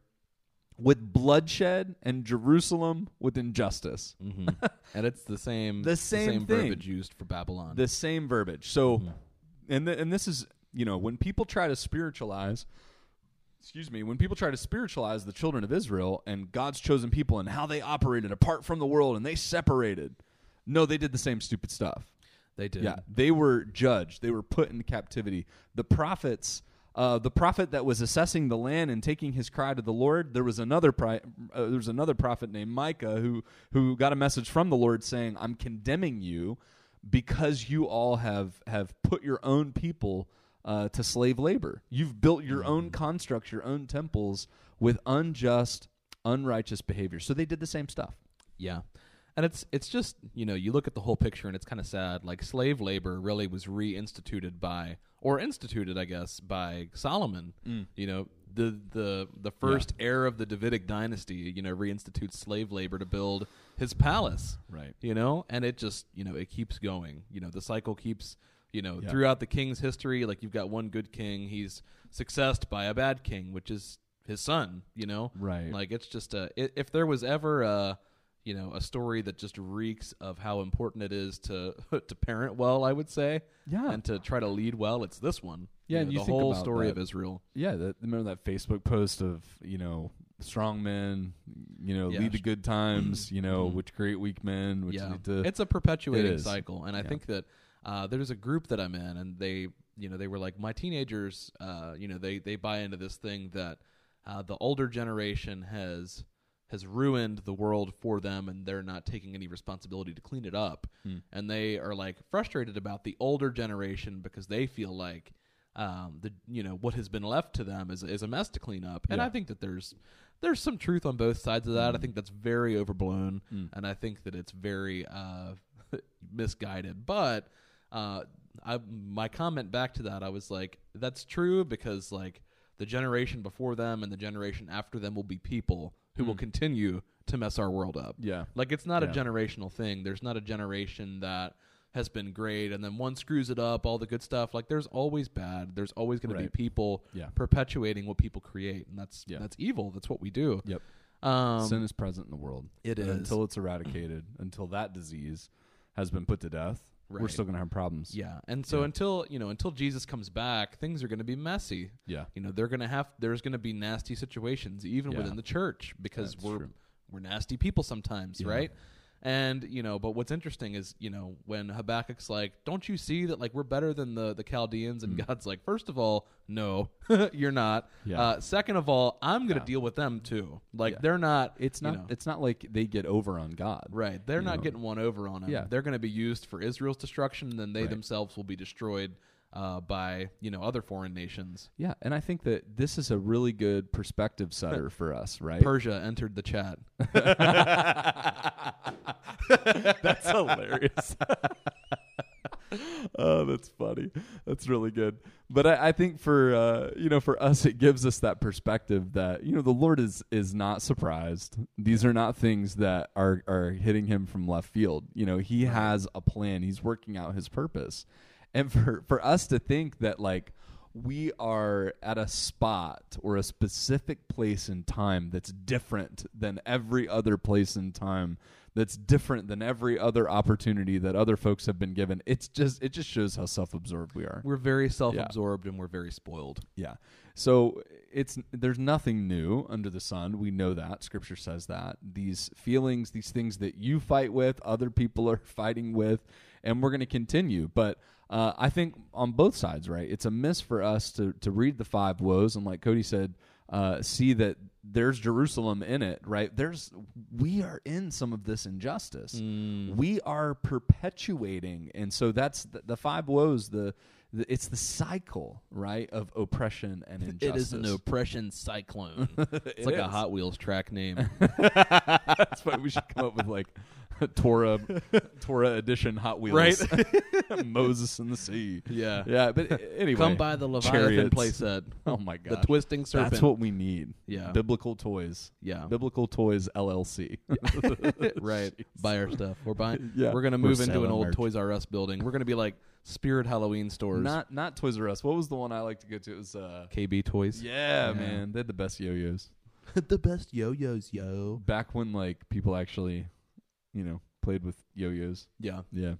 with 0.77 1.13
bloodshed 1.13 1.95
and 2.03 2.25
Jerusalem 2.25 3.07
with 3.19 3.37
injustice. 3.37 4.15
hmm 4.21 4.47
and 4.93 5.05
it's 5.05 5.23
the 5.23 5.37
same, 5.37 5.83
The 5.83 5.95
same 5.95 6.45
thing. 6.45 6.57
verbiage 6.57 6.87
used 6.87 7.13
for 7.13 7.25
Babylon. 7.25 7.75
The 7.75 7.87
same 7.87 8.27
verbiage. 8.27 8.69
So, 8.69 8.99
Mhm. 8.99 9.13
and 9.69 9.85
th- 9.85 9.97
and 9.99 10.11
this 10.11 10.27
is 10.27 10.47
you 10.73 10.85
know 10.85 10.97
when 10.97 11.17
people 11.17 11.45
try 11.45 11.67
to 11.67 11.75
spiritualize. 11.75 12.65
Excuse 13.59 13.91
me. 13.91 14.01
When 14.01 14.17
people 14.17 14.35
try 14.35 14.49
to 14.49 14.57
spiritualize 14.57 15.23
the 15.23 15.31
children 15.31 15.63
of 15.63 15.71
Israel 15.71 16.23
and 16.25 16.51
God's 16.51 16.79
chosen 16.79 17.11
people 17.11 17.37
and 17.39 17.47
how 17.47 17.67
they 17.67 17.79
operated 17.79 18.31
apart 18.31 18.65
from 18.65 18.79
the 18.79 18.87
world 18.87 19.15
and 19.15 19.23
they 19.23 19.35
separated, 19.35 20.15
no, 20.65 20.87
they 20.87 20.97
did 20.97 21.11
the 21.11 21.19
same 21.19 21.39
stupid 21.39 21.69
stuff. 21.69 22.10
They 22.57 22.67
did. 22.67 22.83
Yeah, 22.83 22.97
they 23.07 23.31
were 23.31 23.63
judged. 23.65 24.21
They 24.21 24.31
were 24.31 24.43
put 24.43 24.69
into 24.69 24.83
captivity. 24.83 25.45
The 25.75 25.83
prophets, 25.83 26.61
uh, 26.95 27.17
the 27.19 27.31
prophet 27.31 27.71
that 27.71 27.85
was 27.85 28.01
assessing 28.01 28.49
the 28.49 28.57
land 28.57 28.91
and 28.91 29.01
taking 29.01 29.33
his 29.33 29.49
cry 29.49 29.73
to 29.73 29.81
the 29.81 29.93
Lord, 29.93 30.33
there 30.33 30.43
was 30.43 30.59
another 30.59 30.91
pri- 30.91 31.21
uh, 31.53 31.61
there 31.65 31.77
was 31.77 31.87
another 31.87 32.13
prophet 32.13 32.51
named 32.51 32.71
Micah 32.71 33.19
who 33.19 33.43
who 33.73 33.95
got 33.95 34.13
a 34.13 34.15
message 34.15 34.49
from 34.49 34.69
the 34.69 34.75
Lord 34.75 35.03
saying, 35.03 35.37
"I'm 35.39 35.55
condemning 35.55 36.21
you 36.21 36.57
because 37.07 37.69
you 37.69 37.85
all 37.85 38.17
have 38.17 38.61
have 38.67 38.93
put 39.01 39.23
your 39.23 39.39
own 39.43 39.73
people." 39.73 40.29
Uh, 40.63 40.87
to 40.89 41.03
slave 41.03 41.39
labor, 41.39 41.81
you've 41.89 42.21
built 42.21 42.43
your 42.43 42.63
own 42.63 42.91
constructs, 42.91 43.51
your 43.51 43.63
own 43.63 43.87
temples 43.87 44.47
with 44.79 44.99
unjust, 45.07 45.87
unrighteous 46.23 46.81
behavior. 46.81 47.19
So 47.19 47.33
they 47.33 47.45
did 47.45 47.59
the 47.59 47.65
same 47.65 47.89
stuff. 47.89 48.13
Yeah. 48.59 48.81
And 49.37 49.45
it's 49.45 49.65
it's 49.71 49.87
just, 49.87 50.17
you 50.33 50.45
know, 50.45 50.55
you 50.55 50.71
look 50.71 50.87
at 50.87 50.93
the 50.95 51.01
whole 51.01 51.15
picture 51.15 51.47
and 51.47 51.55
it's 51.55 51.65
kind 51.65 51.79
of 51.79 51.85
sad. 51.85 52.23
Like 52.23 52.43
slave 52.43 52.81
labor 52.81 53.19
really 53.19 53.47
was 53.47 53.65
reinstituted 53.65 54.59
by 54.59 54.97
or 55.21 55.39
instituted, 55.39 55.97
I 55.97 56.05
guess, 56.05 56.39
by 56.39 56.89
Solomon. 56.93 57.53
Mm. 57.67 57.87
You 57.95 58.07
know, 58.07 58.27
the 58.53 58.77
the 58.91 59.27
the 59.41 59.51
first 59.51 59.93
heir 59.99 60.25
of 60.25 60.37
the 60.37 60.45
Davidic 60.45 60.85
dynasty, 60.87 61.35
you 61.55 61.61
know, 61.61 61.75
reinstitutes 61.75 62.33
slave 62.33 62.71
labor 62.71 62.97
to 62.99 63.05
build 63.05 63.47
his 63.77 63.93
palace. 63.93 64.57
Right. 64.69 64.95
You 65.01 65.13
know, 65.13 65.45
and 65.49 65.63
it 65.63 65.77
just, 65.77 66.07
you 66.13 66.23
know, 66.23 66.35
it 66.35 66.49
keeps 66.49 66.77
going. 66.77 67.23
You 67.31 67.39
know, 67.41 67.49
the 67.49 67.61
cycle 67.61 67.95
keeps 67.95 68.35
you 68.73 68.81
know, 68.81 69.01
Yeah. 69.01 69.09
throughout 69.09 69.41
the 69.41 69.45
king's 69.45 69.81
history, 69.81 70.25
like 70.25 70.41
you've 70.41 70.53
got 70.53 70.69
one 70.69 70.87
good 70.87 71.11
king, 71.11 71.49
he's 71.49 71.83
successed 72.09 72.69
by 72.69 72.85
a 72.85 72.93
bad 72.93 73.21
king, 73.21 73.51
which 73.51 73.69
is 73.69 73.97
his 74.25 74.39
son, 74.39 74.83
you 74.95 75.05
know? 75.05 75.31
Right. 75.37 75.69
Like 75.71 75.91
it's 75.91 76.07
just 76.07 76.33
a 76.33 76.49
if 76.55 76.89
there 76.89 77.05
was 77.05 77.21
ever 77.23 77.63
a 77.63 77.99
you 78.43 78.53
know 78.53 78.71
a 78.73 78.81
story 78.81 79.21
that 79.21 79.37
just 79.37 79.57
reeks 79.57 80.13
of 80.19 80.37
how 80.39 80.61
important 80.61 81.03
it 81.03 81.11
is 81.13 81.37
to 81.39 81.75
to 82.07 82.15
parent 82.15 82.55
well, 82.55 82.83
I 82.83 82.91
would 82.93 83.09
say, 83.09 83.41
Yeah. 83.67 83.91
and 83.91 84.03
to 84.05 84.19
try 84.19 84.39
to 84.39 84.47
lead 84.47 84.75
well, 84.75 85.03
it's 85.03 85.19
this 85.19 85.41
one. 85.43 85.67
Yeah, 85.87 85.97
You 85.99 86.03
and 86.03 86.13
you 86.13 86.19
the 86.19 86.25
whole 86.25 86.53
story 86.53 86.87
that. 86.87 86.91
of 86.93 86.97
Israel. 86.97 87.41
Yeah, 87.53 87.75
that, 87.75 87.95
remember 88.01 88.23
that 88.29 88.45
Facebook 88.45 88.83
post 88.83 89.21
of 89.21 89.43
you 89.61 89.77
know 89.77 90.11
strong 90.39 90.81
men, 90.81 91.33
you 91.79 91.95
know, 91.95 92.09
Yeah. 92.09 92.21
lead 92.21 92.31
to 92.31 92.41
good 92.41 92.63
times, 92.63 93.31
you 93.35 93.41
know, 93.41 93.69
Mhm. 93.69 93.73
which 93.73 93.93
create 93.93 94.19
weak 94.19 94.43
men, 94.43 94.85
which 94.87 94.95
yeah, 94.95 95.11
lead 95.11 95.23
to 95.25 95.41
it's 95.43 95.59
a 95.59 95.65
perpetuating 95.65 96.33
It 96.33 96.39
cycle, 96.39 96.85
and 96.85 96.95
I 96.97 97.01
Yeah. 97.01 97.09
think 97.09 97.25
that 97.27 97.45
uh, 97.85 98.07
there's 98.07 98.29
a 98.31 98.35
group 98.35 98.67
that 98.67 98.79
I'm 98.79 98.93
in, 98.95 99.17
and 99.17 99.37
they, 99.39 99.67
you 99.97 100.07
know, 100.09 100.15
they 100.17 100.27
were 100.27 100.37
like 100.39 100.59
my 100.59 100.71
teenagers. 100.73 101.51
Uh, 101.59 101.93
you 101.97 102.07
know, 102.07 102.17
they 102.17 102.37
they 102.39 102.55
buy 102.55 102.79
into 102.79 102.95
this 102.97 103.17
thing 103.17 103.49
that 103.53 103.79
uh, 104.25 104.41
the 104.43 104.55
older 104.57 104.87
generation 104.87 105.63
has 105.63 106.23
has 106.71 106.85
ruined 106.87 107.39
the 107.45 107.53
world 107.53 107.93
for 107.99 108.19
them, 108.19 108.49
and 108.49 108.65
they're 108.65 108.83
not 108.83 109.05
taking 109.05 109.35
any 109.35 109.47
responsibility 109.47 110.13
to 110.13 110.21
clean 110.21 110.45
it 110.45 110.55
up, 110.55 110.87
Hmm. 111.03 111.17
and 111.31 111.49
they 111.49 111.77
are 111.77 111.93
like 111.95 112.17
frustrated 112.29 112.75
about 112.77 113.03
the 113.03 113.15
older 113.19 113.49
generation 113.51 114.19
because 114.21 114.47
they 114.47 114.65
feel 114.67 114.95
like. 114.95 115.33
Um, 115.73 116.17
the 116.19 116.33
you 116.49 116.63
know 116.63 116.75
what 116.75 116.95
has 116.95 117.07
been 117.07 117.23
left 117.23 117.55
to 117.55 117.63
them 117.63 117.91
is 117.91 118.03
is 118.03 118.23
a 118.23 118.27
mess 118.27 118.49
to 118.49 118.59
clean 118.59 118.83
up, 118.83 119.07
and 119.09 119.19
Yeah. 119.19 119.25
I 119.27 119.29
think 119.29 119.47
that 119.47 119.61
there's 119.61 119.95
there's 120.41 120.59
some 120.59 120.77
truth 120.77 121.05
on 121.05 121.15
both 121.15 121.37
sides 121.37 121.65
of 121.65 121.75
that. 121.75 121.95
I 121.95 121.97
Mm. 121.97 122.01
think 122.01 122.15
that's 122.15 122.29
very 122.29 122.75
overblown 122.75 123.41
Mm. 123.53 123.69
and 123.71 123.87
I 123.87 123.93
think 123.93 124.23
that 124.23 124.35
it's 124.35 124.51
very 124.51 125.05
uh, 125.05 125.53
misguided. 126.31 127.05
But 127.05 127.47
uh, 127.91 128.23
I, 128.65 128.79
my 128.89 129.27
comment 129.27 129.71
back 129.71 129.93
to 129.95 130.03
that, 130.03 130.23
I 130.23 130.29
was 130.29 130.51
like, 130.51 130.79
that's 130.95 131.23
true 131.25 131.63
because 131.63 132.11
like 132.11 132.41
the 132.77 132.85
generation 132.85 133.41
before 133.41 133.75
them 133.75 134.03
and 134.03 134.11
the 134.11 134.17
generation 134.17 134.67
after 134.69 134.99
them 134.99 135.15
will 135.15 135.23
be 135.23 135.37
people 135.37 135.93
who 136.17 136.25
will 136.25 136.35
Mm. 136.35 136.39
continue 136.39 137.01
to 137.27 137.37
mess 137.37 137.57
our 137.59 137.69
world 137.71 137.95
up. 137.97 138.15
yeah. 138.19 138.45
Like 138.55 138.71
it's 138.71 138.85
not 138.85 139.03
Yeah. 139.03 139.09
a 139.09 139.13
generational 139.13 139.71
thing. 139.71 140.03
There's 140.03 140.21
not 140.23 140.35
a 140.37 140.41
generation 140.41 141.19
that 141.21 141.55
has 141.93 142.07
been 142.09 142.31
great 142.31 142.71
and 142.71 142.83
then 142.83 142.97
one 142.97 143.15
screws 143.15 143.49
it 143.49 143.59
up, 143.59 143.85
all 143.85 143.97
the 143.97 144.05
good 144.07 144.21
stuff. 144.23 144.53
Like 144.53 144.67
there's 144.67 144.87
always 144.87 145.27
bad. 145.29 145.75
There's 145.75 145.91
always 145.93 146.19
going 146.19 146.35
to 146.35 146.41
be 146.41 146.49
people 146.49 147.05
Yeah. 147.13 147.29
perpetuating 147.35 148.05
what 148.05 148.17
people 148.17 148.41
create, 148.41 148.87
and 148.87 148.97
that's 148.97 149.25
Yeah. 149.27 149.39
that's 149.39 149.55
evil. 149.59 149.91
That's 149.91 150.09
what 150.09 150.21
we 150.21 150.29
do. 150.29 150.61
Yep. 150.65 150.81
Um, 151.23 151.67
Sin 151.67 151.83
is 151.83 151.91
present 151.91 152.25
in 152.25 152.31
the 152.31 152.37
world. 152.37 152.67
it 152.83 152.97
is. 152.97 153.07
until 153.07 153.43
it's 153.43 153.55
eradicated, 153.55 154.25
until 154.39 154.67
that 154.67 154.93
disease 154.93 155.49
has 155.93 156.09
been 156.09 156.25
put 156.25 156.39
to 156.41 156.49
death, 156.49 156.83
we're 157.19 157.27
still 157.27 157.43
going 157.45 157.53
to 157.53 157.59
have 157.59 157.69
problems. 157.69 158.15
Yeah, 158.15 158.39
and 158.47 158.65
so 158.65 158.79
Yeah. 158.79 158.85
until 158.85 159.25
you 159.29 159.39
know 159.39 159.49
until 159.49 159.71
Jesus 159.71 160.05
comes 160.05 160.29
back, 160.29 160.77
things 160.77 161.03
are 161.03 161.07
going 161.07 161.19
to 161.19 161.25
be 161.25 161.35
messy. 161.35 161.91
Yeah. 162.05 162.25
You 162.35 162.41
know, 162.41 162.51
they're 162.51 162.67
going 162.67 162.79
to 162.79 162.87
have 162.87 163.07
there's 163.19 163.41
going 163.41 163.51
to 163.53 163.57
be 163.57 163.73
nasty 163.73 164.15
situations 164.15 164.85
even 164.85 165.11
Yeah. 165.11 165.17
within 165.19 165.35
the 165.35 165.41
church 165.41 165.93
because 166.01 166.33
That's 166.33 166.43
we're 166.45 166.57
true. 166.59 166.69
we're 167.11 167.19
nasty 167.19 167.57
people 167.57 167.83
sometimes, 167.83 168.39
Yeah. 168.39 168.47
right? 168.47 168.71
And 169.23 169.63
you 169.69 169.83
know, 169.83 169.99
but 169.99 170.11
what's 170.11 170.31
interesting 170.31 170.73
is 170.73 170.95
you 170.97 171.11
know 171.11 171.35
when 171.45 171.69
Habakkuk's 171.69 172.27
like, 172.29 172.53
"Don't 172.65 172.89
you 172.89 172.97
see 172.97 173.27
that 173.27 173.39
like 173.39 173.53
we're 173.53 173.61
better 173.63 173.93
than 173.93 174.15
the 174.15 174.33
the 174.33 174.41
Chaldeans?" 174.43 175.03
and 175.03 175.15
Mm. 175.17 175.27
God's 175.27 175.45
like, 175.45 175.63
first 175.63 175.89
of 175.89 175.99
all, 175.99 176.27
no, 176.47 176.89
you're 177.31 177.51
not. 177.51 177.87
Yeah. 178.03 178.19
Uh, 178.19 178.39
second 178.39 178.77
of 178.77 178.89
all, 178.89 179.19
I'm 179.21 179.41
going 179.47 179.59
to 179.59 179.61
Yeah. 179.61 179.65
deal 179.65 179.81
with 179.81 179.95
them 179.95 180.21
too. 180.21 180.59
Like 180.73 180.93
Yeah. 180.93 180.99
they're 181.01 181.17
not. 181.19 181.55
It's 181.59 181.81
you 181.83 181.89
not 181.89 181.97
know, 181.97 182.05
it's 182.09 182.25
not 182.25 182.41
like 182.41 182.65
they 182.71 182.85
get 182.85 183.05
over 183.05 183.37
on 183.37 183.51
God. 183.51 183.85
Right. 183.91 184.25
They're 184.25 184.41
not 184.41 184.57
know. 184.57 184.63
getting 184.63 184.81
one 184.81 184.97
over 184.97 185.27
on 185.27 185.41
them. 185.41 185.51
Yeah. 185.51 185.65
They're 185.69 185.83
going 185.83 185.93
to 185.93 185.99
be 185.99 186.09
used 186.09 186.47
for 186.47 186.59
Israel's 186.59 186.97
destruction, 186.97 187.51
and 187.51 187.59
then 187.59 187.73
they 187.73 187.81
Right. 187.81 187.89
themselves 187.91 188.35
will 188.35 188.43
be 188.43 188.55
destroyed 188.55 189.15
uh, 189.53 189.81
by 189.81 190.29
you 190.39 190.51
know 190.51 190.61
other 190.61 190.81
foreign 190.81 191.13
nations. 191.13 191.69
Yeah, 191.77 191.93
and 192.01 192.13
I 192.13 192.19
think 192.19 192.43
that 192.43 192.77
this 192.77 192.97
is 192.97 193.11
a 193.11 193.17
really 193.17 193.51
good 193.51 193.91
perspective 193.91 194.53
setter 194.53 194.89
for 194.89 195.13
us, 195.13 195.41
right? 195.41 195.61
Persia 195.61 196.01
entered 196.03 196.35
the 196.35 196.41
chat. 196.41 196.79
that's 200.01 200.29
hilarious. 200.29 201.15
oh, 203.19 203.45
that's 203.45 203.69
funny. 203.69 204.11
That's 204.45 204.67
really 204.67 204.91
good. 204.91 205.17
But 205.49 205.67
I, 205.67 205.89
I 205.89 205.91
think 205.91 206.19
for 206.19 206.55
uh, 206.55 206.91
you 206.95 207.09
know 207.09 207.19
for 207.19 207.41
us, 207.41 207.65
it 207.65 207.77
gives 207.77 208.05
us 208.05 208.19
that 208.19 208.39
perspective 208.39 209.13
that 209.13 209.43
you 209.43 209.53
know 209.53 209.61
the 209.61 209.71
Lord 209.71 209.99
is 209.99 210.23
is 210.31 210.53
not 210.53 210.81
surprised. 210.81 211.57
These 211.77 212.05
are 212.05 212.13
not 212.13 212.37
things 212.37 212.75
that 212.75 213.09
are 213.15 213.43
are 213.47 213.71
hitting 213.71 214.07
him 214.07 214.25
from 214.25 214.47
left 214.47 214.69
field. 214.69 215.05
You 215.13 215.25
know, 215.25 215.37
he 215.39 215.65
has 215.65 216.07
a 216.15 216.21
plan. 216.21 216.63
He's 216.63 216.83
working 216.83 217.17
out 217.17 217.35
his 217.35 217.49
purpose, 217.49 218.05
and 218.53 218.71
for 218.71 219.03
for 219.07 219.23
us 219.23 219.47
to 219.47 219.59
think 219.59 219.99
that 219.99 220.19
like 220.19 220.53
we 220.93 221.31
are 221.39 221.93
at 222.03 222.17
a 222.17 222.27
spot 222.27 223.17
or 223.21 223.37
a 223.37 223.43
specific 223.43 224.27
place 224.27 224.67
in 224.67 224.83
time 224.83 225.29
that's 225.31 225.51
different 225.51 226.25
than 226.37 226.59
every 226.65 227.07
other 227.07 227.37
place 227.37 227.75
in 227.75 227.91
time 227.93 228.37
that's 228.73 228.95
different 228.95 229.47
than 229.47 229.61
every 229.61 229.99
other 229.99 230.29
opportunity 230.29 230.97
that 230.97 231.15
other 231.15 231.37
folks 231.37 231.65
have 231.65 231.79
been 231.79 231.93
given 231.93 232.21
it's 232.25 232.47
just 232.47 232.81
it 232.83 232.89
just 232.91 233.09
shows 233.09 233.35
how 233.35 233.45
self-absorbed 233.45 234.15
we 234.15 234.23
are. 234.23 234.41
We're 234.43 234.57
very 234.57 234.89
self-absorbed 234.89 235.65
and 235.65 235.77
we're 235.77 235.87
very 235.87 236.11
spoiled. 236.11 236.59
yeah. 236.75 236.95
So 237.33 237.81
it's 238.11 238.37
there's 238.51 238.77
nothing 238.77 239.27
new 239.27 239.65
under 239.69 239.89
the 239.89 240.01
sun. 240.01 240.37
We 240.37 240.51
know 240.51 240.73
that. 240.73 241.01
Scripture 241.01 241.37
says 241.37 241.67
that. 241.67 241.97
These 242.01 242.49
feelings 242.55 243.11
these 243.11 243.31
things 243.31 243.57
that 243.59 243.75
you 243.75 244.01
fight 244.01 244.33
with 244.33 244.61
other 244.61 244.89
people 244.89 245.29
are 245.29 245.37
fighting 245.43 245.93
with 245.93 246.25
and 246.63 246.81
we're 246.83 246.89
going 246.89 246.99
to 246.99 247.05
continue. 247.05 247.69
But 247.73 247.99
uh, 248.31 248.53
I 248.57 248.69
think 248.69 248.95
on 249.13 249.33
both 249.33 249.55
sides, 249.55 249.89
right? 249.89 250.09
It's 250.09 250.25
a 250.25 250.31
miss 250.31 250.61
for 250.61 250.81
us 250.81 251.11
to 251.13 251.33
to 251.41 251.51
read 251.51 251.77
the 251.77 251.85
five 251.85 252.21
woes 252.21 252.55
and, 252.55 252.65
like 252.65 252.81
Cody 252.81 253.03
said, 253.03 253.35
uh, 253.69 254.01
see 254.01 254.33
that 254.33 254.57
there's 254.83 255.19
Jerusalem 255.19 255.83
in 255.83 256.01
it, 256.01 256.21
right? 256.25 256.55
There's 256.55 256.91
we 257.37 257.61
are 257.61 257.81
in 257.85 258.09
some 258.09 258.33
of 258.33 258.45
this 258.45 258.65
injustice. 258.65 259.35
Mm. 259.35 259.95
We 259.95 260.21
are 260.21 260.55
perpetuating, 260.55 261.91
and 261.93 262.11
so 262.11 262.31
that's 262.31 262.63
the, 262.63 262.81
the 262.85 262.97
five 262.97 263.27
woes. 263.27 263.69
The, 263.69 263.93
the 264.33 264.51
it's 264.51 264.67
the 264.67 264.77
cycle, 264.77 265.61
right, 265.69 266.09
of 266.11 266.31
oppression 266.35 267.03
and 267.07 267.21
injustice. 267.21 267.41
It 267.49 267.55
is 267.57 267.73
an 267.73 267.85
oppression 267.85 268.49
cyclone. 268.51 269.27
it's 269.37 269.79
It 269.79 269.85
like 269.85 269.95
a. 269.95 270.07
Hot 270.07 270.31
Wheels 270.31 270.57
track 270.57 270.91
name. 270.91 271.29
That's 271.39 272.65
why 272.65 272.77
we 272.77 272.89
should 272.89 273.07
come 273.15 273.25
up 273.25 273.35
with 273.35 273.47
like 273.47 273.67
Torah 274.35 274.79
Torah 275.39 275.73
edition 275.73 276.15
Hot 276.17 276.39
Wheels, 276.39 276.55
right? 276.91 277.65
Moses 277.65 278.19
in 278.19 278.29
the 278.29 278.37
sea. 278.37 278.81
yeah. 278.89 279.23
Yeah, 279.25 279.51
but 279.51 279.79
anyway, 279.97 280.17
Come 280.19 280.35
by 280.35 280.55
the 280.55 280.67
Leviathan 280.67 281.01
chariots. 281.01 281.35
playset. 281.35 281.83
Oh 282.05 282.17
my 282.17 282.37
god, 282.37 282.61
The 282.61 282.65
twisting 282.65 283.05
serpent. 283.05 283.31
that's 283.31 283.41
what 283.41 283.59
we 283.59 283.71
need. 283.71 284.13
Yeah. 284.27 284.51
Biblical 284.51 284.95
toys, 284.95 285.51
yeah. 285.61 285.85
Biblical 285.85 286.27
Toys 286.27 286.67
LLC. 286.75 287.37
right. 288.41 288.73
Buy 289.01 289.17
our 289.17 289.31
stuff. 289.31 289.57
We're 289.65 289.73
buying. 289.73 290.11
Yeah. 290.15 290.33
We're 290.33 290.41
gonna 290.41 290.57
We're 290.57 290.69
move 290.69 290.81
into 290.81 291.03
an 291.03 291.11
old 291.11 291.27
merch. 291.27 291.35
Toys 291.35 291.55
R 291.55 291.71
Us 291.71 291.85
building. 291.85 292.23
We're 292.23 292.31
gonna 292.31 292.45
be 292.45 292.55
like 292.55 292.75
Spirit 293.03 293.45
Halloween 293.47 293.89
stores. 293.89 294.23
Not 294.23 294.53
not 294.53 294.75
Toys 294.77 294.99
R 294.99 295.09
Us. 295.09 295.23
What 295.23 295.35
was 295.35 295.47
the 295.47 295.55
one 295.55 295.71
I 295.71 295.81
like 295.81 295.99
to 296.01 296.07
go 296.07 296.17
to? 296.17 296.33
It 296.33 296.37
was 296.37 296.55
uh, 296.55 296.87
KB 296.93 297.23
Toys. 297.23 297.61
yeah, 297.61 298.07
Yeah. 298.09 298.13
man, 298.13 298.51
they 298.51 298.59
had 298.59 298.67
the 298.67 298.73
best 298.73 298.99
yo-yos 298.99 299.49
the 300.07 300.17
best 300.17 300.53
yo-yos, 300.53 301.09
yo. 301.11 301.61
back 301.65 301.93
when 301.93 302.13
like 302.13 302.47
people 302.49 302.75
actually, 302.77 303.25
you 303.93 304.03
know, 304.03 304.21
played 304.41 304.63
with 304.63 304.83
yo-yos. 304.95 305.47
Yeah. 305.59 305.81
Yeah, 305.91 306.15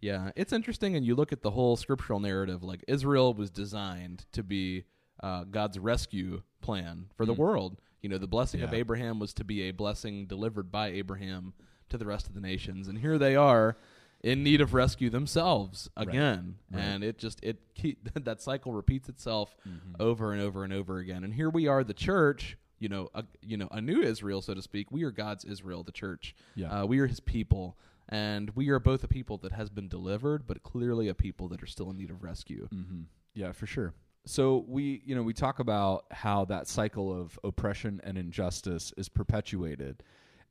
Yeah, 0.00 0.30
it's 0.36 0.52
interesting, 0.52 0.94
and 0.96 1.04
you 1.04 1.14
look 1.14 1.32
at 1.32 1.42
the 1.42 1.50
whole 1.50 1.76
scriptural 1.76 2.20
narrative. 2.20 2.62
Like 2.62 2.84
Israel 2.88 3.34
was 3.34 3.50
designed 3.50 4.26
to 4.32 4.42
be 4.42 4.84
uh, 5.20 5.44
God's 5.44 5.78
rescue 5.78 6.42
plan 6.60 7.06
for 7.16 7.26
the 7.26 7.34
Mm. 7.34 7.38
world. 7.38 7.80
You 8.02 8.08
know, 8.08 8.18
the 8.18 8.28
blessing 8.28 8.62
of 8.62 8.72
Abraham 8.72 9.18
was 9.18 9.34
to 9.34 9.44
be 9.44 9.62
a 9.62 9.72
blessing 9.72 10.26
delivered 10.26 10.70
by 10.70 10.88
Abraham 10.88 11.52
to 11.88 11.98
the 11.98 12.06
rest 12.06 12.28
of 12.28 12.34
the 12.34 12.40
nations, 12.40 12.86
and 12.86 12.98
here 12.98 13.18
they 13.18 13.34
are 13.34 13.76
in 14.22 14.44
need 14.44 14.60
of 14.60 14.74
rescue 14.74 15.10
themselves 15.10 15.88
again. 15.96 16.58
Right. 16.70 16.80
And 16.80 17.02
it 17.04 17.18
just 17.18 17.42
it 17.42 17.58
keep, 17.74 18.08
that 18.14 18.40
cycle 18.40 18.72
repeats 18.72 19.08
itself 19.08 19.56
Mhm. 19.68 19.96
over 20.00 20.32
and 20.32 20.40
over 20.40 20.62
and 20.62 20.72
over 20.72 20.98
again. 20.98 21.24
And 21.24 21.34
here 21.34 21.50
we 21.50 21.66
are, 21.66 21.82
the 21.82 21.94
church. 21.94 22.56
You 22.78 22.88
know, 22.88 23.08
a, 23.14 23.24
you 23.42 23.56
know, 23.56 23.68
a 23.70 23.80
new 23.80 24.00
Israel, 24.02 24.40
so 24.42 24.54
to 24.54 24.62
speak. 24.62 24.90
We 24.92 25.02
are 25.04 25.10
God's 25.10 25.44
Israel, 25.44 25.82
the 25.82 25.92
church. 25.92 26.34
yeah. 26.54 26.82
Uh, 26.82 26.86
we 26.86 26.98
are 27.00 27.06
his 27.06 27.20
people, 27.20 27.76
and 28.08 28.50
we 28.54 28.68
are 28.68 28.78
both 28.78 29.02
a 29.04 29.08
people 29.08 29.36
that 29.38 29.52
has 29.52 29.68
been 29.70 29.88
delivered, 29.88 30.46
but 30.46 30.62
clearly 30.62 31.08
a 31.08 31.14
people 31.14 31.48
that 31.48 31.62
are 31.62 31.66
still 31.66 31.90
in 31.90 31.96
need 31.98 32.10
of 32.10 32.22
rescue. 32.22 32.68
Mm-hmm. 32.72 33.02
Yeah, 33.34 33.52
for 33.52 33.66
sure. 33.66 33.94
So 34.26 34.64
we, 34.68 35.02
you 35.06 35.14
know, 35.14 35.22
we 35.22 35.32
talk 35.32 35.58
about 35.58 36.04
how 36.10 36.44
that 36.46 36.68
cycle 36.68 37.18
of 37.18 37.38
oppression 37.44 38.00
and 38.04 38.18
injustice 38.18 38.92
is 38.96 39.08
perpetuated, 39.08 40.02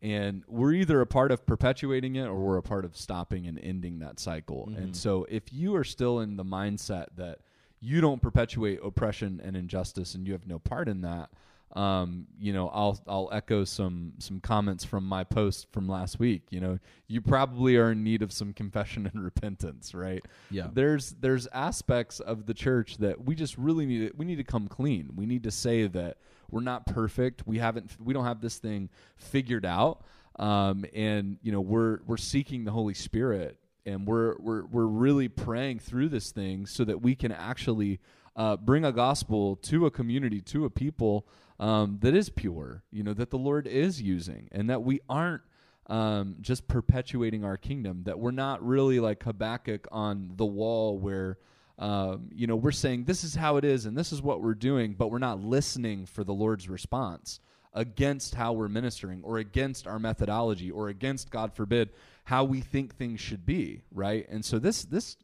and 0.02 0.44
we're 0.48 0.74
either 0.74 1.02
a 1.02 1.08
part 1.08 1.32
of 1.32 1.46
perpetuating 1.46 2.16
it 2.16 2.26
or 2.26 2.36
we're 2.36 2.58
a 2.58 2.62
part 2.64 2.86
of 2.86 2.96
stopping 2.98 3.48
and 3.48 3.60
ending 3.60 4.00
that 4.00 4.20
cycle. 4.20 4.68
Mhm. 4.72 4.78
And 4.78 4.96
so, 4.96 5.26
if 5.30 5.52
you 5.54 5.76
are 5.76 5.84
still 5.84 6.20
in 6.20 6.38
the 6.38 6.44
mindset 6.46 7.08
that 7.18 7.40
you 7.80 8.02
don't 8.02 8.22
perpetuate 8.22 8.80
oppression 8.84 9.40
and 9.44 9.56
injustice 9.56 10.16
and 10.16 10.26
you 10.26 10.34
have 10.34 10.48
no 10.48 10.58
part 10.60 10.88
in 10.90 11.02
that, 11.02 11.30
um, 11.76 12.28
you 12.40 12.54
know, 12.54 12.70
I'll 12.70 13.00
I'll 13.08 13.30
echo 13.32 13.64
some 13.64 14.14
some 14.20 14.40
comments 14.40 14.84
from 14.84 15.04
my 15.04 15.24
post 15.24 15.68
from 15.72 15.88
last 15.88 16.20
week. 16.20 16.44
You 16.50 16.62
know, 16.62 16.80
you 17.08 17.22
probably 17.22 17.76
are 17.76 17.92
in 17.92 18.04
need 18.04 18.22
of 18.22 18.32
some 18.32 18.54
confession 18.54 19.06
and 19.14 19.24
repentance, 19.24 19.94
right? 19.94 20.24
Yeah. 20.50 20.68
there's 20.72 21.12
there's 21.20 21.48
aspects 21.48 22.20
of 22.20 22.46
the 22.46 22.54
church 22.54 22.98
that 22.98 23.24
we 23.24 23.36
just 23.36 23.58
really 23.58 23.86
need 23.86 24.10
to, 24.10 24.18
we 24.18 24.26
need 24.26 24.38
to 24.38 24.44
come 24.44 24.68
clean. 24.68 25.12
We 25.16 25.26
need 25.26 25.44
to 25.44 25.52
say 25.52 25.88
that 25.88 26.18
we're 26.50 26.62
not 26.62 26.86
perfect. 26.86 27.46
We 27.46 27.58
haven't 27.58 27.92
we 28.00 28.14
don't 28.14 28.26
have 28.26 28.42
this 28.42 28.58
thing 28.58 28.90
figured 29.18 29.66
out. 29.66 30.04
Um, 30.40 30.86
and 30.94 31.38
you 31.42 31.52
know 31.52 31.62
we're 31.62 32.00
we're 32.06 32.18
seeking 32.18 32.64
the 32.64 32.72
Holy 32.72 32.94
Spirit 32.94 33.58
and 33.86 34.06
we're 34.06 34.36
we're 34.40 34.66
we're 34.66 34.86
really 34.86 35.28
praying 35.28 35.80
through 35.80 36.10
this 36.10 36.32
thing 36.32 36.66
so 36.66 36.84
that 36.84 37.02
we 37.02 37.16
can 37.16 37.32
actually 37.32 38.00
uh, 38.36 38.56
bring 38.56 38.86
a 38.86 38.92
gospel 38.92 39.56
to 39.56 39.86
a 39.86 39.92
community 39.92 40.42
to 40.42 40.66
a 40.66 40.70
people 40.70 41.26
um, 41.60 41.98
that 42.02 42.16
is 42.16 42.30
pure, 42.30 42.84
you 42.92 43.04
know, 43.04 43.14
that 43.14 43.30
the 43.30 43.38
Lord 43.38 43.68
is 43.68 44.02
using, 44.02 44.48
and 44.52 44.70
that 44.70 44.84
we 44.84 45.00
aren't 45.10 45.42
um, 45.88 46.38
just 46.42 46.68
perpetuating 46.68 47.44
our 47.44 47.58
kingdom, 47.58 48.04
that 48.04 48.20
we're 48.20 48.32
not 48.32 48.66
really 48.66 49.00
like 49.00 49.24
Habakkuk 49.24 49.88
on 49.92 50.32
the 50.36 50.46
wall 50.46 50.98
where. 50.98 51.38
Um, 51.80 52.30
you 52.34 52.48
know, 52.48 52.56
we're 52.56 52.72
saying 52.72 53.04
this 53.04 53.24
is 53.24 53.36
how 53.36 53.58
it 53.58 53.64
is 53.64 53.86
and 53.86 53.96
this 53.96 54.12
is 54.12 54.20
what 54.20 54.42
we're 54.42 54.56
doing, 54.56 54.96
but 54.96 55.12
we're 55.12 55.20
not 55.20 55.42
listening 55.42 56.08
for 56.08 56.24
the 56.24 56.34
Lord's 56.34 56.68
response 56.68 57.40
against 57.78 58.34
how 58.34 58.54
we're 58.54 58.68
ministering 58.68 59.22
or 59.24 59.38
against 59.38 59.86
our 59.86 60.00
methodology 60.00 60.72
or 60.72 60.90
against, 60.90 61.30
God 61.30 61.54
forbid, 61.54 61.90
how 62.24 62.44
we 62.44 62.60
think 62.60 62.96
things 62.96 63.22
should 63.22 63.46
be, 63.46 63.84
right? 63.92 64.28
And 64.30 64.44
so 64.44 64.58
this 64.58 64.84
this 64.86 65.16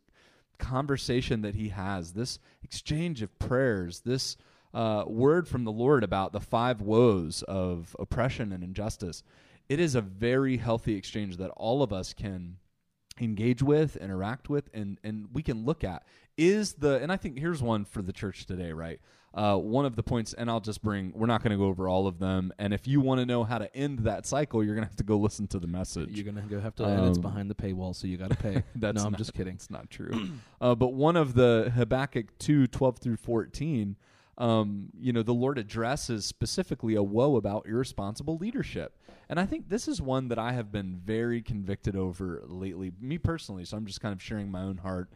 conversation 0.60 1.42
that 1.42 1.56
he 1.56 1.70
has, 1.70 2.14
this 2.14 2.40
exchange 2.64 3.22
of 3.22 3.38
prayers, 3.40 4.02
this 4.02 4.38
uh, 4.74 5.04
word 5.08 5.48
from 5.48 5.64
the 5.64 5.72
Lord 5.72 6.04
about 6.04 6.34
the 6.34 6.40
five 6.40 6.82
woes 6.82 7.44
of 7.44 7.96
oppression 8.00 8.52
and 8.52 8.64
injustice, 8.64 9.24
it 9.70 9.80
is 9.80 9.96
a 9.96 10.02
very 10.02 10.58
healthy 10.58 10.96
exchange 10.96 11.38
that 11.38 11.50
all 11.52 11.84
of 11.84 11.94
us 11.94 12.14
can 12.14 12.58
engage 13.22 13.62
with, 13.62 13.96
interact 13.98 14.50
with, 14.50 14.70
and 14.74 15.00
and 15.04 15.28
we 15.34 15.44
can 15.44 15.66
look 15.66 15.84
at 15.84 16.04
is 16.38 16.74
the 16.74 16.96
and 17.02 17.12
I 17.12 17.18
think 17.18 17.38
here's 17.38 17.62
one 17.62 17.86
for 17.86 18.02
the 18.02 18.12
church 18.14 18.46
today, 18.46 18.72
right? 18.74 19.00
Uh, 19.36 19.58
one 19.58 19.84
of 19.84 19.96
the 19.96 20.04
points, 20.04 20.34
and 20.34 20.48
I'll 20.48 20.60
just 20.60 20.84
bring. 20.84 21.12
We're 21.16 21.26
not 21.26 21.42
going 21.42 21.52
to 21.54 21.58
go 21.58 21.66
over 21.66 21.88
all 21.88 22.06
of 22.06 22.20
them. 22.20 22.54
And 22.60 22.72
if 22.72 22.88
you 22.88 23.02
want 23.02 23.20
to 23.20 23.26
know 23.26 23.44
how 23.44 23.58
to 23.58 23.76
end 23.76 24.00
that 24.00 24.28
cycle, 24.28 24.64
you're 24.64 24.76
going 24.76 24.86
to 24.86 24.90
have 24.90 24.96
to 24.98 25.04
go 25.04 25.18
listen 25.18 25.48
to 25.48 25.60
the 25.60 25.66
message. 25.66 26.12
You're 26.12 26.32
gonna 26.32 26.46
go 26.48 26.60
have 26.60 26.76
to, 26.76 26.84
and 26.84 27.08
it's 27.08 27.18
Um, 27.18 27.24
behind 27.24 27.50
the 27.50 27.56
paywall, 27.56 27.96
so 27.96 28.06
you 28.06 28.18
got 28.18 28.30
to 28.30 28.36
pay. 28.36 28.64
That's 28.76 28.98
no, 29.00 29.06
I'm 29.06 29.14
not- 29.14 29.18
just 29.18 29.34
kidding. 29.34 29.56
It's 29.56 29.72
not 29.72 29.90
true. 29.90 30.12
uh, 30.62 30.76
but 30.76 30.94
one 30.94 31.16
of 31.16 31.34
the 31.34 31.72
Habakkuk 31.76 32.38
2, 32.38 32.68
12 32.68 32.98
through 33.00 33.18
14, 33.18 33.96
um, 34.38 34.90
you 35.00 35.14
know, 35.14 35.24
the 35.24 35.34
Lord 35.34 35.58
addresses 35.58 36.26
specifically 36.26 36.96
a 36.96 37.04
woe 37.04 37.36
about 37.36 37.68
irresponsible 37.68 38.38
leadership. 38.38 38.98
And 39.30 39.40
I 39.40 39.46
think 39.46 39.70
this 39.70 39.88
is 39.88 40.02
one 40.02 40.28
that 40.30 40.40
I 40.40 40.54
have 40.54 40.72
been 40.72 41.00
very 41.04 41.42
convicted 41.42 41.96
over 41.96 42.44
lately, 42.46 42.92
me 43.00 43.18
personally. 43.18 43.66
So 43.66 43.78
I'm 43.78 43.86
just 43.86 44.02
kind 44.02 44.14
of 44.14 44.22
sharing 44.22 44.52
my 44.52 44.62
own 44.62 44.78
heart. 44.78 45.10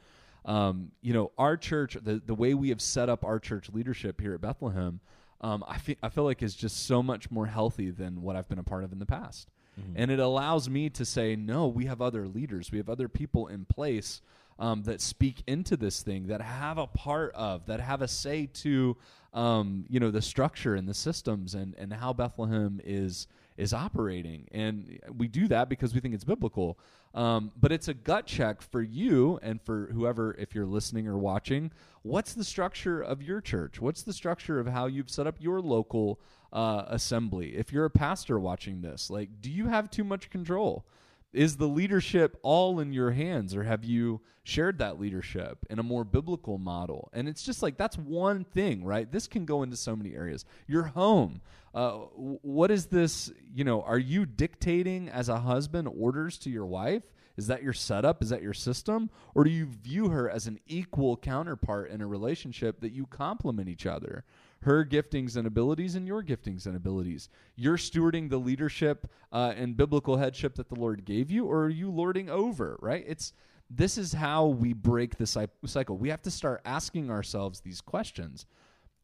Um, 0.45 0.91
you 1.01 1.13
know, 1.13 1.31
our 1.37 1.57
church, 1.57 1.97
the, 2.01 2.21
the 2.25 2.35
way 2.35 2.53
we 2.53 2.69
have 2.69 2.81
set 2.81 3.09
up 3.09 3.25
our 3.25 3.39
church 3.39 3.69
leadership 3.73 4.21
here 4.21 4.33
at 4.33 4.41
Bethlehem, 4.41 5.01
um, 5.41 5.63
I, 5.67 5.77
feel, 5.77 5.95
I 6.01 6.09
feel 6.09 6.23
like 6.23 6.41
is 6.41 6.55
just 6.55 6.85
so 6.85 7.03
much 7.03 7.29
more 7.29 7.47
healthy 7.47 7.91
than 7.91 8.21
what 8.21 8.35
I've 8.35 8.47
been 8.47 8.59
a 8.59 8.63
part 8.63 8.83
of 8.83 8.91
in 8.91 8.99
the 8.99 9.05
past. 9.05 9.49
And 9.95 10.09
it 10.09 10.19
allows 10.19 10.67
me 10.69 10.89
to 10.89 11.05
say, 11.05 11.35
no, 11.35 11.67
we 11.67 11.85
have 11.85 12.01
other 12.01 12.27
leaders, 12.27 12.71
we 12.71 12.79
have 12.79 12.89
other 12.89 13.07
people 13.07 13.45
in 13.47 13.65
place 13.65 14.21
um, 14.59 14.83
that 14.83 15.01
speak 15.01 15.43
into 15.47 15.77
this 15.77 16.01
thing, 16.01 16.27
that 16.27 16.41
have 16.41 16.77
a 16.77 16.87
part 16.87 17.33
of, 17.33 17.65
that 17.67 17.79
have 17.79 18.01
a 18.01 18.07
say 18.07 18.47
to, 18.47 18.97
um, 19.33 19.85
you 19.89 19.99
know, 19.99 20.11
the 20.11 20.21
structure 20.21 20.75
and 20.75 20.87
the 20.87 20.93
systems 20.93 21.55
and, 21.55 21.75
and 21.77 21.93
how 21.93 22.13
Bethlehem 22.13 22.81
is 22.83 23.27
is 23.57 23.73
operating. 23.73 24.47
And 24.51 24.99
we 25.17 25.27
do 25.27 25.47
that 25.47 25.67
because 25.67 25.93
we 25.93 25.99
think 25.99 26.13
it's 26.13 26.23
biblical. 26.23 26.77
Um, 27.15 27.51
but 27.59 27.71
it's 27.71 27.87
a 27.87 27.93
gut 27.95 28.27
check 28.27 28.61
for 28.61 28.81
you 28.81 29.39
and 29.41 29.59
for 29.59 29.89
whoever, 29.91 30.35
if 30.37 30.53
you're 30.53 30.67
listening 30.67 31.07
or 31.07 31.17
watching, 31.17 31.71
what's 32.03 32.33
the 32.33 32.43
structure 32.43 33.01
of 33.01 33.23
your 33.23 33.41
church? 33.41 33.81
What's 33.81 34.03
the 34.03 34.13
structure 34.13 34.59
of 34.59 34.67
how 34.67 34.85
you've 34.85 35.09
set 35.09 35.25
up 35.25 35.37
your 35.39 35.59
local 35.59 36.19
uh, 36.53 36.83
assembly? 36.87 37.55
If 37.55 37.73
you're 37.73 37.85
a 37.85 37.89
pastor 37.89 38.39
watching 38.39 38.81
this, 38.81 39.09
like, 39.09 39.29
do 39.41 39.49
you 39.49 39.67
have 39.67 39.89
too 39.89 40.03
much 40.03 40.29
control? 40.29 40.85
Is 41.33 41.57
the 41.57 41.67
leadership 41.67 42.37
all 42.41 42.79
in 42.79 42.93
your 42.93 43.11
hands, 43.11 43.55
or 43.55 43.63
have 43.63 43.83
you 43.83 44.21
shared 44.43 44.79
that 44.79 44.99
leadership 44.99 45.65
in 45.69 45.77
a 45.77 45.83
more 45.83 46.03
biblical 46.03 46.57
model? 46.57 47.09
And 47.13 47.27
it's 47.27 47.43
just 47.43 47.61
like 47.61 47.77
that's 47.77 47.97
one 47.97 48.45
thing, 48.45 48.85
right? 48.85 49.11
This 49.11 49.27
can 49.27 49.45
go 49.45 49.63
into 49.63 49.75
so 49.75 49.95
many 49.95 50.15
areas. 50.15 50.45
Your 50.67 50.83
home. 50.83 51.41
Uh, 51.73 51.91
what 52.17 52.71
is 52.71 52.87
this? 52.87 53.31
You 53.53 53.65
know, 53.65 53.81
are 53.81 53.99
you 53.99 54.25
dictating 54.25 55.09
as 55.09 55.29
a 55.29 55.39
husband 55.39 55.87
orders 55.87 56.37
to 56.39 56.49
your 56.49 56.65
wife? 56.65 57.03
Is 57.35 57.47
that 57.47 57.61
your 57.61 57.73
setup? 57.73 58.23
Is 58.23 58.29
that 58.29 58.41
your 58.41 58.53
system? 58.53 59.11
Or 59.35 59.43
do 59.43 59.51
you 59.51 59.65
view 59.65 60.09
her 60.09 60.29
as 60.29 60.47
an 60.47 60.59
equal 60.65 61.17
counterpart 61.17 61.91
in 61.91 62.01
a 62.01 62.07
relationship 62.07 62.79
that 62.81 62.93
you 62.93 63.05
complement 63.05 63.69
each 63.69 63.85
other? 63.85 64.25
Her 64.61 64.85
giftings 64.85 65.37
and 65.37 65.47
abilities 65.47 65.95
and 65.95 66.07
your 66.07 66.23
giftings 66.23 66.65
and 66.65 66.75
abilities. 66.75 67.29
You're 67.55 67.77
stewarding 67.77 68.29
the 68.29 68.37
leadership 68.37 69.09
uh, 69.31 69.53
and 69.55 69.77
biblical 69.77 70.17
headship 70.17 70.55
that 70.55 70.69
the 70.69 70.79
Lord 70.79 71.05
gave 71.05 71.29
you, 71.29 71.45
or 71.45 71.63
are 71.63 71.69
you 71.69 71.91
lording 71.91 72.29
over, 72.29 72.77
right? 72.81 73.03
It's 73.07 73.33
this 73.69 73.97
is 73.97 74.13
how 74.13 74.47
we 74.47 74.73
break 74.73 75.17
the 75.17 75.27
cycle. 75.65 75.97
We 75.97 76.09
have 76.09 76.21
to 76.23 76.31
start 76.31 76.61
asking 76.65 77.11
ourselves 77.11 77.59
these 77.59 77.81
questions. 77.81 78.45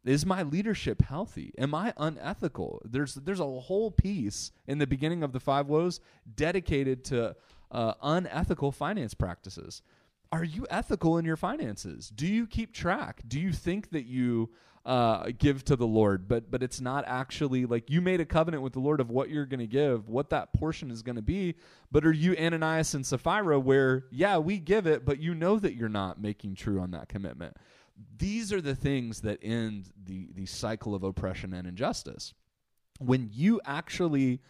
Is 0.05 0.25
my 0.25 0.43
leadership 0.43 1.01
healthy? 1.01 1.53
Am 1.57 1.73
I 1.73 1.93
unethical? 1.97 2.81
There's 2.83 3.15
there's 3.15 3.39
a 3.39 3.45
whole 3.45 3.91
piece 3.91 4.51
in 4.67 4.77
the 4.77 4.87
beginning 4.87 5.23
of 5.23 5.31
the 5.31 5.39
five 5.39 5.67
woes 5.67 6.01
dedicated 6.35 7.05
to 7.05 7.35
uh, 7.71 7.93
unethical 8.01 8.71
finance 8.71 9.13
practices. 9.13 9.81
Are 10.31 10.43
you 10.43 10.65
ethical 10.69 11.17
in 11.19 11.25
your 11.25 11.37
finances? 11.37 12.09
Do 12.09 12.27
you 12.27 12.47
keep 12.47 12.73
track? 12.73 13.21
Do 13.27 13.39
you 13.39 13.53
think 13.53 13.91
that 13.91 14.05
you 14.05 14.49
uh, 14.85 15.31
give 15.37 15.63
to 15.65 15.75
the 15.75 15.87
Lord, 15.87 16.27
but 16.27 16.51
but 16.51 16.61
it's 16.61 16.81
not 16.81 17.05
actually 17.07 17.65
like 17.65 17.89
you 17.89 18.01
made 18.01 18.19
a 18.19 18.25
covenant 18.25 18.63
with 18.63 18.73
the 18.73 18.79
Lord 18.79 18.99
of 18.99 19.09
what 19.09 19.29
you're 19.29 19.45
going 19.45 19.61
to 19.61 19.67
give, 19.67 20.09
what 20.09 20.29
that 20.31 20.51
portion 20.53 20.91
is 20.91 21.01
going 21.01 21.15
to 21.15 21.21
be. 21.21 21.55
But 21.91 22.05
are 22.05 22.11
you 22.11 22.35
Ananias 22.35 22.93
and 22.93 23.05
Sapphira, 23.05 23.59
where 23.59 24.05
yeah 24.11 24.37
we 24.37 24.57
give 24.57 24.85
it, 24.85 25.05
but 25.05 25.19
you 25.19 25.35
know 25.35 25.57
that 25.57 25.75
you're 25.75 25.87
not 25.87 26.21
making 26.21 26.55
true 26.55 26.81
on 26.81 26.91
that 26.91 27.07
commitment? 27.07 27.55
These 28.17 28.51
are 28.51 28.59
the 28.59 28.75
things 28.75 29.21
that 29.21 29.39
end 29.41 29.89
the 30.03 30.29
the 30.33 30.45
cycle 30.45 30.93
of 30.95 31.03
oppression 31.03 31.53
and 31.53 31.65
injustice. 31.65 32.33
When 32.99 33.29
you 33.31 33.61
actually 33.63 34.41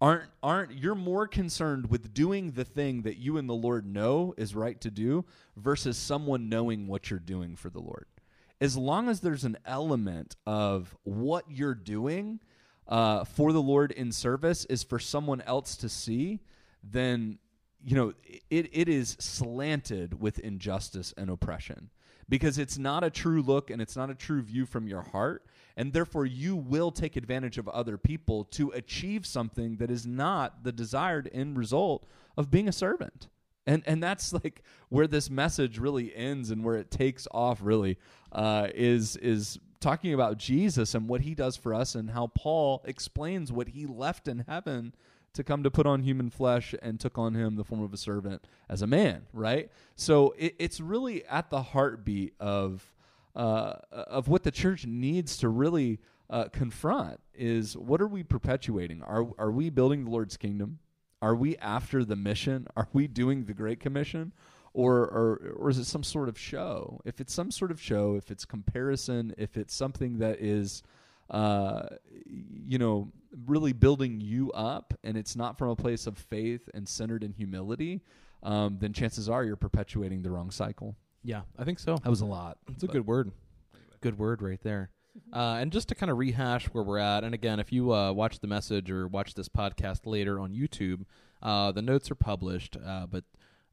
aren't 0.00 0.30
aren't 0.42 0.72
you're 0.72 0.94
more 0.94 1.26
concerned 1.26 1.90
with 1.90 2.14
doing 2.14 2.52
the 2.52 2.64
thing 2.64 3.02
that 3.02 3.18
you 3.18 3.38
and 3.38 3.48
the 3.48 3.54
Lord 3.54 3.86
know 3.86 4.34
is 4.38 4.54
right 4.54 4.80
to 4.80 4.90
do 4.90 5.24
versus 5.56 5.98
someone 5.98 6.48
knowing 6.48 6.86
what 6.86 7.10
you're 7.10 7.18
doing 7.18 7.56
for 7.56 7.70
the 7.70 7.80
Lord. 7.80 8.06
As 8.60 8.76
long 8.76 9.08
as 9.08 9.20
there's 9.20 9.44
an 9.44 9.56
element 9.64 10.36
of 10.46 10.94
what 11.04 11.44
you're 11.48 11.74
doing 11.74 12.40
uh, 12.86 13.24
for 13.24 13.52
the 13.52 13.62
Lord 13.62 13.92
in 13.92 14.12
service 14.12 14.64
is 14.66 14.82
for 14.82 14.98
someone 14.98 15.40
else 15.42 15.76
to 15.76 15.88
see, 15.88 16.40
then 16.82 17.38
you 17.82 17.96
know 17.96 18.12
it 18.50 18.68
it 18.72 18.88
is 18.88 19.16
slanted 19.18 20.20
with 20.20 20.38
injustice 20.40 21.14
and 21.16 21.30
oppression. 21.30 21.90
Because 22.28 22.58
it's 22.58 22.78
not 22.78 23.02
a 23.02 23.10
true 23.10 23.42
look 23.42 23.70
and 23.70 23.82
it's 23.82 23.96
not 23.96 24.08
a 24.08 24.14
true 24.14 24.40
view 24.40 24.64
from 24.64 24.86
your 24.86 25.02
heart 25.02 25.44
and 25.76 25.92
therefore 25.92 26.26
you 26.26 26.56
will 26.56 26.90
take 26.90 27.16
advantage 27.16 27.58
of 27.58 27.68
other 27.68 27.96
people 27.96 28.44
to 28.44 28.70
achieve 28.70 29.24
something 29.24 29.76
that 29.76 29.90
is 29.90 30.06
not 30.06 30.62
the 30.62 30.72
desired 30.72 31.30
end 31.32 31.56
result 31.56 32.06
of 32.36 32.50
being 32.50 32.68
a 32.68 32.72
servant. 32.72 33.28
And 33.66 33.82
and 33.86 34.02
that's 34.02 34.32
like 34.32 34.62
where 34.88 35.06
this 35.06 35.30
message 35.30 35.78
really 35.78 36.14
ends 36.14 36.50
and 36.50 36.64
where 36.64 36.76
it 36.76 36.90
takes 36.90 37.26
off 37.32 37.60
really 37.62 37.98
uh, 38.32 38.68
is 38.74 39.16
is 39.16 39.58
talking 39.80 40.12
about 40.12 40.36
Jesus 40.36 40.94
and 40.94 41.08
what 41.08 41.22
he 41.22 41.34
does 41.34 41.56
for 41.56 41.74
us 41.74 41.94
and 41.94 42.10
how 42.10 42.26
Paul 42.28 42.82
explains 42.84 43.50
what 43.50 43.68
he 43.68 43.86
left 43.86 44.28
in 44.28 44.44
heaven 44.46 44.94
to 45.32 45.44
come 45.44 45.62
to 45.62 45.70
put 45.70 45.86
on 45.86 46.02
human 46.02 46.28
flesh 46.28 46.74
and 46.82 46.98
took 46.98 47.16
on 47.16 47.34
him 47.34 47.56
the 47.56 47.64
form 47.64 47.82
of 47.82 47.92
a 47.92 47.96
servant 47.96 48.44
as 48.68 48.82
a 48.82 48.86
man, 48.86 49.26
right? 49.32 49.70
So 49.96 50.34
it, 50.36 50.54
it's 50.58 50.80
really 50.80 51.24
at 51.26 51.50
the 51.50 51.62
heartbeat 51.62 52.34
of 52.40 52.94
uh, 53.36 53.74
of 53.92 54.26
what 54.28 54.42
the 54.42 54.50
church 54.50 54.86
needs 54.86 55.36
to 55.38 55.48
really 55.48 56.00
uh, 56.28 56.44
confront 56.52 57.20
is 57.34 57.76
what 57.76 58.00
are 58.00 58.08
we 58.08 58.22
perpetuating? 58.22 59.02
Are 59.02 59.26
are 59.38 59.50
we 59.50 59.70
building 59.70 60.04
the 60.04 60.10
Lord's 60.10 60.36
kingdom? 60.36 60.78
Are 61.22 61.34
we 61.34 61.56
after 61.58 62.04
the 62.04 62.16
mission? 62.16 62.66
Are 62.76 62.88
we 62.92 63.06
doing 63.06 63.44
the 63.44 63.54
Great 63.54 63.78
Commission? 63.78 64.32
Or, 64.72 64.98
or 64.98 65.54
or 65.56 65.70
is 65.70 65.78
it 65.78 65.86
some 65.86 66.04
sort 66.04 66.28
of 66.28 66.38
show? 66.38 67.00
If 67.04 67.20
it's 67.20 67.32
some 67.34 67.50
sort 67.50 67.72
of 67.72 67.80
show, 67.80 68.14
if 68.14 68.30
it's 68.30 68.44
comparison, 68.44 69.34
if 69.36 69.56
it's 69.56 69.74
something 69.74 70.18
that 70.18 70.40
is 70.40 70.84
uh, 71.30 71.86
you 72.26 72.78
know, 72.78 73.12
really 73.46 73.72
building 73.72 74.20
you 74.20 74.50
up 74.52 74.94
and 75.04 75.16
it's 75.16 75.36
not 75.36 75.56
from 75.56 75.68
a 75.68 75.76
place 75.76 76.06
of 76.06 76.18
faith 76.18 76.68
and 76.74 76.88
centered 76.88 77.22
in 77.22 77.32
humility, 77.32 78.02
um, 78.42 78.78
then 78.80 78.92
chances 78.92 79.28
are 79.28 79.44
you're 79.44 79.56
perpetuating 79.56 80.22
the 80.22 80.30
wrong 80.30 80.50
cycle. 80.50 80.96
Yeah, 81.22 81.42
I 81.58 81.64
think 81.64 81.78
so. 81.78 81.96
That 81.96 82.10
was 82.10 82.20
a 82.20 82.26
lot. 82.26 82.58
It's 82.68 82.82
a 82.82 82.88
good 82.88 83.06
word. 83.06 83.30
Good 84.00 84.18
word 84.18 84.42
right 84.42 84.60
there. 84.62 84.90
Uh, 85.32 85.58
and 85.60 85.70
just 85.70 85.88
to 85.88 85.94
kind 85.94 86.10
of 86.10 86.18
rehash 86.18 86.66
where 86.66 86.82
we're 86.82 86.98
at, 86.98 87.24
and 87.24 87.34
again, 87.34 87.60
if 87.60 87.72
you 87.72 87.92
uh, 87.92 88.12
watch 88.12 88.40
the 88.40 88.46
message 88.46 88.90
or 88.90 89.06
watch 89.06 89.34
this 89.34 89.48
podcast 89.48 90.06
later 90.06 90.40
on 90.40 90.52
YouTube, 90.52 91.04
uh, 91.42 91.70
the 91.72 91.82
notes 91.82 92.10
are 92.10 92.16
published. 92.16 92.76
Uh, 92.84 93.06
but 93.06 93.24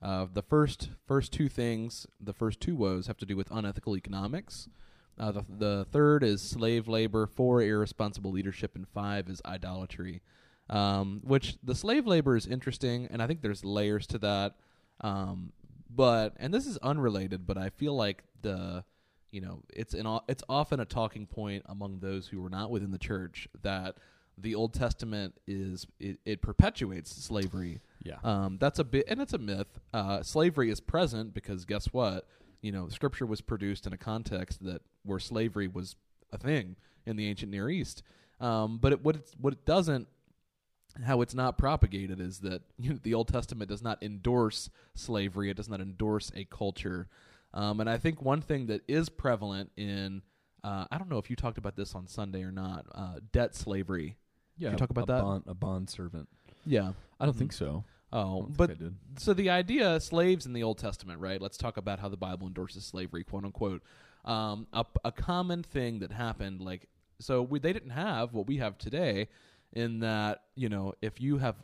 uh, 0.01 0.27
the 0.31 0.41
first 0.41 0.89
first 1.07 1.31
two 1.33 1.49
things, 1.49 2.07
the 2.19 2.33
first 2.33 2.60
two 2.60 2.75
woes, 2.75 3.07
have 3.07 3.17
to 3.17 3.25
do 3.25 3.36
with 3.36 3.49
unethical 3.51 3.95
economics. 3.95 4.69
Uh, 5.19 5.31
the, 5.31 5.45
the 5.49 5.88
third 5.91 6.23
is 6.23 6.41
slave 6.41 6.88
labor. 6.88 7.25
Four, 7.25 7.62
irresponsible 7.62 8.31
leadership, 8.31 8.75
and 8.75 8.88
five 8.88 9.29
is 9.29 9.41
idolatry. 9.45 10.21
Um, 10.69 11.21
which 11.23 11.57
the 11.63 11.75
slave 11.75 12.05
labor 12.05 12.36
is 12.36 12.45
interesting, 12.45 13.07
and 13.10 13.21
I 13.21 13.27
think 13.27 13.41
there's 13.41 13.63
layers 13.63 14.05
to 14.07 14.17
that. 14.19 14.55
Um, 15.01 15.53
but 15.89 16.33
and 16.38 16.53
this 16.53 16.67
is 16.67 16.77
unrelated, 16.77 17.47
but 17.47 17.57
I 17.57 17.69
feel 17.69 17.95
like 17.95 18.23
the 18.41 18.83
you 19.31 19.41
know, 19.41 19.63
it's 19.73 19.93
an 19.93 20.19
it's 20.27 20.43
often 20.47 20.79
a 20.79 20.86
talking 20.86 21.25
point 21.25 21.63
among 21.67 21.99
those 21.99 22.27
who 22.27 22.43
are 22.45 22.49
not 22.49 22.69
within 22.69 22.91
the 22.91 22.97
church 22.97 23.47
that 23.62 23.97
the 24.38 24.55
Old 24.55 24.73
Testament 24.73 25.36
is 25.47 25.88
it, 25.99 26.19
it 26.25 26.41
perpetuates 26.41 27.12
slavery. 27.12 27.81
Yeah. 28.03 28.17
Um, 28.23 28.57
that's 28.60 28.79
a 28.79 28.83
bit, 28.83 29.05
and 29.07 29.21
it's 29.21 29.33
a 29.33 29.38
myth. 29.38 29.79
Uh, 29.93 30.23
slavery 30.23 30.69
is 30.69 30.79
present 30.79 31.33
because 31.33 31.65
guess 31.65 31.88
what? 31.88 32.27
You 32.62 32.71
know, 32.71 32.89
Scripture 32.89 33.25
was 33.25 33.41
produced 33.41 33.86
in 33.86 33.93
a 33.93 33.97
context 33.97 34.63
that 34.63 34.81
where 35.03 35.19
slavery 35.19 35.67
was 35.67 35.95
a 36.31 36.38
thing 36.38 36.75
in 37.05 37.15
the 37.15 37.27
ancient 37.27 37.51
Near 37.51 37.69
East. 37.69 38.03
Um, 38.39 38.77
but 38.77 38.93
it, 38.93 39.03
what 39.03 39.15
it's, 39.15 39.31
what 39.39 39.53
it 39.53 39.65
doesn't, 39.65 40.07
how 41.05 41.21
it's 41.21 41.33
not 41.33 41.57
propagated 41.57 42.19
is 42.19 42.39
that 42.39 42.62
you 42.79 42.91
know, 42.91 42.99
the 43.01 43.13
Old 43.13 43.27
Testament 43.27 43.69
does 43.69 43.81
not 43.81 44.01
endorse 44.03 44.69
slavery. 44.95 45.49
It 45.49 45.57
does 45.57 45.69
not 45.69 45.81
endorse 45.81 46.31
a 46.36 46.45
culture. 46.45 47.07
Um, 47.53 47.79
and 47.79 47.89
I 47.89 47.97
think 47.97 48.21
one 48.21 48.41
thing 48.41 48.67
that 48.67 48.81
is 48.88 49.10
prevalent 49.10 49.71
in, 49.77 50.21
uh, 50.63 50.86
I 50.91 50.97
don't 50.97 51.10
know 51.10 51.17
if 51.17 51.29
you 51.29 51.36
talked 51.36 51.57
about 51.57 51.75
this 51.75 51.95
on 51.95 52.07
Sunday 52.07 52.43
or 52.43 52.51
not, 52.51 52.86
uh, 52.93 53.19
debt 53.31 53.55
slavery. 53.55 54.17
yeah. 54.57 54.71
you 54.71 54.77
talk 54.77 54.89
about 54.89 55.05
a 55.05 55.13
that? 55.13 55.21
Bond, 55.21 55.43
a 55.47 55.53
bond 55.53 55.89
servant. 55.89 56.27
Yeah. 56.67 56.91
I 57.19 57.25
don't 57.25 57.36
think 57.36 57.53
so. 57.53 57.84
Oh, 58.13 58.43
think 58.43 58.58
but 58.58 58.71
I 58.71 58.73
did. 58.75 58.95
so 59.17 59.34
the 59.34 59.49
idea 59.49 59.99
slaves 59.99 60.45
in 60.45 60.53
the 60.53 60.63
Old 60.63 60.77
Testament, 60.77 61.19
right? 61.19 61.41
Let's 61.41 61.58
talk 61.58 61.77
about 61.77 61.99
how 61.99 62.10
the 62.10 62.17
Bible 62.17 62.47
endorses 62.47 62.86
slavery, 62.86 63.23
quote 63.23 63.43
unquote. 63.43 63.84
Um, 64.23 64.67
a, 64.73 64.86
a 65.03 65.12
common 65.12 65.63
thing 65.63 65.99
that 65.99 66.12
happened, 66.12 66.62
like 66.62 66.88
so, 67.19 67.41
we, 67.41 67.60
they 67.60 67.73
didn't 67.73 67.91
have 67.91 68.34
what 68.34 68.47
we 68.47 68.58
have 68.58 68.77
today, 68.77 69.27
in 69.73 69.99
that 69.99 70.43
you 70.56 70.69
know 70.69 70.93
if 71.01 71.19
you 71.19 71.38
have 71.39 71.56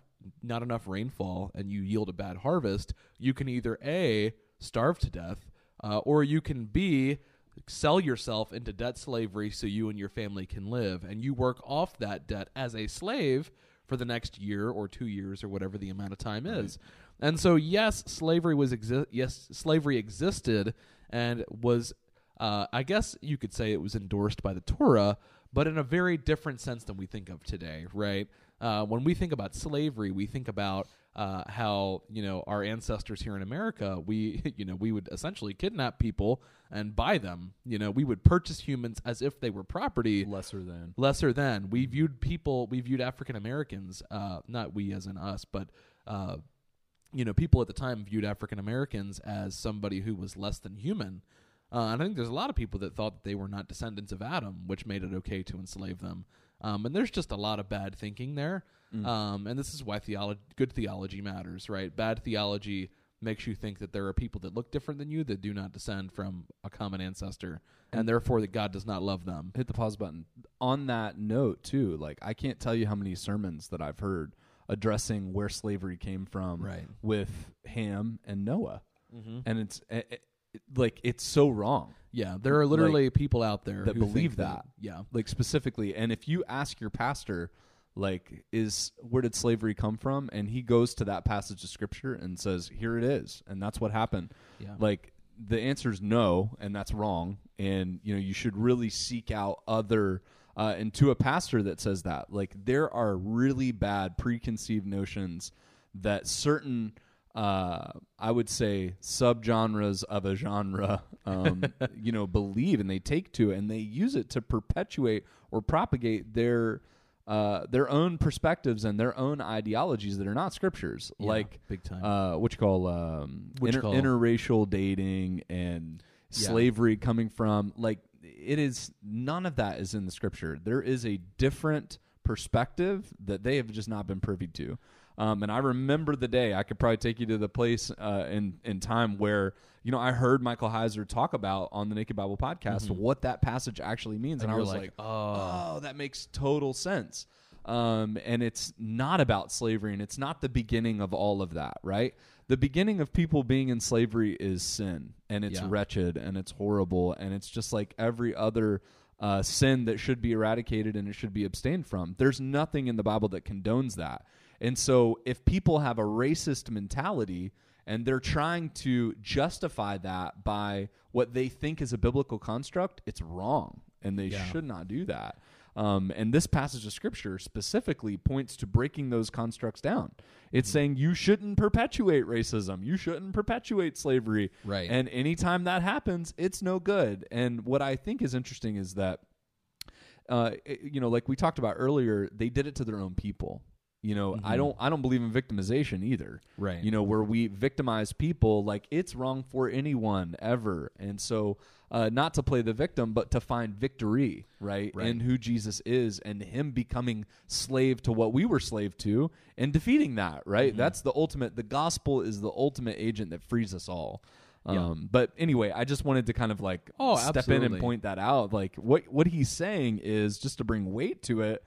not 0.41 0.63
enough 0.63 0.87
rainfall 0.87 1.51
and 1.55 1.71
you 1.71 1.81
yield 1.81 2.09
a 2.09 2.13
bad 2.13 2.37
harvest, 2.37 2.93
you 3.19 3.33
can 3.33 3.47
either 3.47 3.77
a 3.83 4.33
starve 4.59 4.99
to 4.99 5.09
death, 5.09 5.49
uh, 5.83 5.99
or 5.99 6.23
you 6.23 6.41
can 6.41 6.65
b 6.65 7.19
sell 7.67 7.99
yourself 7.99 8.51
into 8.51 8.73
debt 8.73 8.97
slavery 8.97 9.49
so 9.49 9.67
you 9.67 9.87
and 9.87 9.99
your 9.99 10.09
family 10.09 10.45
can 10.45 10.69
live, 10.69 11.03
and 11.03 11.23
you 11.23 11.33
work 11.33 11.61
off 11.63 11.97
that 11.99 12.27
debt 12.27 12.49
as 12.55 12.75
a 12.75 12.87
slave 12.87 13.51
for 13.85 13.97
the 13.97 14.05
next 14.05 14.39
year 14.39 14.69
or 14.69 14.87
two 14.87 15.07
years 15.07 15.43
or 15.43 15.49
whatever 15.49 15.77
the 15.77 15.89
amount 15.89 16.11
of 16.11 16.17
time 16.17 16.45
is. 16.45 16.77
And 17.19 17.39
so, 17.39 17.55
yes, 17.55 18.03
slavery 18.07 18.55
was 18.55 18.73
exi- 18.73 19.05
yes, 19.11 19.47
slavery 19.51 19.97
existed 19.97 20.73
and 21.09 21.45
was, 21.49 21.93
uh, 22.39 22.65
I 22.73 22.83
guess 22.83 23.15
you 23.21 23.37
could 23.37 23.53
say 23.53 23.71
it 23.71 23.81
was 23.81 23.95
endorsed 23.95 24.41
by 24.41 24.53
the 24.53 24.61
Torah, 24.61 25.17
but 25.51 25.67
in 25.67 25.77
a 25.77 25.83
very 25.83 26.17
different 26.17 26.59
sense 26.59 26.83
than 26.83 26.97
we 26.97 27.05
think 27.05 27.29
of 27.29 27.43
today, 27.43 27.85
right? 27.93 28.27
Uh, 28.59 28.85
when 28.85 29.03
we 29.03 29.13
think 29.13 29.31
about 29.31 29.53
slavery, 29.53 30.11
we 30.11 30.25
think 30.25 30.47
about 30.47 30.87
uh, 31.15 31.43
how 31.47 32.01
you 32.09 32.23
know 32.23 32.43
our 32.47 32.63
ancestors 32.63 33.21
here 33.21 33.35
in 33.35 33.41
America, 33.41 33.99
we 34.03 34.41
you 34.57 34.65
know 34.65 34.75
we 34.75 34.91
would 34.91 35.09
essentially 35.11 35.53
kidnap 35.53 35.99
people 35.99 36.41
and 36.71 36.95
buy 36.95 37.17
them. 37.17 37.53
You 37.65 37.77
know, 37.77 37.91
we 37.91 38.03
would 38.03 38.23
purchase 38.23 38.61
humans 38.61 38.99
as 39.05 39.21
if 39.21 39.39
they 39.39 39.49
were 39.49 39.63
property. 39.63 40.25
Lesser 40.25 40.63
than. 40.63 40.93
lesser 40.97 41.31
than. 41.31 41.69
We 41.69 41.85
viewed 41.85 42.19
people 42.19 42.67
we 42.67 42.81
viewed 42.81 43.01
african 43.01 43.35
americans 43.35 44.01
uh 44.09 44.39
not 44.47 44.73
we 44.73 44.91
as 44.93 45.05
in 45.05 45.17
us 45.17 45.45
but 45.45 45.69
uh 46.07 46.37
you 47.13 47.23
know 47.25 47.33
people 47.33 47.61
at 47.61 47.67
the 47.67 47.73
time 47.73 48.05
viewed 48.05 48.25
african 48.25 48.59
americans 48.59 49.19
as 49.19 49.55
somebody 49.55 50.01
who 50.01 50.15
was 50.15 50.35
less 50.35 50.59
than 50.59 50.77
human. 50.77 51.21
Uh, 51.71 51.87
and 51.87 52.01
i 52.01 52.05
think 52.05 52.15
there's 52.15 52.27
a 52.29 52.33
lot 52.33 52.49
of 52.49 52.55
people 52.55 52.79
that 52.79 52.95
thought 52.95 53.13
that 53.13 53.23
they 53.27 53.35
were 53.35 53.47
not 53.47 53.67
descendants 53.67 54.11
of 54.11 54.21
adam 54.21 54.67
which 54.67 54.85
made 54.85 55.03
it 55.03 55.13
okay 55.13 55.43
to 55.43 55.57
enslave 55.57 55.99
them. 55.99 56.25
Um, 56.61 56.85
and 56.85 56.95
there's 56.95 57.11
just 57.11 57.31
a 57.31 57.35
lot 57.35 57.59
of 57.59 57.67
bad 57.67 57.95
thinking 57.95 58.35
there 58.35 58.63
um, 59.05 59.47
and 59.47 59.57
this 59.57 59.73
is 59.73 59.83
why 59.83 59.99
theology 59.99 60.39
good 60.55 60.71
theology 60.71 61.21
matters 61.21 61.69
right 61.69 61.95
bad 61.95 62.23
theology 62.23 62.89
makes 63.21 63.47
you 63.47 63.55
think 63.55 63.79
that 63.79 63.93
there 63.93 64.05
are 64.05 64.13
people 64.13 64.39
that 64.41 64.53
look 64.53 64.69
different 64.71 64.97
than 64.99 65.09
you 65.09 65.23
that 65.23 65.39
do 65.41 65.53
not 65.53 65.71
descend 65.71 66.11
from 66.11 66.45
a 66.63 66.69
common 66.69 66.99
ancestor 67.01 67.61
and 67.93 68.07
therefore 68.07 68.41
that 68.41 68.51
god 68.51 68.71
does 68.71 68.85
not 68.85 69.01
love 69.01 69.25
them 69.25 69.51
hit 69.55 69.67
the 69.67 69.73
pause 69.73 69.95
button. 69.95 70.25
On 70.59 70.87
that 70.87 71.17
note, 71.17 71.61
too, 71.63 71.97
like 71.97 72.17
I 72.21 72.33
can't 72.33 72.59
tell 72.59 72.73
you 72.73 72.87
how 72.87 72.95
many 72.95 73.15
sermons 73.15 73.67
that 73.69 73.81
I've 73.81 73.99
heard 73.99 74.33
addressing 74.69 75.33
where 75.33 75.49
slavery 75.49 75.97
came 75.97 76.25
from 76.25 76.61
Right. 76.61 76.87
with 77.01 77.51
Ham 77.65 78.19
and 78.25 78.45
Noah. 78.45 78.81
mm-hmm. 79.13 79.39
And 79.45 79.59
it's 79.59 79.81
eh, 79.89 80.01
eh, 80.11 80.15
like 80.75 80.99
it's 81.03 81.23
so 81.23 81.49
wrong. 81.49 81.93
Yeah, 82.11 82.37
there 82.41 82.59
are 82.59 82.65
literally 82.65 83.09
people 83.09 83.41
out 83.43 83.65
there 83.65 83.83
that 83.85 83.97
believe 83.97 84.35
that. 84.37 84.65
Yeah, 84.79 85.01
Like 85.11 85.27
specifically, 85.27 85.95
and 85.95 86.11
if 86.11 86.27
you 86.27 86.43
ask 86.47 86.79
your 86.79 86.89
pastor 86.91 87.51
like 87.95 88.43
is 88.51 88.91
where 88.97 89.21
did 89.21 89.35
slavery 89.35 89.73
come 89.73 89.97
from? 89.97 90.29
And 90.33 90.49
he 90.49 90.61
goes 90.61 90.93
to 90.95 91.05
that 91.05 91.25
passage 91.25 91.63
of 91.63 91.69
scripture 91.69 92.13
and 92.13 92.39
says 92.39 92.71
here 92.73 92.97
it 92.97 93.03
is. 93.03 93.43
And 93.47 93.61
that's 93.61 93.79
what 93.79 93.91
happened. 93.91 94.31
Yeah, 94.59 94.75
like 94.79 95.13
the 95.47 95.59
answer 95.59 95.89
is 95.89 96.01
no 96.01 96.55
and 96.59 96.75
that's 96.75 96.93
wrong. 96.93 97.37
And 97.59 97.99
you 98.03 98.13
know 98.13 98.19
you 98.19 98.33
should 98.33 98.57
really 98.57 98.89
seek 98.89 99.31
out 99.31 99.61
other 99.67 100.21
uh, 100.55 100.75
and 100.77 100.93
to 100.95 101.11
a 101.11 101.15
pastor 101.15 101.63
that 101.63 101.79
says 101.79 102.03
that 102.03 102.31
like 102.31 102.53
there 102.65 102.91
are 102.93 103.15
really 103.15 103.71
bad 103.71 104.17
preconceived 104.17 104.85
notions 104.85 105.51
that 105.95 106.27
certain 106.27 106.93
uh, 107.35 107.91
I 108.19 108.31
would 108.31 108.47
say 108.47 108.93
subgenres 109.01 110.03
of 110.03 110.25
a 110.25 110.35
genre, 110.35 111.03
um, 111.25 111.63
you 111.95 112.11
know, 112.11 112.27
believe 112.27 112.79
and 112.79 112.89
they 112.89 112.99
take 112.99 113.31
to 113.33 113.51
and 113.51 113.69
they 113.69 113.77
use 113.77 114.15
it 114.15 114.29
to 114.31 114.41
perpetuate 114.41 115.25
or 115.49 115.61
propagate 115.61 116.33
their 116.33 116.81
uh, 117.27 117.65
their 117.69 117.89
own 117.89 118.17
perspectives 118.17 118.83
and 118.85 118.99
their 118.99 119.17
own 119.17 119.39
ideologies 119.39 120.17
that 120.17 120.27
are 120.27 120.33
not 120.33 120.53
scriptures, 120.53 121.11
Yeah, 121.19 121.27
like 121.27 121.59
big 121.67 121.81
time. 121.83 122.03
uh, 122.03 122.37
what 122.37 122.51
you 122.51 122.57
call 122.57 122.87
um, 122.87 123.51
What 123.59 123.73
you 123.73 123.79
inter- 123.79 123.81
call- 123.81 123.93
interracial 123.93 124.69
dating 124.69 125.43
and 125.49 126.03
Yeah. 126.31 126.47
slavery 126.49 126.97
coming 126.97 127.29
from 127.29 127.73
like 127.77 127.99
it 128.23 128.59
is 128.59 128.91
none 129.03 129.45
of 129.45 129.55
that 129.57 129.79
is 129.79 129.93
in 129.93 130.05
the 130.05 130.11
scripture. 130.11 130.57
There 130.61 130.81
is 130.81 131.05
a 131.05 131.17
different 131.37 131.97
perspective 132.23 133.13
that 133.25 133.43
they 133.43 133.57
have 133.57 133.71
just 133.71 133.87
not 133.87 134.07
been 134.07 134.19
privy 134.19 134.47
to. 134.47 134.77
Um, 135.17 135.43
and 135.43 135.51
I 135.51 135.59
remember 135.59 136.15
the 136.15 136.27
day 136.27 136.53
I 136.55 136.63
could 136.63 136.79
probably 136.79 136.97
take 136.97 137.19
you 137.19 137.25
to 137.27 137.37
the 137.37 137.47
place 137.49 137.91
uh, 137.91 138.27
in 138.29 138.59
in 138.65 138.79
time 138.79 139.17
where 139.17 139.53
you 139.83 139.91
know 139.91 139.99
I 139.99 140.11
heard 140.11 140.41
Michael 140.41 140.69
Heiser 140.69 141.07
talk 141.07 141.33
about 141.33 141.69
on 141.71 141.89
the 141.89 141.95
Naked 141.95 142.15
Bible 142.15 142.37
podcast 142.37 142.89
what 142.89 143.21
that 143.21 143.41
passage 143.41 143.79
actually 143.79 144.17
means, 144.17 144.41
Mm-hmm. 144.41 144.51
And 144.51 144.51
and, 144.51 144.57
I 144.57 144.59
was 144.59 144.69
like, 144.69 144.81
like, 144.81 144.93
"Oh." 144.99 145.75
oh, 145.75 145.79
that 145.81 145.95
makes 145.95 146.27
total 146.31 146.73
sense. 146.73 147.27
Um, 147.65 148.17
and 148.25 148.43
it's 148.43 148.73
not 148.77 149.21
about 149.21 149.51
slavery, 149.51 149.93
and 149.93 150.01
it's 150.01 150.17
not 150.17 150.41
the 150.41 150.49
beginning 150.49 150.99
of 150.99 151.13
all 151.13 151.41
of 151.41 151.53
that, 151.53 151.77
right? 151.81 152.13
The 152.49 152.57
beginning 152.57 152.99
of 152.99 153.13
people 153.13 153.43
being 153.43 153.69
in 153.69 153.79
slavery 153.79 154.33
is 154.37 154.63
sin, 154.63 155.13
and 155.29 155.45
it's 155.45 155.61
Yeah. 155.61 155.67
wretched, 155.69 156.17
and 156.17 156.35
it's 156.37 156.51
horrible, 156.51 157.13
and 157.13 157.33
it's 157.33 157.49
just 157.49 157.71
like 157.71 157.93
every 157.97 158.35
other 158.35 158.81
uh, 159.19 159.41
sin 159.41 159.85
that 159.85 159.97
should 159.97 160.21
be 160.21 160.33
eradicated 160.33 160.97
and 160.97 161.07
it 161.07 161.13
should 161.13 161.33
be 161.33 161.45
abstained 161.45 161.87
from. 161.87 162.15
There's 162.17 162.41
nothing 162.41 162.87
in 162.87 162.97
the 162.97 163.03
Bible 163.03 163.29
that 163.29 163.45
condones 163.45 163.95
that. 163.95 164.25
And 164.59 164.77
so, 164.77 165.19
if 165.25 165.45
people 165.45 165.79
have 165.79 165.97
a 165.97 166.03
racist 166.03 166.69
mentality 166.69 167.53
and 167.85 168.05
they're 168.05 168.19
trying 168.19 168.69
to 168.69 169.13
justify 169.21 169.97
that 169.99 170.43
by 170.43 170.89
what 171.11 171.33
they 171.33 171.47
think 171.49 171.81
is 171.81 171.93
a 171.93 171.97
biblical 171.97 172.39
construct, 172.39 173.01
it's 173.05 173.21
wrong, 173.21 173.81
and 174.01 174.17
they 174.17 174.27
Yeah. 174.27 174.43
should 174.45 174.63
not 174.63 174.87
do 174.87 175.05
that. 175.05 175.37
Um, 175.75 176.11
and 176.15 176.31
this 176.31 176.45
passage 176.45 176.85
of 176.85 176.93
scripture 176.93 177.39
specifically 177.39 178.15
points 178.15 178.55
to 178.57 178.67
breaking 178.67 179.09
those 179.09 179.31
constructs 179.31 179.81
down. 179.81 180.11
It's 180.51 180.69
Mm-hmm. 180.69 180.73
saying 180.73 180.95
you 180.97 181.13
shouldn't 181.15 181.57
perpetuate 181.57 182.25
racism, 182.25 182.83
you 182.85 182.95
shouldn't 182.95 183.33
perpetuate 183.33 183.97
slavery, 183.97 184.51
Right. 184.63 184.87
And 184.89 185.09
anytime 185.09 185.63
that 185.63 185.81
happens, 185.81 186.33
it's 186.37 186.61
no 186.61 186.79
good. 186.79 187.25
And 187.31 187.65
what 187.65 187.81
I 187.81 187.95
think 187.95 188.21
is 188.21 188.35
interesting 188.35 188.75
is 188.75 188.93
that 188.95 189.21
uh, 190.29 190.51
it- 190.63 190.79
you 190.83 191.01
know, 191.01 191.09
like 191.09 191.27
we 191.27 191.35
talked 191.35 191.59
about 191.59 191.75
earlier, 191.77 192.29
they 192.31 192.49
did 192.49 192.65
it 192.65 192.75
to 192.75 192.85
their 192.85 192.97
own 192.99 193.13
people. 193.13 193.61
You 194.03 194.15
know, 194.15 194.37
I 194.43 194.57
don't, 194.57 194.75
I 194.79 194.89
don't 194.89 195.01
believe 195.01 195.21
in 195.21 195.31
victimization 195.31 196.03
either. 196.03 196.41
Mm-hmm. 196.55 196.63
Right. 196.63 196.83
You 196.83 196.91
know, 196.91 197.01
where 197.03 197.23
we 197.23 197.47
victimize 197.47 198.11
people, 198.13 198.63
like 198.63 198.85
it's 198.91 199.15
wrong 199.15 199.43
for 199.49 199.69
anyone 199.69 200.35
ever. 200.39 200.91
And 200.99 201.19
so, 201.19 201.57
uh, 201.89 202.09
not 202.11 202.33
to 202.33 202.43
play 202.43 202.61
the 202.61 202.73
victim, 202.73 203.13
but 203.13 203.31
to 203.31 203.39
find 203.39 203.73
victory, 203.75 204.45
right, 204.59 204.91
Right. 204.95 205.07
in 205.07 205.19
who 205.19 205.37
Jesus 205.37 205.79
is 205.85 206.19
and 206.19 206.41
Him 206.41 206.71
becoming 206.71 207.25
slave 207.47 208.01
to 208.03 208.11
what 208.11 208.33
we 208.33 208.45
were 208.45 208.59
slave 208.59 208.97
to 208.99 209.29
and 209.57 209.71
defeating 209.71 210.15
that, 210.15 210.41
right. 210.45 210.71
Mm-hmm. 210.71 210.77
That's 210.79 211.01
the 211.01 211.13
ultimate. 211.15 211.55
The 211.55 211.63
gospel 211.63 212.21
is 212.21 212.41
the 212.41 212.49
ultimate 212.49 212.95
agent 212.99 213.29
that 213.29 213.41
frees 213.43 213.73
us 213.73 213.87
all. 213.87 214.21
Yeah. 214.67 214.85
Um, 214.85 215.07
but 215.11 215.31
anyway, 215.37 215.71
I 215.71 215.83
just 215.83 216.03
wanted 216.03 216.25
to 216.27 216.33
kind 216.33 216.51
of 216.51 216.61
like 216.61 216.89
Oh, 216.99 217.15
step 217.17 217.47
in 217.49 217.63
and 217.63 217.79
point 217.79 218.03
that 218.03 218.17
out. 218.17 218.53
Like 218.53 218.75
what 218.77 219.03
what 219.09 219.27
he's 219.27 219.49
saying 219.49 219.99
is 220.03 220.39
just 220.39 220.57
to 220.59 220.63
bring 220.63 220.93
weight 220.93 221.21
to 221.23 221.41
it 221.41 221.63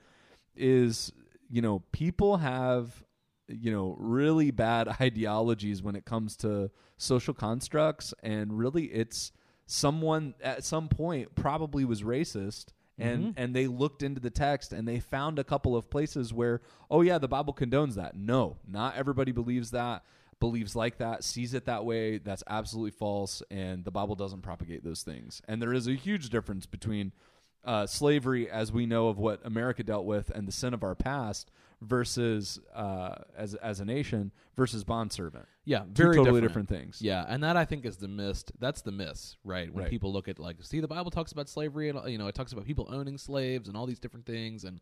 is 0.55 1.11
you 1.49 1.61
know 1.61 1.83
people 1.91 2.37
have 2.37 3.03
you 3.47 3.71
know 3.71 3.95
really 3.99 4.51
bad 4.51 4.87
ideologies 5.01 5.81
when 5.81 5.95
it 5.95 6.05
comes 6.05 6.35
to 6.37 6.69
social 6.97 7.33
constructs 7.33 8.13
and 8.23 8.57
really 8.57 8.85
it's 8.85 9.31
someone 9.65 10.33
at 10.41 10.63
some 10.63 10.87
point 10.87 11.33
probably 11.35 11.85
was 11.85 12.03
racist 12.03 12.67
and 12.97 13.23
mm-hmm. 13.23 13.31
and 13.37 13.55
they 13.55 13.67
looked 13.67 14.01
into 14.01 14.19
the 14.19 14.29
text 14.29 14.73
and 14.73 14.87
they 14.87 14.99
found 14.99 15.37
a 15.37 15.43
couple 15.43 15.75
of 15.75 15.89
places 15.89 16.33
where 16.33 16.61
oh 16.89 17.01
yeah 17.01 17.17
the 17.17 17.27
bible 17.27 17.53
condones 17.53 17.95
that. 17.95 18.15
No 18.15 18.57
not 18.67 18.95
everybody 18.95 19.31
believes 19.31 19.71
that 19.71 20.03
believes 20.39 20.75
like 20.75 20.97
that, 20.97 21.23
sees 21.23 21.53
it 21.53 21.65
that 21.65 21.85
way, 21.85 22.17
that's 22.19 22.43
absolutely 22.47 22.91
false, 22.91 23.41
and 23.49 23.83
the 23.83 23.91
Bible 23.91 24.15
doesn't 24.15 24.41
propagate 24.41 24.83
those 24.83 25.01
things. 25.01 25.41
And 25.47 25.61
there 25.61 25.73
is 25.73 25.87
a 25.87 25.93
huge 25.93 26.29
difference 26.29 26.65
between 26.65 27.11
uh, 27.65 27.85
slavery, 27.85 28.49
as 28.49 28.71
we 28.71 28.85
know 28.85 29.07
of 29.09 29.17
what 29.17 29.39
America 29.45 29.83
dealt 29.83 30.05
with, 30.05 30.29
and 30.29 30.47
the 30.47 30.51
sin 30.51 30.73
of 30.73 30.83
our 30.83 30.95
past, 30.95 31.51
versus 31.81 32.59
uh, 32.73 33.15
as 33.35 33.53
as 33.55 33.79
a 33.79 33.85
nation 33.85 34.31
versus 34.55 34.83
bond 34.83 35.11
servant. 35.11 35.45
Yeah, 35.65 35.79
Two 35.79 35.85
very 35.93 36.15
totally 36.15 36.41
different. 36.41 36.67
different 36.67 36.69
things. 36.69 37.01
Yeah, 37.01 37.25
and 37.27 37.43
that 37.43 37.57
I 37.57 37.65
think 37.65 37.85
is 37.85 37.97
the 37.97 38.07
missed. 38.07 38.51
That's 38.59 38.81
the 38.81 38.91
miss, 38.91 39.35
right? 39.43 39.71
When 39.73 39.83
Right. 39.83 39.89
people 39.89 40.11
look 40.13 40.27
at 40.27 40.39
like, 40.39 40.57
see, 40.63 40.79
the 40.79 40.87
Bible 40.87 41.11
talks 41.11 41.31
about 41.33 41.49
slavery, 41.49 41.89
and 41.89 41.99
you 42.09 42.17
know, 42.17 42.27
it 42.27 42.35
talks 42.35 42.51
about 42.53 42.65
people 42.65 42.87
owning 42.89 43.17
slaves 43.17 43.67
and 43.67 43.75
all 43.77 43.85
these 43.85 43.99
different 43.99 44.25
things, 44.25 44.63
and 44.63 44.79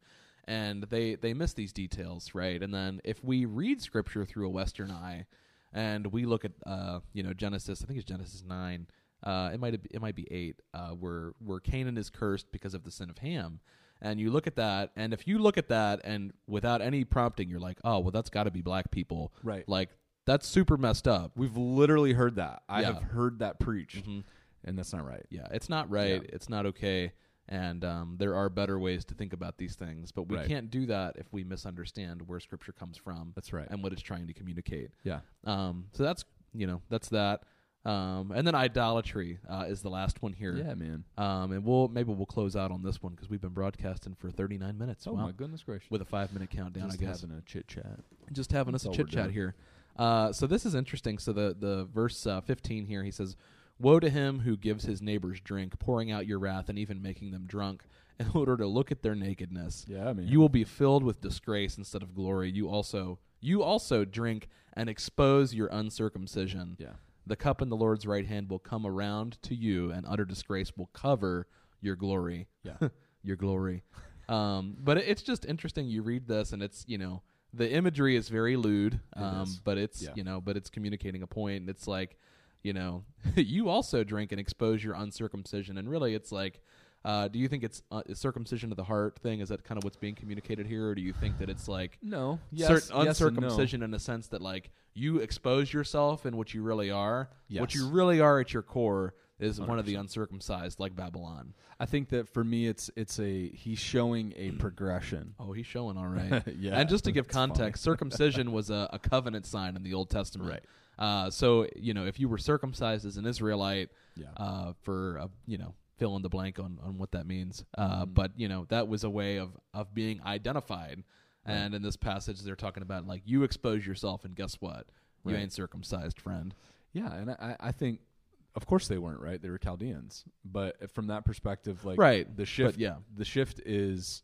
and 0.48 0.84
they 0.84 1.16
they 1.16 1.34
miss 1.34 1.54
these 1.54 1.74
details, 1.74 2.36
right? 2.36 2.62
And 2.62 2.74
then 2.74 3.02
if 3.04 3.24
we 3.24 3.46
read 3.46 3.82
Scripture 3.82 4.26
through 4.26 4.46
a 4.46 4.50
Western 4.52 4.92
eye, 4.92 5.26
and 5.74 6.08
we 6.08 6.26
look 6.26 6.46
at 6.46 6.52
uh, 6.66 7.00
you 7.14 7.24
know 7.24 7.34
Genesis, 7.34 7.82
I 7.84 7.88
think 7.88 7.98
it's 8.00 8.08
Genesis 8.08 8.44
nine. 8.48 8.88
Uh, 9.26 9.50
it 9.54 9.60
might 9.60 9.74
it 9.74 10.02
might 10.02 10.16
be 10.16 10.28
eight, 10.32 10.62
uh, 10.74 10.90
where 10.90 11.34
where 11.40 11.60
Canaan 11.60 11.98
is 11.98 12.10
cursed 12.10 12.52
because 12.52 12.74
of 12.74 12.84
the 12.84 12.92
sin 12.92 13.10
of 13.10 13.18
Ham, 13.20 13.60
and 14.02 14.20
you 14.20 14.30
look 14.32 14.46
at 14.48 14.56
that, 14.56 14.92
and 14.96 15.14
if 15.14 15.28
you 15.28 15.40
look 15.40 15.58
at 15.58 15.68
that, 15.70 16.02
and 16.04 16.32
without 16.48 16.82
any 16.82 17.04
prompting, 17.04 17.50
you're 17.50 17.60
like, 17.60 17.80
oh, 17.84 18.00
well, 18.00 18.12
that's 18.12 18.30
got 18.30 18.44
to 18.44 18.52
be 18.52 18.62
black 18.62 18.92
people, 18.92 19.34
Right. 19.44 19.68
Like 19.68 19.90
that's 20.26 20.48
super 20.48 20.78
messed 20.78 21.08
up. 21.08 21.32
We've 21.36 21.56
literally 21.58 22.14
heard 22.14 22.36
that. 22.36 22.64
I 22.70 22.82
Yeah. 22.82 22.94
have 22.94 23.04
heard 23.04 23.40
that 23.40 23.60
preached, 23.60 24.08
Mhm. 24.08 24.24
and 24.64 24.78
that's 24.78 24.92
not 24.94 25.06
right. 25.06 25.26
Yeah, 25.30 25.48
it's 25.52 25.70
not 25.70 25.90
right. 25.90 26.22
Yeah. 26.24 26.30
It's 26.34 26.50
not 26.50 26.66
okay. 26.68 27.14
And 27.48 27.86
um, 27.86 28.16
there 28.18 28.34
are 28.36 28.50
better 28.50 28.80
ways 28.80 29.06
to 29.06 29.14
think 29.14 29.32
about 29.34 29.60
these 29.60 29.76
things, 29.76 30.12
but 30.12 30.28
we 30.28 30.36
Right. 30.38 30.48
can't 30.48 30.72
do 30.72 30.88
that 30.88 31.16
if 31.18 31.32
we 31.32 31.44
misunderstand 31.44 32.24
where 32.28 32.40
Scripture 32.40 32.72
comes 32.72 32.98
from 32.98 33.34
That's 33.36 33.54
right. 33.54 33.68
and 33.70 33.84
what 33.84 33.94
it's 33.94 34.02
trying 34.02 34.26
to 34.26 34.34
communicate. 34.34 34.90
Yeah. 35.04 35.20
Um, 35.44 35.86
so 35.94 36.02
that's 36.04 36.26
you 36.54 36.66
know 36.66 36.82
that's 36.90 37.10
that. 37.10 37.44
Um, 37.86 38.32
and 38.34 38.48
then 38.48 38.56
idolatry 38.56 39.38
uh, 39.48 39.66
is 39.68 39.82
the 39.82 39.90
last 39.90 40.22
one 40.24 40.34
here. 40.34 40.56
Yeah, 40.56 40.74
man. 40.74 41.04
Um, 41.18 41.52
and 41.52 41.64
we'll 41.64 41.88
maybe 41.88 42.12
we'll 42.12 42.26
close 42.26 42.56
out 42.56 42.72
on 42.72 42.82
this 42.82 43.04
one 43.04 43.14
because 43.14 43.30
we've 43.30 43.42
been 43.42 43.52
broadcasting 43.52 44.16
for 44.16 44.32
39 44.32 44.78
minutes. 44.78 45.06
Oh 45.06 45.14
wow. 45.14 45.26
my 45.26 45.32
goodness 45.32 45.62
gracious! 45.64 45.90
With 45.92 46.02
a 46.02 46.06
five 46.06 46.34
minute 46.34 46.50
countdown, 46.50 46.90
Just 46.90 47.02
I 47.02 47.06
guess 47.06 47.22
having 47.22 47.38
a 47.38 47.42
chit 47.42 47.68
chat. 47.68 48.00
just 48.32 48.52
having 48.52 48.72
That's 48.72 48.86
us 48.88 48.94
a 48.94 48.98
chit 48.98 49.10
chat 49.10 49.32
here. 49.32 49.56
Uh, 49.98 50.32
so 50.34 50.48
this 50.48 50.66
is 50.66 50.74
interesting. 50.74 51.20
So 51.20 51.32
the 51.32 51.56
the 51.58 51.86
verse 51.94 52.26
uh, 52.26 52.42
15 52.42 52.86
here, 52.88 53.04
he 53.04 53.12
says, 53.12 53.36
"Woe 53.80 54.00
to 54.00 54.10
him 54.10 54.40
who 54.40 54.58
gives 54.58 54.86
his 54.86 55.02
neighbors 55.02 55.40
drink, 55.40 55.78
pouring 55.78 56.12
out 56.12 56.26
your 56.26 56.40
wrath 56.40 56.70
and 56.70 56.80
even 56.80 57.02
making 57.04 57.32
them 57.32 57.46
drunk, 57.46 57.84
in 58.20 58.30
order 58.34 58.58
to 58.58 58.66
look 58.66 58.92
at 58.92 59.04
their 59.04 59.16
nakedness. 59.16 59.86
Yeah, 59.88 60.12
man. 60.14 60.28
You 60.28 60.40
will 60.40 60.50
be 60.50 60.64
filled 60.64 61.04
with 61.04 61.22
disgrace 61.22 61.78
instead 61.78 62.02
of 62.02 62.16
glory. 62.16 62.50
You 62.50 62.68
also 62.70 63.20
you 63.42 63.62
also 63.62 64.06
drink 64.06 64.48
and 64.74 64.90
expose 64.90 65.54
your 65.54 65.68
uncircumcision. 65.68 66.78
yeah. 66.80 66.94
The 67.28 67.36
cup 67.36 67.62
in 67.62 67.70
the 67.70 67.76
Lord's 67.76 68.06
right 68.06 68.26
hand 68.26 68.50
will 68.50 68.60
come 68.60 68.86
around 68.86 69.42
to 69.44 69.56
you, 69.56 69.92
and 69.92 70.06
utter 70.08 70.26
disgrace 70.26 70.72
will 70.78 70.90
cover 70.94 71.48
your 71.82 71.96
glory. 71.96 72.48
Yeah. 72.64 72.90
your 73.24 73.36
glory. 73.36 73.84
Um, 74.30 74.76
but 74.80 74.98
it, 74.98 75.06
it's 75.08 75.22
just 75.22 75.46
interesting. 75.46 75.88
You 75.88 76.02
read 76.04 76.28
this, 76.28 76.52
and 76.54 76.62
it's 76.62 76.84
you 76.88 76.98
know 76.98 77.22
the 77.54 77.72
imagery 77.72 78.16
is 78.16 78.30
very 78.30 78.56
lewd, 78.58 79.00
It 79.16 79.22
um, 79.22 79.44
is. 79.44 79.60
but 79.60 79.78
it's 79.78 80.02
Yeah. 80.04 80.10
you 80.16 80.24
know, 80.24 80.42
but 80.42 80.58
it's 80.58 80.70
communicating 80.70 81.22
a 81.24 81.28
point. 81.28 81.62
And 81.62 81.70
it's 81.70 81.88
like, 81.88 82.18
you 82.64 82.74
know, 82.74 83.06
you 83.36 83.70
also 83.70 84.04
drink 84.04 84.32
and 84.32 84.40
expose 84.42 84.84
your 84.84 84.94
uncircumcision, 84.96 85.78
and 85.78 85.90
really, 85.90 86.14
it's 86.16 86.32
like. 86.32 86.62
Uh, 87.06 87.28
do 87.28 87.38
you 87.40 87.48
think 87.48 87.64
it's 87.64 87.84
uh, 87.92 88.02
circumcision 88.14 88.72
of 88.72 88.78
the 88.78 88.84
heart 88.84 89.20
thing? 89.20 89.40
Is 89.40 89.50
that 89.50 89.64
kind 89.64 89.78
of 89.78 89.84
what's 89.84 89.96
being 89.98 90.16
communicated 90.16 90.66
here, 90.66 90.90
or 90.90 90.96
do 90.96 91.02
you 91.02 91.14
think 91.14 91.38
that 91.38 91.50
it's 91.50 91.68
like 91.68 91.98
No. 92.02 92.40
Yes. 92.52 92.70
yes 92.70 92.90
and 92.90 93.04
no. 93.04 93.10
uncircumcision 93.10 93.84
in 93.84 93.94
a 93.94 94.00
sense 94.00 94.28
that 94.30 94.42
like 94.42 94.72
you 94.96 95.18
expose 95.20 95.72
yourself 95.72 96.26
and 96.26 96.36
what 96.38 96.54
you 96.54 96.64
really 96.64 96.90
are? 96.90 97.30
What 97.52 97.76
you 97.76 97.88
really 97.90 98.20
are 98.22 98.40
at 98.40 98.54
your 98.54 98.64
core 98.64 99.14
is 99.38 99.60
one 99.60 99.78
of 99.80 99.86
the 99.86 99.96
uncircumcised, 99.96 100.80
like 100.80 100.96
Babylon. 100.96 101.54
I 101.80 101.86
think 101.86 102.08
that 102.10 102.30
for 102.30 102.44
me, 102.44 102.68
it's 102.68 102.90
it's 102.96 103.20
a 103.20 103.50
he's 103.50 103.78
showing 103.80 104.34
a 104.38 104.52
progression. 104.60 105.36
Oh, 105.40 105.52
he's 105.52 105.68
showing 105.68 105.98
all 105.98 106.08
right. 106.20 106.42
yeah. 106.58 106.80
and 106.80 106.90
just 106.90 107.04
to 107.04 107.12
give 107.12 107.28
context, 107.28 107.84
circumcision 107.84 108.52
was 108.52 108.70
a, 108.70 108.90
a 108.94 108.98
covenant 109.00 109.46
sign 109.46 109.76
in 109.76 109.84
the 109.84 109.94
Old 109.94 110.10
Testament. 110.10 110.50
Right. 110.50 110.64
Uh, 110.98 111.30
so 111.30 111.68
you 111.76 111.94
know, 111.94 112.06
if 112.06 112.20
you 112.20 112.30
were 112.30 112.38
circumcised 112.38 113.06
as 113.06 113.18
an 113.18 113.26
Israelite, 113.26 113.90
Yeah. 114.16 114.28
uh, 114.38 114.74
for 114.84 115.20
uh, 115.20 115.28
you 115.46 115.58
know, 115.58 115.74
fill 115.98 116.16
in 116.16 116.22
the 116.22 116.30
blank 116.30 116.60
on 116.60 116.80
on 116.84 116.98
what 116.98 117.12
that 117.12 117.26
means. 117.26 117.64
Uh, 117.78 118.06
Mhm. 118.06 118.14
but 118.14 118.32
you 118.38 118.48
know, 118.48 118.66
that 118.70 118.88
was 118.88 119.04
a 119.04 119.10
way 119.10 119.38
of 119.38 119.58
of 119.74 119.94
being 119.94 120.22
identified. 120.24 121.04
And 121.48 121.76
in 121.76 121.84
this 121.84 121.96
passage, 121.96 122.42
they're 122.42 122.56
talking 122.56 122.82
about 122.82 123.06
like 123.06 123.22
you 123.26 123.44
expose 123.44 123.86
yourself, 123.86 124.26
and 124.26 124.36
guess 124.36 124.56
what? 124.60 124.88
You 125.26 125.36
ain't 125.36 125.54
circumcised, 125.54 126.20
friend. 126.20 126.56
Yeah, 126.94 127.14
and 127.14 127.32
I, 127.32 127.56
I 127.60 127.72
think, 127.72 128.00
of 128.56 128.66
course, 128.66 128.88
they 128.88 128.98
weren't 128.98 129.20
right. 129.20 129.40
They 129.42 129.50
were 129.50 129.58
Chaldeans, 129.60 130.24
but 130.44 130.90
from 130.92 131.08
that 131.08 131.24
perspective, 131.26 131.84
like 131.86 132.00
Right, 132.00 132.36
the 132.36 132.46
shift. 132.46 132.76
But 132.76 132.80
yeah, 132.82 132.96
the 133.16 133.26
shift 133.26 133.60
is. 133.66 134.24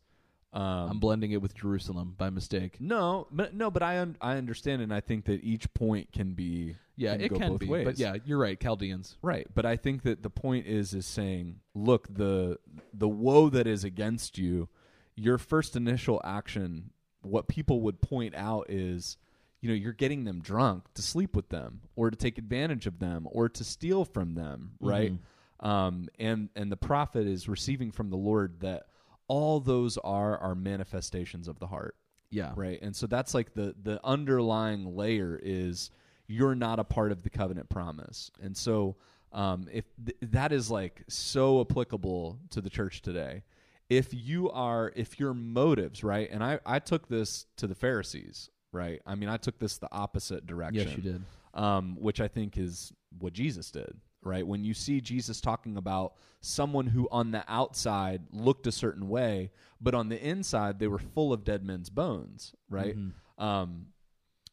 Um, 0.53 0.63
I'm 0.91 0.99
blending 0.99 1.31
it 1.31 1.41
with 1.41 1.55
Jerusalem 1.55 2.15
by 2.17 2.29
mistake. 2.29 2.75
no, 2.81 3.27
but 3.31 3.53
no, 3.53 3.71
but 3.71 3.81
I 3.81 3.99
un- 3.99 4.17
I 4.19 4.35
understand, 4.35 4.81
and 4.81 4.93
I 4.93 4.99
think 4.99 5.25
that 5.25 5.43
each 5.43 5.73
point 5.73 6.11
can 6.11 6.33
be 6.33 6.75
Yeah, 6.97 7.13
can 7.13 7.21
it 7.21 7.33
can 7.35 7.55
be. 7.57 7.67
ways. 7.67 7.85
But 7.85 7.97
yeah, 7.97 8.15
you're 8.25 8.37
right. 8.37 8.59
Chaldeans. 8.59 9.15
Right, 9.21 9.47
but 9.55 9.65
I 9.65 9.77
think 9.77 10.03
that 10.03 10.23
the 10.23 10.29
point 10.29 10.67
is 10.67 10.93
is 10.93 11.05
saying, 11.05 11.61
look, 11.73 12.13
the 12.13 12.57
the 12.93 13.07
woe 13.07 13.47
that 13.49 13.65
is 13.65 13.85
against 13.85 14.37
you, 14.37 14.67
your 15.15 15.37
first 15.37 15.77
initial 15.77 16.19
action, 16.25 16.91
what 17.21 17.47
people 17.47 17.79
would 17.81 18.01
point 18.01 18.35
out 18.35 18.65
is, 18.69 19.15
you 19.61 19.69
know, 19.69 19.75
you're 19.75 19.93
getting 19.93 20.25
them 20.25 20.41
drunk 20.41 20.83
to 20.95 21.01
sleep 21.01 21.33
with 21.33 21.47
them 21.47 21.79
or 21.95 22.09
to 22.11 22.17
take 22.17 22.37
advantage 22.37 22.87
of 22.87 22.99
them 22.99 23.25
or 23.31 23.47
to 23.47 23.63
steal 23.63 24.03
from 24.03 24.33
them, 24.33 24.71
right? 24.81 25.13
Um, 25.61 26.09
and 26.19 26.49
and 26.57 26.69
the 26.69 26.75
prophet 26.77 27.25
is 27.25 27.47
receiving 27.47 27.91
from 27.91 28.09
the 28.09 28.17
Lord 28.17 28.59
that 28.59 28.87
all 29.35 29.59
those 29.61 29.97
are 29.99 30.37
are 30.37 30.55
manifestations 30.55 31.47
of 31.47 31.57
the 31.59 31.67
heart. 31.67 31.95
Yeah. 32.33 32.51
right? 32.55 32.79
And 32.81 32.95
so 32.95 33.07
that's 33.07 33.33
like 33.33 33.53
the 33.53 33.75
the 33.81 33.99
underlying 34.03 34.95
layer 34.95 35.39
is 35.41 35.91
you're 36.27 36.55
not 36.55 36.79
a 36.79 36.83
part 36.83 37.11
of 37.11 37.23
the 37.23 37.29
covenant 37.29 37.67
promise. 37.69 38.31
And 38.41 38.55
so 38.55 38.95
um, 39.33 39.67
if 39.71 39.85
th- 40.05 40.17
that 40.37 40.51
is 40.51 40.69
like 40.71 41.03
so 41.07 41.61
applicable 41.61 42.39
to 42.51 42.61
the 42.61 42.69
church 42.69 43.01
today. 43.01 43.43
If 43.89 44.07
you 44.13 44.49
are 44.51 44.93
if 44.95 45.19
your 45.19 45.33
motives 45.33 46.01
right 46.03 46.29
and 46.31 46.41
i 46.41 46.59
i 46.65 46.79
took 46.79 47.03
this 47.09 47.45
to 47.57 47.67
the 47.67 47.75
pharisees 47.75 48.49
right? 48.71 49.01
I 49.05 49.15
mean 49.15 49.27
i 49.27 49.37
took 49.45 49.59
this 49.59 49.77
the 49.79 49.91
opposite 49.91 50.47
direction 50.47 50.87
Yes, 50.87 50.95
you 50.97 51.03
did. 51.11 51.21
um, 51.53 51.97
which 51.99 52.21
I 52.21 52.29
think 52.29 52.57
is 52.57 52.93
what 53.19 53.33
Jesus 53.33 53.69
did, 53.71 53.93
right? 54.23 54.45
When 54.45 54.63
you 54.63 54.73
see 54.73 55.01
Jesus 55.01 55.41
talking 55.41 55.77
about 55.77 56.13
someone 56.41 56.87
who 56.87 57.07
on 57.11 57.31
the 57.31 57.43
outside 57.47 58.21
looked 58.31 58.67
a 58.67 58.71
certain 58.71 59.09
way, 59.09 59.51
but 59.79 59.93
on 59.93 60.09
the 60.09 60.21
inside 60.21 60.79
they 60.79 60.87
were 60.87 60.99
full 60.99 61.33
of 61.33 61.43
dead 61.43 61.63
men's 61.63 61.89
bones, 61.89 62.53
right? 62.69 62.95
Mhm. 62.97 63.13
Um, 63.37 63.87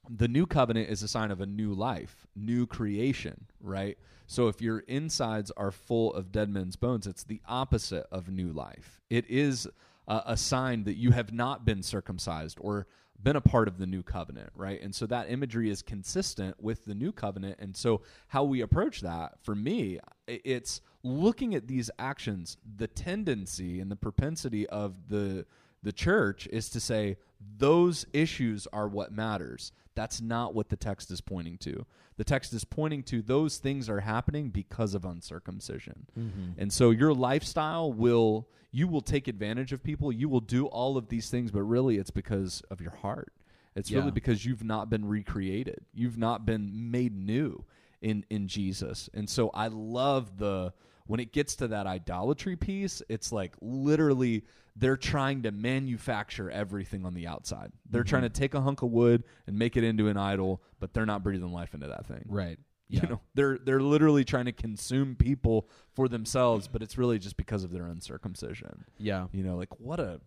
the 0.09 0.29
new 0.29 0.47
covenant 0.47 0.89
is 0.89 1.03
a 1.03 1.09
sign 1.09 1.31
of 1.31 1.41
a 1.41 1.47
new 1.47 1.75
life, 1.75 2.27
new 2.35 2.67
creation, 2.67 3.47
right? 3.61 3.99
So 4.27 4.49
if 4.49 4.61
your 4.61 4.81
insides 4.81 5.51
are 5.57 5.71
full 5.71 6.13
of 6.15 6.33
dead 6.33 6.49
men's 6.49 6.77
bones, 6.77 7.07
it's 7.07 7.25
the 7.25 7.41
opposite 7.47 8.07
of 8.11 8.29
new 8.31 8.53
life. 8.53 9.01
It 9.11 9.29
is 9.29 9.69
a, 10.07 10.23
a 10.27 10.37
sign 10.37 10.85
that 10.85 10.97
you 10.97 11.11
have 11.13 11.33
not 11.33 11.65
been 11.65 11.83
circumcised 11.83 12.59
or 12.61 12.87
been 13.23 13.37
a 13.37 13.41
part 13.41 13.69
of 13.69 13.79
the 13.79 13.87
new 13.87 14.03
covenant, 14.03 14.51
right? 14.55 14.81
And 14.81 14.95
so 14.95 15.07
that 15.07 15.31
imagery 15.31 15.71
is 15.71 15.83
consistent 15.83 16.63
with 16.63 16.85
the 16.85 16.95
new 16.95 17.13
covenant. 17.13 17.57
And 17.59 17.77
so 17.77 18.03
how 18.29 18.45
we 18.45 18.61
approach 18.61 19.01
that, 19.01 19.39
for 19.43 19.55
me, 19.55 19.99
it's 20.27 20.81
looking 21.03 21.55
at 21.55 21.67
these 21.67 21.91
actions. 21.99 22.57
The 22.77 22.87
tendency 22.87 23.81
and 23.81 23.91
the 23.91 23.97
propensity 23.97 24.69
of 24.69 25.09
the 25.09 25.47
the 25.83 25.93
church 25.93 26.49
is 26.49 26.69
to 26.71 26.81
say 26.81 27.17
those 27.59 28.07
issues 28.13 28.67
are 28.73 28.89
what 28.89 29.13
matters. 29.13 29.73
That's 29.95 30.21
not 30.21 30.55
what 30.55 30.69
the 30.69 30.77
text 30.77 31.11
is 31.11 31.21
pointing 31.21 31.59
to. 31.59 31.85
The 32.17 32.25
text 32.25 32.53
is 32.53 32.65
pointing 32.65 33.03
to 33.05 33.23
those 33.23 33.59
things 33.59 33.89
are 33.89 34.01
happening 34.01 34.51
because 34.51 34.95
of 34.95 35.05
uncircumcision. 35.05 36.07
Mm-hmm. 36.19 36.61
And 36.61 36.73
so 36.73 36.91
your 36.91 37.15
lifestyle 37.15 37.93
will 37.93 38.49
you 38.71 38.87
will 38.87 39.01
take 39.01 39.29
advantage 39.29 39.73
of 39.73 39.83
people, 39.83 40.13
you 40.13 40.29
will 40.29 40.41
do 40.43 40.67
all 40.67 40.99
of 40.99 41.09
these 41.09 41.31
things, 41.31 41.51
but 41.51 41.63
really 41.63 41.97
it's 41.97 42.11
because 42.11 42.63
of 42.71 42.83
your 42.83 42.91
heart. 42.91 43.33
It's 43.75 43.91
Yeah. 43.91 44.01
really 44.01 44.11
because 44.11 44.45
you've 44.45 44.63
not 44.63 44.91
been 44.91 45.07
recreated. 45.07 45.87
You've 45.95 46.19
not 46.19 46.45
been 46.45 46.91
made 46.91 47.17
new 47.17 47.65
in 48.03 48.25
in 48.31 48.47
Jesus. 48.47 49.09
And 49.15 49.29
so 49.29 49.49
I 49.51 49.69
love 49.69 50.39
the 50.39 50.73
when 51.09 51.21
it 51.21 51.33
gets 51.33 51.57
to 51.57 51.69
that 51.69 51.87
idolatry 51.87 52.55
piece, 52.55 53.03
it's 53.09 53.33
like 53.33 53.55
literally 53.61 54.45
they're 54.77 54.97
trying 54.97 55.43
to 55.43 55.51
manufacture 55.51 56.51
everything 56.51 57.05
on 57.05 57.15
the 57.15 57.27
outside. 57.27 57.73
They're 57.91 58.05
trying 58.05 58.23
mm-hmm. 58.23 58.33
to 58.35 58.41
take 58.41 58.55
a 58.55 58.61
hunk 58.61 58.83
of 58.83 58.91
wood 58.91 59.25
and 59.47 59.59
make 59.59 59.77
it 59.77 59.85
into 59.85 60.09
an 60.09 60.19
idol, 60.19 60.63
but 60.79 60.93
they're 60.93 61.07
not 61.07 61.25
breathing 61.25 61.51
life 61.51 61.75
into 61.75 61.89
that 61.89 62.07
thing. 62.07 62.25
Right. 62.29 62.59
You 62.89 63.01
Yeah. 63.03 63.09
know, 63.09 63.21
they're 63.35 63.59
they're 63.59 63.81
literally 63.81 64.25
trying 64.25 64.45
to 64.45 64.53
consume 64.53 65.17
people 65.17 65.69
for 65.95 66.09
themselves, 66.09 66.69
but 66.69 66.83
it's 66.83 66.99
really 66.99 67.19
just 67.19 67.39
because 67.39 67.65
of 67.65 67.71
their 67.71 67.87
uncircumcision. 67.87 68.85
Yeah. 68.99 69.27
You 69.33 69.43
know, 69.43 69.57
like 69.57 69.81
what 69.81 70.01
a 70.01 70.21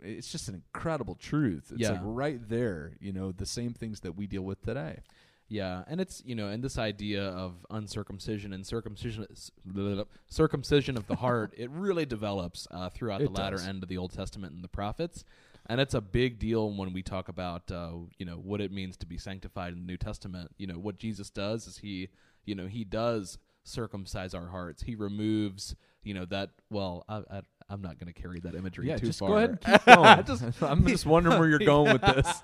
it's 0.00 0.32
just 0.32 0.48
an 0.48 0.54
incredible 0.54 1.14
truth. 1.16 1.70
It's 1.74 1.88
like 1.88 2.00
Yeah. 2.00 2.00
right 2.02 2.40
there, 2.48 2.92
you 3.00 3.12
know, 3.12 3.32
the 3.32 3.44
same 3.44 3.74
things 3.74 4.00
that 4.00 4.12
we 4.12 4.26
deal 4.26 4.42
with 4.42 4.62
today. 4.62 5.00
Yeah, 5.50 5.82
and 5.88 5.98
it's 6.00 6.22
you 6.26 6.34
know, 6.34 6.48
and 6.48 6.62
this 6.62 6.76
idea 6.76 7.24
of 7.28 7.54
uncircumcision 7.70 8.52
and 8.52 8.66
circumcision, 8.66 9.26
circumcision 10.28 10.96
of 10.96 11.06
the 11.06 11.16
heart, 11.24 11.54
it 11.56 11.70
really 11.70 12.04
develops 12.06 12.68
uh, 12.70 12.90
throughout 12.90 13.22
It 13.22 13.32
the 13.32 13.40
latter 13.40 13.56
does. 13.56 13.66
end 13.66 13.82
of 13.82 13.88
the 13.88 13.96
Old 13.96 14.12
Testament 14.12 14.52
and 14.54 14.62
the 14.62 14.68
prophets, 14.68 15.24
and 15.66 15.80
it's 15.80 15.94
a 15.94 16.00
big 16.02 16.38
deal 16.38 16.70
when 16.70 16.92
we 16.92 17.02
talk 17.02 17.28
about 17.28 17.70
uh, 17.72 17.92
you 18.18 18.26
know 18.26 18.34
what 18.36 18.60
it 18.60 18.70
means 18.72 18.96
to 18.98 19.06
be 19.06 19.16
sanctified 19.16 19.72
in 19.72 19.80
the 19.80 19.86
New 19.86 19.96
Testament. 19.96 20.50
You 20.58 20.66
know 20.66 20.78
what 20.78 20.98
Jesus 20.98 21.30
does 21.30 21.66
is 21.66 21.78
he 21.78 22.08
you 22.44 22.54
know 22.54 22.66
he 22.66 22.84
does 22.84 23.38
circumcise 23.64 24.34
our 24.34 24.48
hearts. 24.48 24.82
He 24.82 24.94
removes 24.96 25.74
you 26.02 26.12
know 26.12 26.26
that. 26.26 26.50
Well, 26.70 27.04
I, 27.08 27.16
I, 27.30 27.40
I'm 27.70 27.80
not 27.82 27.98
going 27.98 28.12
to 28.12 28.18
carry 28.18 28.40
that 28.40 28.54
imagery 28.54 28.88
Yeah, 28.88 28.96
too 28.98 29.06
just 29.06 29.18
far. 29.18 29.28
go 29.30 29.36
ahead 29.36 29.60
keep 29.64 29.84
going. 29.96 30.24
Just- 30.24 30.62
I'm 30.62 30.86
just 30.86 31.06
wondering 31.06 31.38
where 31.38 31.48
you're 31.48 31.58
going 31.58 31.92
with 31.92 32.02
this. 32.02 32.42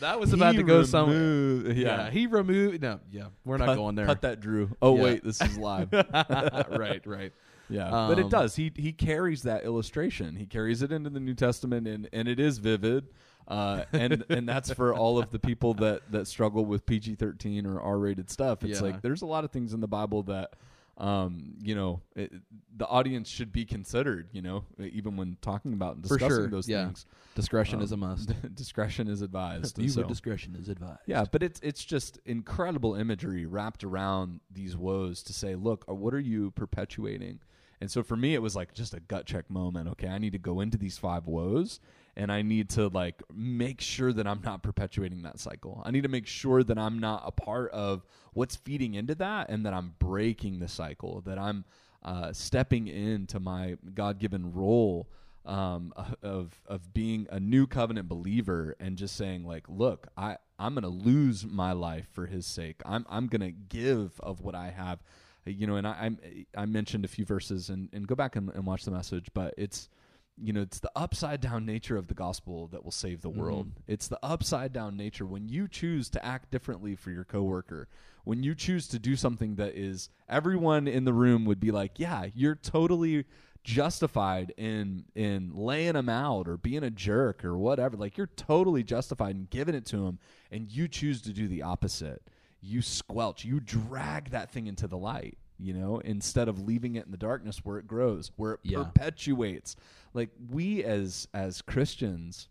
That 0.00 0.18
was 0.20 0.32
about 0.32 0.52
He 0.54 0.58
to 0.58 0.64
go 0.64 0.82
somewhere. 0.82 1.16
removed- 1.18 1.76
Yeah. 1.76 2.10
he 2.10 2.26
removed. 2.26 2.82
No, 2.82 3.00
yeah, 3.10 3.26
we're 3.44 3.56
not 3.58 3.66
cut, 3.66 3.76
going 3.76 3.94
there. 3.94 4.06
Cut 4.06 4.22
that, 4.22 4.40
Drew. 4.40 4.70
Oh 4.82 4.96
Yeah. 4.96 5.02
wait, 5.02 5.24
this 5.24 5.40
is 5.40 5.56
live. 5.58 5.92
right, 5.92 7.06
right. 7.06 7.32
Yeah, 7.70 7.90
but 7.90 8.18
it 8.18 8.24
Um, 8.24 8.28
does. 8.30 8.56
He 8.56 8.70
he 8.76 8.92
carries 8.92 9.42
that 9.44 9.64
illustration. 9.64 10.36
He 10.36 10.46
carries 10.46 10.82
it 10.82 10.92
into 10.92 11.08
the 11.10 11.20
New 11.20 11.34
Testament, 11.34 11.86
and 11.88 12.08
and 12.12 12.28
it 12.28 12.38
is 12.38 12.58
vivid. 12.58 13.06
Uh, 13.48 13.84
and 13.92 14.24
and 14.30 14.48
that's 14.48 14.72
for 14.72 14.94
all 14.94 15.18
of 15.18 15.30
the 15.30 15.38
people 15.38 15.74
that 15.74 16.02
that 16.10 16.26
struggle 16.26 16.64
with 16.64 16.84
PG 16.86 17.14
thirteen 17.16 17.66
or 17.66 17.80
R 17.80 17.98
rated 17.98 18.30
stuff. 18.30 18.62
It's 18.64 18.80
Yeah. 18.80 18.86
like 18.86 19.02
there's 19.02 19.22
a 19.22 19.26
lot 19.26 19.44
of 19.44 19.50
things 19.50 19.72
in 19.74 19.80
the 19.80 19.88
Bible 19.88 20.22
that, 20.24 20.52
um, 20.98 21.54
you 21.62 21.74
know, 21.74 22.00
it, 22.14 22.32
the 22.76 22.86
audience 22.86 23.28
should 23.28 23.52
be 23.52 23.64
considered. 23.64 24.28
You 24.32 24.42
know, 24.42 24.64
even 24.78 25.16
when 25.16 25.36
talking 25.40 25.72
about 25.72 25.94
and 25.94 26.02
discussing 26.02 26.28
sure, 26.28 26.48
those 26.48 26.68
yeah. 26.68 26.84
things, 26.86 27.06
Discretion 27.34 27.78
Um, 27.78 27.84
is 27.84 27.92
a 27.92 27.96
must. 27.96 28.32
discretion 28.54 29.08
is 29.08 29.20
advised. 29.22 29.76
Viewer 29.78 29.88
So- 29.88 30.02
discretion 30.04 30.54
is 30.56 30.68
advised. 30.68 31.00
yeah, 31.06 31.24
but 31.30 31.42
it's 31.42 31.58
it's 31.64 31.84
just 31.84 32.18
incredible 32.24 32.94
imagery 32.94 33.44
wrapped 33.46 33.82
around 33.84 34.40
these 34.50 34.76
woes 34.76 35.22
to 35.24 35.32
say, 35.32 35.54
look, 35.56 35.84
uh, 35.88 35.94
what 35.94 36.14
are 36.14 36.20
you 36.20 36.52
perpetuating? 36.52 37.40
And 37.80 37.90
so 37.90 38.02
for 38.04 38.16
me, 38.16 38.34
it 38.34 38.40
was 38.40 38.54
like 38.54 38.72
just 38.72 38.94
a 38.94 39.00
gut 39.00 39.26
check 39.26 39.50
moment. 39.50 39.88
Okay, 39.90 40.08
I 40.08 40.18
need 40.18 40.32
to 40.32 40.38
go 40.38 40.60
into 40.60 40.78
these 40.78 40.96
five 40.96 41.26
woes, 41.26 41.80
and 42.16 42.30
I 42.30 42.42
need 42.42 42.70
to 42.70 42.88
like 42.88 43.22
make 43.34 43.80
sure 43.80 44.12
that 44.12 44.26
I'm 44.26 44.40
not 44.44 44.62
perpetuating 44.62 45.22
that 45.22 45.38
cycle. 45.40 45.82
I 45.84 45.90
need 45.90 46.02
to 46.02 46.08
make 46.08 46.26
sure 46.26 46.62
that 46.62 46.78
I'm 46.78 46.98
not 46.98 47.22
a 47.24 47.30
part 47.30 47.70
of 47.72 48.04
what's 48.32 48.56
feeding 48.56 48.94
into 48.94 49.14
that, 49.16 49.48
and 49.50 49.66
that 49.66 49.74
I'm 49.74 49.94
breaking 49.98 50.58
the 50.58 50.68
cycle. 50.68 51.20
That 51.22 51.38
I'm 51.38 51.64
uh, 52.02 52.32
stepping 52.32 52.86
into 52.86 53.40
my 53.40 53.76
God-given 53.94 54.52
role 54.52 55.08
um, 55.46 55.92
of 56.22 56.60
of 56.66 56.94
being 56.94 57.26
a 57.30 57.40
new 57.40 57.66
covenant 57.66 58.08
believer 58.08 58.76
and 58.80 58.96
just 58.96 59.16
saying 59.16 59.44
like, 59.44 59.68
look, 59.68 60.08
I 60.16 60.38
I'm 60.58 60.74
gonna 60.74 60.88
lose 60.88 61.44
my 61.44 61.72
life 61.72 62.06
for 62.12 62.26
His 62.26 62.46
sake. 62.46 62.80
I'm 62.84 63.04
I'm 63.08 63.26
gonna 63.26 63.50
give 63.50 64.20
of 64.20 64.40
what 64.40 64.54
I 64.54 64.70
have, 64.70 65.02
you 65.44 65.66
know. 65.66 65.76
And 65.76 65.86
I 65.86 65.96
I'm, 66.00 66.18
I 66.56 66.66
mentioned 66.66 67.04
a 67.04 67.08
few 67.08 67.24
verses 67.24 67.70
and 67.70 67.88
and 67.92 68.06
go 68.06 68.14
back 68.14 68.36
and, 68.36 68.50
and 68.54 68.64
watch 68.66 68.84
the 68.84 68.90
message, 68.90 69.28
but 69.34 69.54
it's 69.58 69.88
you 70.36 70.52
know 70.52 70.62
it's 70.62 70.80
the 70.80 70.90
upside 70.96 71.40
down 71.40 71.64
nature 71.64 71.96
of 71.96 72.08
the 72.08 72.14
gospel 72.14 72.66
that 72.68 72.84
will 72.84 72.90
save 72.90 73.22
the 73.22 73.30
mm-hmm. 73.30 73.40
world. 73.40 73.70
It's 73.86 74.08
the 74.08 74.18
upside 74.22 74.72
down 74.72 74.96
nature 74.96 75.26
when 75.26 75.48
you 75.48 75.68
choose 75.68 76.08
to 76.10 76.24
act 76.24 76.50
differently 76.50 76.96
for 76.96 77.10
your 77.10 77.24
coworker. 77.24 77.88
When 78.24 78.42
you 78.42 78.54
choose 78.54 78.88
to 78.88 78.98
do 78.98 79.16
something 79.16 79.56
that 79.56 79.74
is 79.76 80.08
everyone 80.28 80.88
in 80.88 81.04
the 81.04 81.12
room 81.12 81.44
would 81.44 81.60
be 81.60 81.70
like, 81.70 81.98
yeah, 81.98 82.26
you're 82.34 82.54
totally 82.54 83.26
justified 83.64 84.52
in 84.58 85.04
in 85.14 85.50
laying 85.54 85.96
him 85.96 86.08
out 86.08 86.46
or 86.46 86.58
being 86.58 86.84
a 86.84 86.90
jerk 86.90 87.42
or 87.42 87.56
whatever 87.56 87.96
like 87.96 88.18
you're 88.18 88.26
totally 88.26 88.82
justified 88.82 89.34
in 89.34 89.48
giving 89.50 89.74
it 89.74 89.86
to 89.86 90.06
him 90.06 90.18
and 90.52 90.70
you 90.70 90.86
choose 90.86 91.22
to 91.22 91.32
do 91.32 91.48
the 91.48 91.62
opposite 91.62 92.22
you 92.60 92.82
squelch 92.82 93.42
you 93.42 93.60
drag 93.60 94.28
that 94.30 94.50
thing 94.50 94.66
into 94.66 94.86
the 94.86 94.98
light 94.98 95.38
you 95.58 95.72
know 95.72 95.98
instead 96.00 96.46
of 96.46 96.66
leaving 96.66 96.96
it 96.96 97.06
in 97.06 97.10
the 97.10 97.16
darkness 97.16 97.64
where 97.64 97.78
it 97.78 97.86
grows 97.86 98.30
where 98.36 98.52
it 98.52 98.60
Yeah. 98.64 98.82
perpetuates 98.82 99.76
like 100.14 100.30
we 100.50 100.82
as 100.84 101.28
as 101.34 101.60
christians 101.62 102.48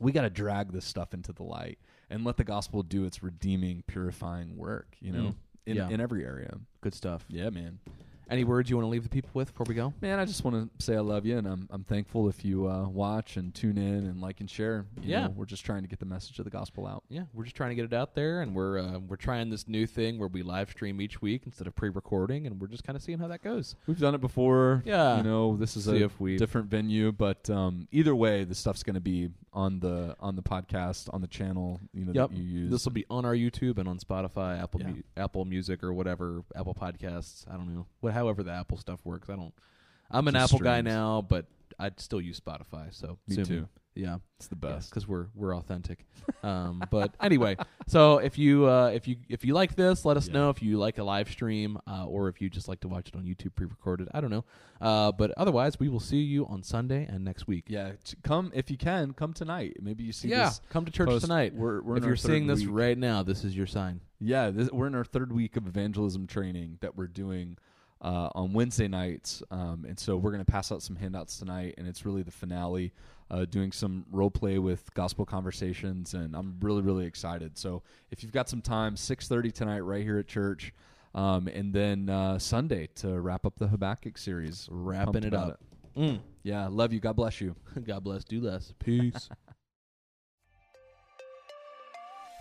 we 0.00 0.10
got 0.12 0.22
to 0.22 0.30
drag 0.30 0.72
this 0.72 0.84
stuff 0.84 1.12
into 1.14 1.32
the 1.32 1.42
light 1.42 1.78
and 2.10 2.24
let 2.24 2.36
the 2.36 2.44
gospel 2.44 2.82
do 2.82 3.04
its 3.04 3.22
redeeming 3.22 3.82
purifying 3.86 4.56
work 4.56 4.96
you 5.00 5.12
know 5.12 5.18
Mm. 5.28 5.34
in, 5.66 5.76
Yeah. 5.76 5.88
in 5.90 6.00
every 6.00 6.24
area 6.24 6.58
Good 6.80 6.94
stuff. 6.94 7.24
yeah 7.28 7.50
man 7.50 7.78
Any 8.30 8.44
words 8.44 8.68
you 8.68 8.76
want 8.76 8.84
to 8.86 8.90
leave 8.90 9.02
the 9.04 9.08
people 9.08 9.30
with 9.34 9.48
before 9.52 9.64
we 9.68 9.74
go? 9.74 9.92
Man, 10.00 10.18
I 10.18 10.24
just 10.24 10.44
want 10.44 10.56
to 10.78 10.84
say 10.84 10.94
I 10.96 11.00
love 11.00 11.24
you, 11.24 11.38
and 11.38 11.46
I'm 11.46 11.68
I'm 11.70 11.84
thankful 11.84 12.28
if 12.28 12.44
you 12.44 12.68
uh, 12.68 12.88
watch 12.88 13.36
and 13.36 13.54
tune 13.54 13.78
in 13.78 14.06
and 14.06 14.20
like 14.20 14.40
and 14.40 14.50
share. 14.50 14.86
You 15.02 15.10
Yeah. 15.12 15.22
know, 15.26 15.34
we're 15.36 15.46
just 15.46 15.64
trying 15.64 15.82
to 15.82 15.88
get 15.88 15.98
the 15.98 16.06
message 16.06 16.38
of 16.38 16.44
the 16.44 16.50
gospel 16.50 16.86
out. 16.86 17.04
Yeah, 17.08 17.22
we're 17.32 17.44
just 17.44 17.56
trying 17.56 17.70
to 17.70 17.74
get 17.74 17.84
it 17.86 17.92
out 17.94 18.14
there, 18.14 18.42
and 18.42 18.54
we're 18.54 18.78
uh, 18.78 18.98
we're 18.98 19.16
trying 19.16 19.48
this 19.50 19.66
new 19.68 19.86
thing 19.86 20.18
where 20.18 20.28
we 20.28 20.42
live 20.42 20.70
stream 20.70 21.00
each 21.00 21.22
week 21.22 21.42
instead 21.46 21.66
of 21.66 21.74
pre-recording, 21.74 22.46
and 22.46 22.60
we're 22.60 22.66
just 22.68 22.84
kind 22.84 22.96
of 22.96 23.02
seeing 23.02 23.18
how 23.18 23.28
that 23.28 23.42
goes. 23.42 23.76
We've 23.86 23.98
done 23.98 24.14
it 24.14 24.20
before. 24.20 24.82
Yeah. 24.84 25.16
you 25.18 25.22
know, 25.22 25.56
this 25.56 25.76
is 25.76 25.84
See 25.84 26.02
a 26.02 26.04
if 26.06 26.20
we- 26.20 26.36
different 26.36 26.68
venue, 26.68 27.12
but 27.12 27.48
um, 27.50 27.88
either 27.92 28.14
way, 28.14 28.44
the 28.44 28.54
stuff's 28.54 28.82
going 28.82 28.94
to 28.94 29.00
be 29.00 29.30
on 29.52 29.80
the 29.80 30.14
on 30.20 30.36
the 30.36 30.42
podcast 30.42 31.12
on 31.14 31.20
the 31.22 31.26
channel. 31.26 31.80
You 31.94 32.04
know 32.04 32.12
Yep. 32.14 32.30
that 32.30 32.36
you 32.36 32.44
use. 32.44 32.70
This 32.70 32.84
will 32.84 32.92
be 32.92 33.06
on 33.10 33.24
our 33.24 33.34
YouTube 33.34 33.78
and 33.78 33.88
on 33.88 33.98
Spotify, 33.98 34.62
Apple 34.62 34.80
Yeah. 34.82 34.88
Mu- 34.90 35.02
Apple 35.16 35.44
Music 35.46 35.82
or 35.82 35.92
whatever, 35.92 36.42
Apple 36.54 36.74
Podcasts. 36.74 37.44
I 37.50 37.56
don't 37.56 37.74
know, 37.74 37.86
what 38.00 38.12
however 38.18 38.42
the 38.42 38.52
Apple 38.52 38.76
stuff 38.78 39.00
works. 39.04 39.30
I 39.30 39.36
don't. 39.36 39.54
I'm 40.10 40.26
an 40.28 40.34
Just 40.34 40.52
Apple 40.52 40.64
guy 40.64 40.80
streams. 40.80 40.94
now, 40.94 41.22
but 41.22 41.46
I 41.78 41.90
still 41.96 42.20
use 42.20 42.40
Spotify. 42.40 42.92
So 42.94 43.18
Me 43.28 43.36
sue 43.36 43.44
too. 43.44 43.68
Yeah, 43.94 44.18
it's 44.38 44.46
the 44.46 44.54
best. 44.54 44.90
because 44.90 45.08
we're 45.08 45.26
we're 45.34 45.56
authentic. 45.56 46.06
um, 46.44 46.80
but 46.88 47.14
anyway, 47.20 47.56
so 47.88 48.18
if 48.18 48.38
you 48.38 48.64
uh, 48.68 48.90
if 48.94 49.08
you 49.08 49.16
if 49.28 49.44
you 49.44 49.54
like 49.54 49.74
this, 49.74 50.04
let 50.04 50.16
us 50.16 50.28
Yeah. 50.28 50.34
know. 50.34 50.50
If 50.50 50.62
you 50.62 50.78
like 50.78 50.98
a 50.98 51.02
live 51.02 51.28
stream, 51.28 51.78
uh, 51.86 52.06
or 52.06 52.28
if 52.28 52.40
you 52.40 52.48
just 52.48 52.68
like 52.68 52.78
to 52.80 52.88
watch 52.88 53.08
it 53.08 53.16
on 53.16 53.24
YouTube 53.24 53.56
pre-recorded, 53.56 54.08
I 54.14 54.20
don't 54.20 54.30
know. 54.30 54.44
Uh, 54.80 55.10
but 55.10 55.32
otherwise, 55.36 55.80
we 55.80 55.88
will 55.88 55.98
see 56.00 56.20
you 56.20 56.46
on 56.46 56.62
Sunday 56.62 57.06
and 57.10 57.24
next 57.24 57.48
week. 57.48 57.64
Yeah, 57.66 57.92
t- 58.04 58.16
come 58.22 58.52
if 58.54 58.70
you 58.70 58.76
can. 58.78 59.14
Come 59.14 59.32
tonight. 59.32 59.78
Maybe 59.82 60.04
you 60.04 60.12
see 60.12 60.28
Yeah, 60.28 60.50
this. 60.50 60.60
come 60.70 60.84
to 60.84 60.92
church 60.92 61.08
post. 61.08 61.24
tonight. 61.24 61.54
We're, 61.54 61.82
we're 61.82 61.96
if 61.96 62.04
our 62.04 62.10
you're 62.10 62.16
seeing 62.16 62.46
third 62.46 62.56
this 62.58 62.64
week. 62.66 62.74
right 62.74 62.98
now, 62.98 63.24
this 63.24 63.42
is 63.44 63.56
your 63.56 63.66
sign. 63.66 64.00
Yeah, 64.20 64.50
this, 64.50 64.70
we're 64.70 64.86
in 64.86 64.94
our 64.94 65.04
third 65.04 65.32
week 65.32 65.56
of 65.56 65.66
evangelism 65.66 66.28
training 66.28 66.78
that 66.82 66.96
we're 66.96 67.08
doing 67.08 67.58
uh, 68.00 68.30
on 68.34 68.52
Wednesday 68.52 68.88
nights, 68.88 69.42
um, 69.50 69.84
and 69.88 69.98
so 69.98 70.16
we're 70.16 70.30
going 70.30 70.44
to 70.44 70.50
pass 70.50 70.70
out 70.70 70.82
some 70.82 70.96
handouts 70.96 71.38
tonight, 71.38 71.74
and 71.78 71.86
it's 71.86 72.04
really 72.04 72.22
the 72.22 72.30
finale. 72.30 72.92
Uh, 73.30 73.44
doing 73.44 73.70
some 73.72 74.06
role 74.10 74.30
play 74.30 74.58
with 74.58 74.92
gospel 74.94 75.26
conversations, 75.26 76.14
and 76.14 76.34
I'm 76.34 76.56
really 76.60 76.80
really 76.80 77.04
excited. 77.04 77.58
So 77.58 77.82
if 78.10 78.22
you've 78.22 78.32
got 78.32 78.48
some 78.48 78.62
time, 78.62 78.94
6:30 78.94 79.52
tonight, 79.52 79.80
right 79.80 80.02
here 80.02 80.18
at 80.18 80.26
church, 80.26 80.72
um, 81.14 81.46
and 81.48 81.72
then 81.72 82.08
uh, 82.08 82.38
Sunday 82.38 82.88
to 82.96 83.20
wrap 83.20 83.44
up 83.44 83.58
the 83.58 83.66
Habakkuk 83.68 84.16
series. 84.16 84.66
Wrapping 84.70 85.12
Pumped 85.12 85.26
it 85.26 85.34
up. 85.34 85.60
Mm. 85.96 86.20
Yeah, 86.42 86.68
love 86.68 86.92
you. 86.92 87.00
God 87.00 87.16
bless 87.16 87.40
you. 87.40 87.54
God 87.84 88.04
bless. 88.04 88.24
Do 88.24 88.40
less. 88.40 88.72
Peace. 88.78 89.28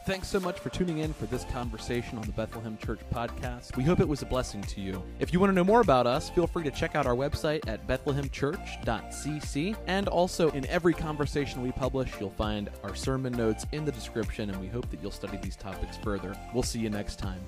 Thanks 0.07 0.29
so 0.29 0.39
much 0.39 0.57
for 0.61 0.69
tuning 0.69 0.99
in 0.99 1.11
for 1.11 1.25
this 1.25 1.43
conversation 1.51 2.17
on 2.17 2.23
the 2.23 2.31
Bethlehem 2.31 2.77
Church 2.77 3.01
podcast. 3.13 3.75
We 3.75 3.83
hope 3.83 3.99
it 3.99 4.07
was 4.07 4.21
a 4.21 4.25
blessing 4.25 4.61
to 4.61 4.79
you. 4.79 5.03
If 5.19 5.33
you 5.33 5.39
want 5.41 5.49
to 5.49 5.53
know 5.53 5.65
more 5.65 5.81
about 5.81 6.07
us, 6.07 6.29
feel 6.29 6.47
free 6.47 6.63
to 6.63 6.71
check 6.71 6.95
out 6.95 7.05
our 7.05 7.13
website 7.13 7.67
at 7.67 7.85
bethlehemchurch.cc. 7.87 9.75
And 9.85 10.07
also, 10.07 10.49
in 10.51 10.65
every 10.67 10.93
conversation 10.93 11.61
we 11.61 11.73
publish, 11.73 12.09
you'll 12.21 12.29
find 12.29 12.69
our 12.83 12.95
sermon 12.95 13.33
notes 13.33 13.65
in 13.73 13.83
the 13.83 13.91
description, 13.91 14.49
and 14.49 14.61
we 14.61 14.67
hope 14.67 14.89
that 14.91 15.01
you'll 15.01 15.11
study 15.11 15.39
these 15.43 15.57
topics 15.57 15.97
further. 15.97 16.33
We'll 16.53 16.63
see 16.63 16.79
you 16.79 16.89
next 16.89 17.19
time. 17.19 17.41